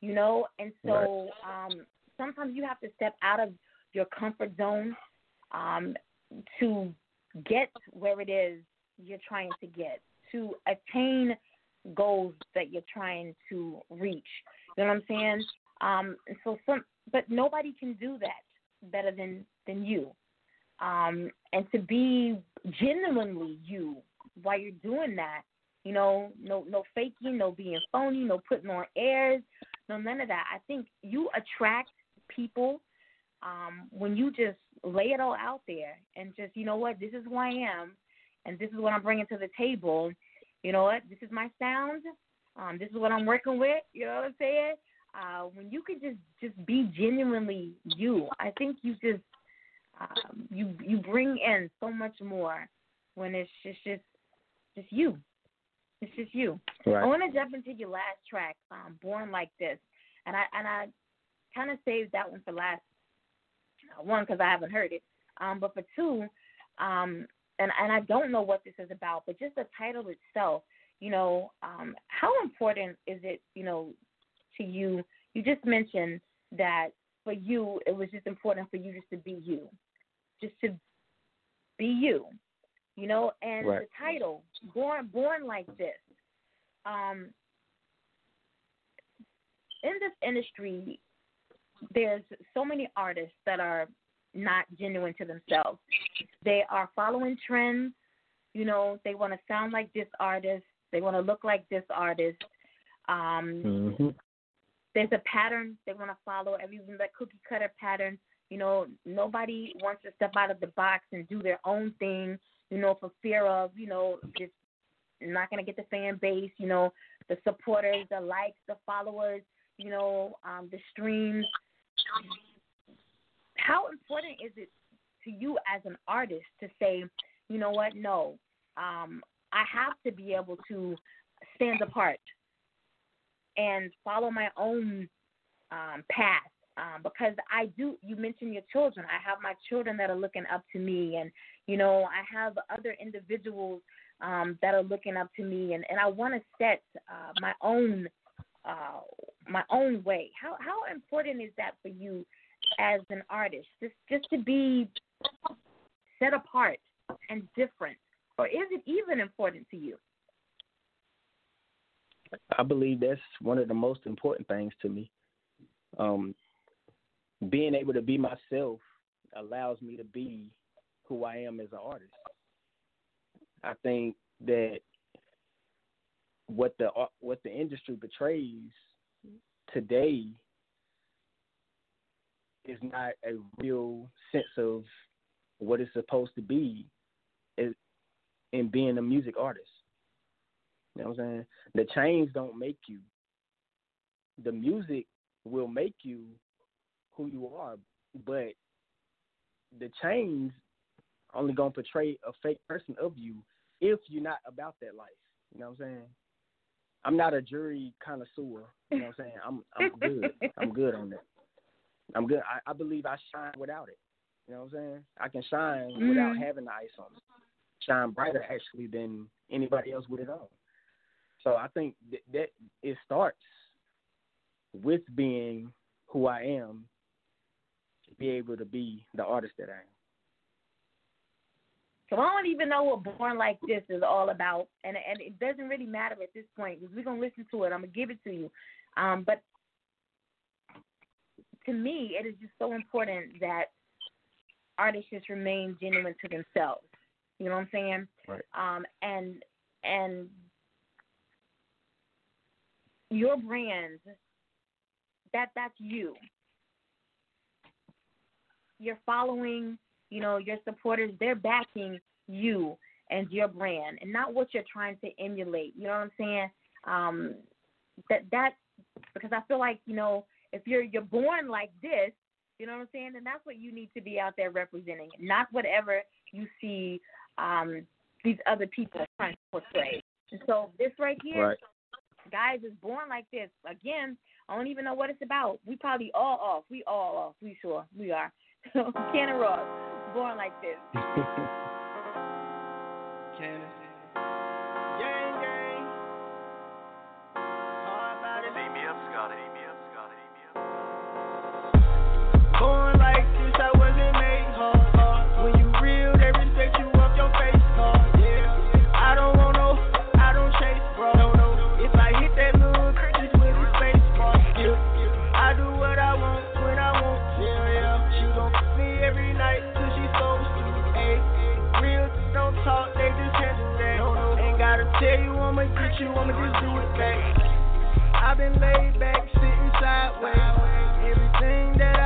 you 0.00 0.14
know. 0.14 0.46
And 0.58 0.72
so, 0.84 1.28
right. 1.44 1.66
um, 1.66 1.86
sometimes 2.16 2.56
you 2.56 2.64
have 2.64 2.80
to 2.80 2.88
step 2.96 3.14
out 3.22 3.40
of 3.40 3.50
your 3.92 4.06
comfort 4.06 4.52
zone 4.56 4.96
um, 5.52 5.94
to 6.60 6.92
get 7.48 7.70
where 7.90 8.20
it 8.20 8.28
is 8.28 8.60
you're 9.02 9.18
trying 9.26 9.50
to 9.60 9.66
get, 9.66 10.00
to 10.32 10.54
attain 10.66 11.36
goals 11.94 12.34
that 12.54 12.72
you're 12.72 12.82
trying 12.92 13.34
to 13.48 13.80
reach. 13.90 14.26
You 14.76 14.84
know 14.84 14.88
what 14.88 14.96
I'm 14.96 15.02
saying? 15.08 15.44
Um, 15.80 16.16
and 16.26 16.36
so 16.44 16.58
some, 16.66 16.84
but 17.12 17.24
nobody 17.28 17.74
can 17.78 17.94
do 17.94 18.18
that 18.18 18.90
better 18.90 19.10
than 19.10 19.44
than 19.66 19.84
you. 19.84 20.10
Um, 20.80 21.30
and 21.52 21.66
to 21.72 21.78
be 21.78 22.38
genuinely 22.80 23.58
you 23.64 23.96
while 24.42 24.58
you're 24.58 24.70
doing 24.82 25.16
that, 25.16 25.42
you 25.84 25.92
know, 25.92 26.32
no 26.42 26.64
no 26.68 26.82
faking, 26.94 27.38
no 27.38 27.52
being 27.52 27.80
phony, 27.92 28.24
no 28.24 28.40
putting 28.48 28.70
on 28.70 28.84
airs, 28.96 29.42
no 29.88 29.98
none 29.98 30.20
of 30.20 30.28
that. 30.28 30.44
I 30.52 30.58
think 30.66 30.86
you 31.02 31.30
attract 31.36 31.90
people 32.34 32.80
um, 33.42 33.88
when 33.90 34.16
you 34.16 34.30
just 34.30 34.58
lay 34.84 35.06
it 35.06 35.20
all 35.20 35.34
out 35.34 35.60
there 35.66 35.98
and 36.16 36.34
just, 36.36 36.56
you 36.56 36.64
know 36.64 36.76
what, 36.76 36.98
this 37.00 37.10
is 37.12 37.24
who 37.24 37.36
I 37.36 37.48
am, 37.48 37.92
and 38.46 38.58
this 38.58 38.70
is 38.70 38.78
what 38.78 38.92
I'm 38.92 39.02
bringing 39.02 39.26
to 39.26 39.38
the 39.38 39.48
table. 39.56 40.10
You 40.62 40.72
know 40.72 40.84
what, 40.84 41.02
this 41.08 41.18
is 41.22 41.30
my 41.30 41.50
sound. 41.58 42.02
Um, 42.60 42.78
this 42.78 42.90
is 42.90 42.96
what 42.96 43.12
I'm 43.12 43.26
working 43.26 43.58
with. 43.58 43.82
You 43.92 44.06
know 44.06 44.16
what 44.16 44.24
I'm 44.24 44.34
saying? 44.38 44.74
Uh, 45.14 45.44
when 45.54 45.70
you 45.70 45.82
can 45.82 46.00
just 46.00 46.16
just 46.40 46.66
be 46.66 46.90
genuinely 46.96 47.70
you, 47.84 48.28
I 48.38 48.52
think 48.58 48.78
you 48.82 48.94
just 48.94 49.22
um, 50.00 50.46
you 50.50 50.74
you 50.84 50.98
bring 50.98 51.38
in 51.38 51.70
so 51.80 51.90
much 51.90 52.14
more 52.20 52.68
when 53.14 53.34
it's 53.34 53.50
just 53.62 53.78
just 53.84 54.02
just 54.76 54.88
you. 54.90 55.16
It's 56.00 56.14
just 56.14 56.34
you. 56.34 56.60
Right. 56.86 57.02
I 57.02 57.06
want 57.06 57.22
to 57.24 57.36
jump 57.36 57.54
into 57.54 57.72
your 57.72 57.90
last 57.90 58.18
track, 58.28 58.56
um, 58.70 58.98
"Born 59.02 59.30
Like 59.30 59.50
This," 59.58 59.78
and 60.26 60.36
I 60.36 60.44
and 60.56 60.66
I 60.66 60.86
kind 61.54 61.70
of 61.70 61.78
saved 61.84 62.12
that 62.12 62.30
one 62.30 62.40
for 62.44 62.52
last 62.52 62.82
one 64.02 64.24
because 64.24 64.40
I 64.40 64.50
haven't 64.50 64.72
heard 64.72 64.92
it, 64.92 65.02
um, 65.40 65.58
but 65.58 65.74
for 65.74 65.82
two, 65.96 66.26
um, 66.78 67.26
and 67.58 67.72
and 67.80 67.92
I 67.92 68.00
don't 68.00 68.30
know 68.30 68.42
what 68.42 68.62
this 68.64 68.74
is 68.78 68.90
about, 68.90 69.24
but 69.26 69.38
just 69.38 69.56
the 69.56 69.66
title 69.76 70.06
itself, 70.08 70.62
you 71.00 71.10
know, 71.10 71.50
um, 71.62 71.94
how 72.08 72.32
important 72.42 72.96
is 73.06 73.20
it, 73.22 73.40
you 73.54 73.64
know, 73.64 73.90
to 74.56 74.64
you? 74.64 75.04
You 75.34 75.42
just 75.42 75.64
mentioned 75.64 76.20
that 76.56 76.88
for 77.24 77.32
you, 77.32 77.80
it 77.86 77.94
was 77.94 78.08
just 78.10 78.26
important 78.26 78.70
for 78.70 78.76
you 78.76 78.92
just 78.92 79.10
to 79.10 79.16
be 79.16 79.40
you, 79.44 79.68
just 80.40 80.54
to 80.62 80.74
be 81.78 81.86
you, 81.86 82.26
you 82.98 83.06
know, 83.06 83.30
and 83.42 83.64
right. 83.64 83.82
the 83.82 83.86
title, 83.96 84.42
born 84.74 85.08
born 85.12 85.46
like 85.46 85.66
this. 85.78 85.94
Um, 86.84 87.26
in 89.84 89.92
this 90.00 90.12
industry, 90.26 90.98
there's 91.94 92.22
so 92.54 92.64
many 92.64 92.90
artists 92.96 93.36
that 93.46 93.60
are 93.60 93.86
not 94.34 94.64
genuine 94.76 95.14
to 95.18 95.24
themselves. 95.24 95.78
They 96.44 96.64
are 96.70 96.90
following 96.96 97.36
trends. 97.46 97.92
You 98.52 98.64
know, 98.64 98.98
they 99.04 99.14
want 99.14 99.32
to 99.32 99.38
sound 99.46 99.72
like 99.72 99.92
this 99.92 100.08
artist. 100.18 100.64
They 100.90 101.00
want 101.00 101.14
to 101.14 101.20
look 101.20 101.44
like 101.44 101.68
this 101.68 101.84
artist. 101.94 102.42
Um, 103.08 103.62
mm-hmm. 103.64 104.08
There's 104.96 105.12
a 105.12 105.22
pattern 105.30 105.76
they 105.86 105.92
want 105.92 106.10
to 106.10 106.16
follow. 106.24 106.56
Everyone 106.60 106.98
that 106.98 107.14
cookie 107.16 107.38
cutter 107.48 107.72
pattern. 107.78 108.18
You 108.50 108.58
know, 108.58 108.86
nobody 109.06 109.74
wants 109.84 110.02
to 110.02 110.10
step 110.16 110.32
out 110.36 110.50
of 110.50 110.58
the 110.58 110.68
box 110.68 111.04
and 111.12 111.28
do 111.28 111.40
their 111.40 111.60
own 111.64 111.94
thing. 112.00 112.38
You 112.70 112.78
know, 112.78 112.96
for 113.00 113.10
fear 113.22 113.46
of 113.46 113.70
you 113.76 113.86
know 113.86 114.18
just 114.36 114.52
not 115.20 115.50
going 115.50 115.64
to 115.64 115.66
get 115.66 115.76
the 115.76 115.88
fan 115.90 116.18
base. 116.20 116.52
You 116.58 116.68
know, 116.68 116.92
the 117.28 117.36
supporters, 117.44 118.06
the 118.10 118.20
likes, 118.20 118.58
the 118.66 118.76
followers. 118.86 119.42
You 119.78 119.90
know, 119.90 120.36
um, 120.44 120.68
the 120.72 120.78
streams 120.90 121.46
how 123.68 123.88
important 123.88 124.34
is 124.44 124.52
it 124.56 124.70
to 125.24 125.30
you 125.30 125.58
as 125.72 125.82
an 125.84 125.96
artist 126.06 126.44
to 126.60 126.68
say, 126.80 127.04
you 127.48 127.58
know 127.58 127.70
what, 127.70 127.94
no, 127.94 128.38
um, 128.76 129.20
I 129.52 129.64
have 129.72 129.94
to 130.06 130.12
be 130.12 130.32
able 130.32 130.58
to 130.68 130.96
stand 131.54 131.80
apart 131.82 132.20
and 133.56 133.90
follow 134.04 134.30
my 134.30 134.48
own 134.56 135.08
um, 135.70 136.04
path 136.10 136.50
um, 136.78 137.02
because 137.02 137.34
I 137.50 137.66
do. 137.76 137.96
You 138.06 138.16
mentioned 138.16 138.52
your 138.54 138.62
children. 138.72 139.04
I 139.06 139.28
have 139.28 139.38
my 139.42 139.54
children 139.68 139.96
that 139.96 140.10
are 140.10 140.16
looking 140.16 140.44
up 140.52 140.62
to 140.72 140.78
me, 140.78 141.16
and 141.16 141.30
you 141.66 141.76
know 141.76 142.04
I 142.04 142.22
have 142.32 142.56
other 142.70 142.96
individuals 143.00 143.82
um, 144.20 144.58
that 144.62 144.74
are 144.74 144.82
looking 144.82 145.16
up 145.16 145.28
to 145.36 145.44
me, 145.44 145.74
and 145.74 145.84
and 145.90 145.98
I 145.98 146.06
want 146.06 146.34
to 146.34 146.40
set 146.58 146.82
uh, 147.10 147.32
my 147.40 147.52
own 147.62 148.08
uh, 148.64 149.00
my 149.48 149.62
own 149.70 150.02
way. 150.04 150.30
How 150.40 150.56
how 150.60 150.92
important 150.92 151.42
is 151.42 151.50
that 151.56 151.72
for 151.82 151.88
you 151.88 152.24
as 152.78 153.00
an 153.10 153.22
artist? 153.28 153.66
Just 153.82 153.94
just 154.08 154.28
to 154.30 154.38
be 154.38 154.88
set 156.18 156.34
apart 156.34 156.78
and 157.28 157.42
different, 157.56 157.96
or 158.38 158.46
is 158.46 158.68
it 158.70 158.82
even 158.86 159.20
important 159.20 159.66
to 159.70 159.76
you? 159.76 159.96
I 162.56 162.62
believe 162.62 163.00
that's 163.00 163.20
one 163.40 163.58
of 163.58 163.68
the 163.68 163.74
most 163.74 164.00
important 164.04 164.46
things 164.48 164.72
to 164.82 164.88
me. 164.88 165.10
Um, 165.98 166.34
being 167.48 167.74
able 167.74 167.92
to 167.92 168.02
be 168.02 168.18
myself 168.18 168.80
allows 169.36 169.80
me 169.80 169.96
to 169.96 170.04
be 170.04 170.50
who 171.04 171.24
I 171.24 171.36
am 171.36 171.60
as 171.60 171.68
an 171.72 171.78
artist. 171.82 172.10
I 173.62 173.74
think 173.82 174.16
that 174.46 174.78
what 176.46 176.74
the 176.78 176.90
uh, 176.92 177.06
what 177.20 177.42
the 177.44 177.52
industry 177.52 177.96
betrays 177.96 178.70
today 179.72 180.26
is 182.64 182.78
not 182.82 183.12
a 183.24 183.34
real 183.58 184.08
sense 184.32 184.44
of 184.56 184.84
what 185.58 185.80
it's 185.80 185.92
supposed 185.92 186.34
to 186.34 186.42
be 186.42 186.86
in 188.52 188.68
being 188.68 188.98
a 188.98 189.02
music 189.02 189.34
artist. 189.38 189.66
You 190.94 191.02
know 191.02 191.10
what 191.10 191.20
I'm 191.20 191.26
saying? 191.26 191.46
The 191.74 191.86
chains 191.94 192.28
don't 192.32 192.58
make 192.58 192.78
you. 192.86 192.98
The 194.42 194.52
music 194.52 195.06
will 195.44 195.68
make 195.68 195.94
you 196.02 196.24
who 197.18 197.26
you 197.26 197.50
are, 197.54 197.76
but 198.24 198.52
the 199.78 199.90
chains 200.00 200.52
only 201.34 201.52
gonna 201.52 201.70
portray 201.70 202.16
a 202.26 202.32
fake 202.42 202.60
person 202.66 202.94
of 203.02 203.12
you 203.16 203.34
if 203.82 203.98
you're 204.08 204.22
not 204.22 204.38
about 204.46 204.76
that 204.80 204.94
life. 204.94 205.08
You 205.52 205.60
know 205.60 205.66
what 205.66 205.84
I'm 205.84 205.92
saying? 205.92 206.06
I'm 207.04 207.16
not 207.16 207.34
a 207.34 207.42
jury 207.42 207.92
connoisseur. 208.02 208.30
You 208.38 208.52
know 208.52 208.66
what 208.90 209.04
I'm 209.06 209.14
saying? 209.18 209.32
I'm 209.44 209.62
I'm 209.76 209.98
good. 209.98 210.32
I'm 210.56 210.72
good 210.72 210.94
on 210.94 211.10
that. 211.10 211.24
I'm 212.14 212.26
good. 212.26 212.40
I, 212.40 212.70
I 212.70 212.72
believe 212.72 213.04
I 213.04 213.16
shine 213.34 213.52
without 213.58 213.88
it. 213.88 213.98
You 214.46 214.54
know 214.54 214.60
what 214.60 214.66
I'm 214.66 214.70
saying? 214.72 214.98
I 215.20 215.28
can 215.28 215.42
shine 215.42 215.90
mm-hmm. 215.90 216.08
without 216.08 216.36
having 216.38 216.64
the 216.64 216.70
ice 216.70 216.88
on 216.98 217.14
me. 217.14 217.20
Shine 217.80 218.10
brighter 218.10 218.42
actually 218.42 218.86
than 218.86 219.26
anybody 219.50 219.92
else 219.92 220.06
with 220.08 220.20
it 220.20 220.30
on. 220.30 220.46
So 221.44 221.56
I 221.56 221.68
think 221.68 221.94
that, 222.10 222.20
that 222.32 222.48
it 222.82 222.96
starts 223.04 223.36
with 224.72 225.02
being 225.14 225.72
who 226.06 226.26
I 226.26 226.40
am 226.40 226.84
be 228.18 228.30
able 228.30 228.56
to 228.56 228.64
be 228.64 229.04
the 229.14 229.24
artist 229.24 229.54
that 229.58 229.68
I 229.68 229.72
am. 229.72 229.88
So 232.10 232.16
I 232.16 232.30
don't 232.32 232.46
even 232.46 232.70
know 232.70 232.84
what 232.84 233.18
Born 233.18 233.36
Like 233.36 233.58
This 233.66 233.82
is 233.90 234.02
all 234.06 234.30
about, 234.30 234.68
and 234.82 234.96
and 234.96 235.20
it 235.20 235.38
doesn't 235.38 235.68
really 235.68 235.86
matter 235.86 236.16
at 236.22 236.32
this 236.34 236.46
point 236.56 236.80
because 236.80 236.94
we're 236.94 237.04
gonna 237.04 237.20
listen 237.20 237.46
to 237.50 237.64
it. 237.64 237.66
I'm 237.66 237.80
gonna 237.80 237.88
give 237.88 238.10
it 238.10 238.22
to 238.24 238.32
you, 238.32 238.50
um, 238.96 239.24
but 239.24 239.42
to 241.66 241.72
me, 241.72 242.16
it 242.18 242.26
is 242.26 242.34
just 242.40 242.52
so 242.58 242.72
important 242.72 243.40
that 243.40 243.64
artists 244.78 245.10
just 245.12 245.28
remain 245.28 245.76
genuine 245.82 246.14
to 246.22 246.28
themselves. 246.28 246.86
You 247.38 247.46
know 247.46 247.56
what 247.56 247.60
I'm 247.60 247.68
saying? 247.72 248.08
Right. 248.26 248.42
Um, 248.56 248.86
and 249.02 249.42
and 249.84 250.28
your 253.10 253.36
brand, 253.36 253.98
that 255.34 255.50
that's 255.54 255.74
you. 255.78 256.14
You're 258.78 258.98
following 259.04 259.78
you 260.10 260.20
know, 260.20 260.38
your 260.38 260.56
supporters, 260.64 261.12
they're 261.20 261.34
backing 261.34 262.00
you 262.26 262.76
and 263.10 263.30
your 263.30 263.48
brand 263.48 263.98
and 264.00 264.12
not 264.12 264.34
what 264.34 264.48
you're 264.52 264.64
trying 264.70 264.96
to 265.04 265.10
emulate. 265.18 265.74
You 265.76 265.84
know 265.84 265.90
what 265.90 265.98
I'm 265.98 266.10
saying? 266.18 266.50
Um, 266.84 267.34
that 268.08 268.22
that 268.30 268.50
because 269.14 269.30
I 269.32 269.40
feel 269.48 269.58
like, 269.58 269.80
you 269.86 269.94
know, 269.94 270.24
if 270.52 270.62
you're 270.66 270.82
you're 270.82 271.02
born 271.02 271.48
like 271.48 271.70
this, 271.82 272.12
you 272.58 272.66
know 272.66 272.72
what 272.72 272.82
I'm 272.82 272.88
saying, 272.92 273.12
then 273.14 273.24
that's 273.24 273.44
what 273.44 273.56
you 273.56 273.72
need 273.72 273.90
to 273.94 274.00
be 274.00 274.18
out 274.18 274.34
there 274.36 274.50
representing, 274.50 275.10
not 275.20 275.48
whatever 275.52 276.02
you 276.32 276.46
see 276.60 277.00
um 277.38 277.82
these 278.24 278.38
other 278.46 278.66
people 278.66 279.04
trying 279.16 279.34
to 279.34 279.38
portray. 279.50 280.02
And 280.32 280.40
so 280.46 280.70
this 280.78 280.92
right 280.98 281.18
here, 281.22 281.48
right. 281.48 281.58
guys, 282.30 282.60
is 282.64 282.72
born 282.82 283.08
like 283.08 283.26
this. 283.32 283.48
Again, 283.68 284.16
I 284.48 284.56
don't 284.56 284.66
even 284.66 284.84
know 284.84 284.94
what 284.94 285.10
it's 285.10 285.22
about. 285.22 285.58
We 285.64 285.76
probably 285.76 286.10
all 286.14 286.38
off. 286.42 286.64
We 286.70 286.82
all 286.86 287.16
off. 287.16 287.34
We 287.40 287.56
sure 287.62 287.86
we 287.96 288.10
are. 288.10 288.32
And 288.74 289.40
Ross 289.40 289.66
born 290.14 290.36
like 290.36 290.52
this. 290.62 290.78
you, 326.00 326.08
I'ma 326.14 326.30
just 326.30 326.62
do 326.62 326.70
it. 326.78 326.88
I've 328.14 328.36
been 328.36 328.52
laid 328.60 329.00
back, 329.00 329.26
sitting 329.34 329.70
sideways. 329.80 330.38
Everything 331.10 331.78
that 331.78 331.97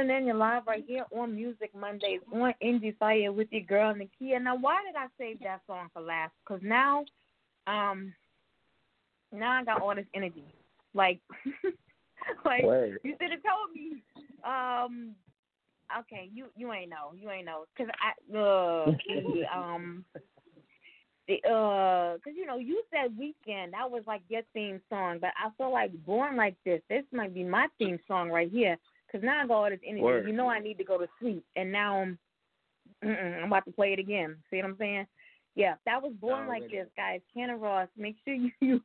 tuning 0.00 0.16
in, 0.16 0.26
you're 0.26 0.34
live 0.34 0.62
right 0.66 0.84
here 0.86 1.04
on 1.16 1.34
Music 1.34 1.70
Mondays 1.78 2.20
on 2.32 2.54
Indie 2.62 2.96
Fire 2.98 3.32
with 3.32 3.48
your 3.50 3.62
girl 3.62 3.94
Nakia. 3.94 4.42
Now, 4.42 4.56
why 4.56 4.78
did 4.86 4.96
I 4.96 5.06
save 5.18 5.40
that 5.40 5.60
song 5.66 5.88
for 5.92 6.00
last? 6.00 6.32
Because 6.44 6.62
now, 6.62 7.04
um, 7.66 8.12
now 9.32 9.52
I 9.52 9.64
got 9.64 9.82
all 9.82 9.94
this 9.94 10.06
energy. 10.14 10.44
Like, 10.94 11.20
like 12.44 12.64
Word. 12.64 12.98
you 13.02 13.14
should 13.20 13.30
have 13.30 13.40
told 13.42 13.74
me. 13.74 14.02
Um, 14.44 15.14
okay, 16.00 16.30
you 16.32 16.46
you 16.56 16.72
ain't 16.72 16.90
know, 16.90 17.12
you 17.14 17.30
ain't 17.30 17.46
know, 17.46 17.64
cause 17.76 17.88
I 18.00 18.36
uh 18.36 18.86
the, 19.06 19.42
um 19.54 20.04
the 21.28 21.34
uh, 21.46 22.18
cause 22.24 22.32
you 22.34 22.46
know 22.46 22.58
you 22.58 22.82
said 22.90 23.16
weekend 23.18 23.74
that 23.74 23.90
was 23.90 24.02
like 24.06 24.22
your 24.28 24.42
theme 24.54 24.80
song, 24.88 25.18
but 25.20 25.30
I 25.36 25.50
feel 25.58 25.72
like 25.72 25.92
born 26.06 26.36
like 26.36 26.56
this. 26.64 26.80
This 26.88 27.04
might 27.12 27.34
be 27.34 27.44
my 27.44 27.66
theme 27.78 27.98
song 28.08 28.30
right 28.30 28.50
here. 28.50 28.76
Cause 29.10 29.22
now 29.24 29.42
I 29.42 29.46
got 29.46 29.54
all 29.54 29.70
this 29.70 29.80
energy. 29.86 30.02
Word. 30.02 30.26
You 30.26 30.32
know 30.32 30.48
I 30.48 30.60
need 30.60 30.78
to 30.78 30.84
go 30.84 30.98
to 30.98 31.06
sleep, 31.20 31.44
and 31.56 31.72
now 31.72 32.00
I'm, 32.00 32.18
I'm 33.02 33.44
about 33.44 33.64
to 33.64 33.72
play 33.72 33.92
it 33.92 33.98
again. 33.98 34.36
See 34.50 34.56
what 34.56 34.66
I'm 34.66 34.76
saying? 34.78 35.06
Yeah, 35.56 35.74
that 35.84 36.00
was 36.00 36.12
born 36.20 36.46
like 36.46 36.70
this, 36.70 36.86
guys. 36.96 37.20
Cannon 37.34 37.60
Ross. 37.60 37.88
Make 37.96 38.16
sure 38.24 38.34
you 38.60 38.80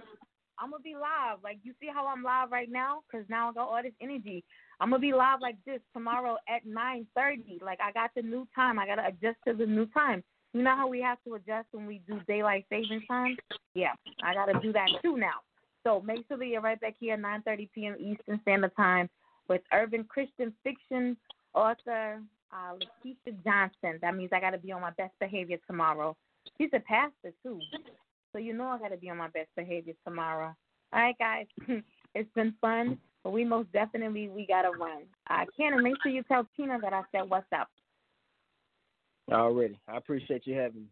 I'm 0.58 0.70
to 0.70 0.78
be 0.82 0.94
live. 0.94 1.38
Like, 1.42 1.58
you 1.62 1.74
see 1.80 1.88
how 1.92 2.06
I'm 2.06 2.22
live 2.22 2.50
right 2.50 2.70
now? 2.70 3.00
Because 3.10 3.26
now 3.28 3.50
I 3.50 3.52
got 3.52 3.68
all 3.68 3.82
this 3.82 3.92
energy. 4.00 4.44
I'm 4.80 4.90
to 4.90 4.98
be 4.98 5.12
live 5.12 5.40
like 5.40 5.56
this 5.66 5.80
tomorrow 5.92 6.36
at 6.48 6.66
9.30. 6.66 7.62
Like, 7.62 7.78
I 7.82 7.92
got 7.92 8.10
the 8.14 8.22
new 8.22 8.46
time. 8.54 8.78
I 8.78 8.86
got 8.86 8.96
to 8.96 9.06
adjust 9.06 9.38
to 9.46 9.54
the 9.54 9.66
new 9.66 9.86
time. 9.86 10.22
You 10.54 10.62
know 10.62 10.76
how 10.76 10.88
we 10.88 11.00
have 11.00 11.18
to 11.26 11.34
adjust 11.34 11.68
when 11.72 11.86
we 11.86 12.00
do 12.06 12.20
daylight 12.28 12.66
saving 12.70 13.02
time? 13.08 13.36
Yeah, 13.74 13.92
I 14.22 14.34
got 14.34 14.46
to 14.46 14.60
do 14.60 14.72
that 14.72 14.88
too 15.02 15.16
now. 15.16 15.40
So 15.84 16.00
make 16.00 16.26
sure 16.28 16.36
that 16.36 16.46
you're 16.46 16.60
right 16.60 16.80
back 16.80 16.94
here 17.00 17.14
at 17.14 17.20
9.30 17.20 17.68
p.m. 17.74 17.96
Eastern 17.98 18.40
Standard 18.42 18.76
Time 18.76 19.08
with 19.48 19.62
urban 19.72 20.04
Christian 20.04 20.52
fiction 20.62 21.16
author 21.54 22.20
uh, 22.52 22.74
Lakeisha 22.74 23.34
Johnson. 23.44 23.98
That 24.02 24.16
means 24.16 24.30
I 24.32 24.40
got 24.40 24.50
to 24.50 24.58
be 24.58 24.72
on 24.72 24.80
my 24.80 24.92
best 24.92 25.12
behavior 25.20 25.58
tomorrow. 25.66 26.16
She's 26.58 26.70
a 26.74 26.80
pastor 26.80 27.32
too. 27.42 27.60
So 28.32 28.38
you 28.38 28.52
know 28.52 28.68
I 28.68 28.78
got 28.78 28.88
to 28.88 28.96
be 28.96 29.10
on 29.10 29.18
my 29.18 29.28
best 29.28 29.48
behavior 29.56 29.94
tomorrow. 30.04 30.54
All 30.92 31.00
right, 31.00 31.16
guys. 31.18 31.46
it's 32.14 32.32
been 32.34 32.54
fun, 32.60 32.98
but 33.24 33.30
we 33.30 33.44
most 33.44 33.72
definitely 33.72 34.28
we 34.28 34.46
gotta 34.46 34.70
run. 34.70 35.02
I 35.28 35.46
can 35.56 35.74
and 35.74 35.82
make 35.82 35.94
sure 36.02 36.12
you 36.12 36.22
tell 36.24 36.46
Tina 36.56 36.78
that 36.82 36.92
I 36.92 37.02
said 37.12 37.28
what's 37.28 37.46
up. 37.58 37.68
Already, 39.30 39.78
I 39.88 39.96
appreciate 39.96 40.46
you 40.46 40.54
having 40.54 40.82
me. 40.82 40.86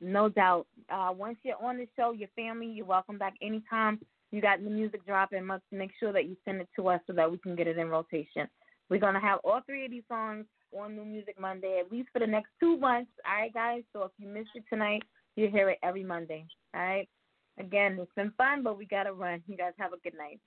No 0.00 0.28
doubt. 0.28 0.66
Uh, 0.90 1.10
once 1.16 1.38
you're 1.42 1.62
on 1.62 1.78
the 1.78 1.88
show, 1.96 2.12
your 2.12 2.28
family, 2.36 2.66
you're 2.66 2.84
welcome 2.84 3.16
back 3.16 3.34
anytime. 3.40 3.98
You 4.30 4.42
got 4.42 4.62
the 4.62 4.68
music 4.68 5.06
dropping. 5.06 5.46
Must 5.46 5.62
make 5.72 5.92
sure 5.98 6.12
that 6.12 6.26
you 6.26 6.36
send 6.44 6.60
it 6.60 6.68
to 6.76 6.88
us 6.88 7.00
so 7.06 7.14
that 7.14 7.30
we 7.30 7.38
can 7.38 7.56
get 7.56 7.66
it 7.66 7.78
in 7.78 7.88
rotation. 7.88 8.46
We're 8.88 9.00
gonna 9.00 9.20
have 9.20 9.40
all 9.44 9.60
three 9.66 9.84
of 9.84 9.90
these 9.90 10.04
songs 10.08 10.46
on 10.76 10.96
New 10.96 11.04
Music 11.04 11.38
Monday 11.40 11.80
at 11.80 11.90
least 11.90 12.08
for 12.12 12.18
the 12.18 12.26
next 12.26 12.50
two 12.60 12.76
months. 12.76 13.10
All 13.26 13.40
right, 13.40 13.52
guys. 13.52 13.82
So 13.92 14.02
if 14.04 14.12
you 14.18 14.28
missed 14.28 14.50
it 14.54 14.64
tonight, 14.68 15.02
you 15.36 15.48
hear 15.48 15.70
it 15.70 15.78
every 15.82 16.04
Monday. 16.04 16.46
All 16.74 16.80
right. 16.80 17.08
Again, 17.58 17.98
it's 18.00 18.12
been 18.14 18.32
fun, 18.36 18.62
but 18.62 18.76
we 18.76 18.86
gotta 18.86 19.12
run. 19.12 19.42
You 19.46 19.56
guys 19.56 19.72
have 19.78 19.92
a 19.92 19.98
good 19.98 20.16
night. 20.16 20.40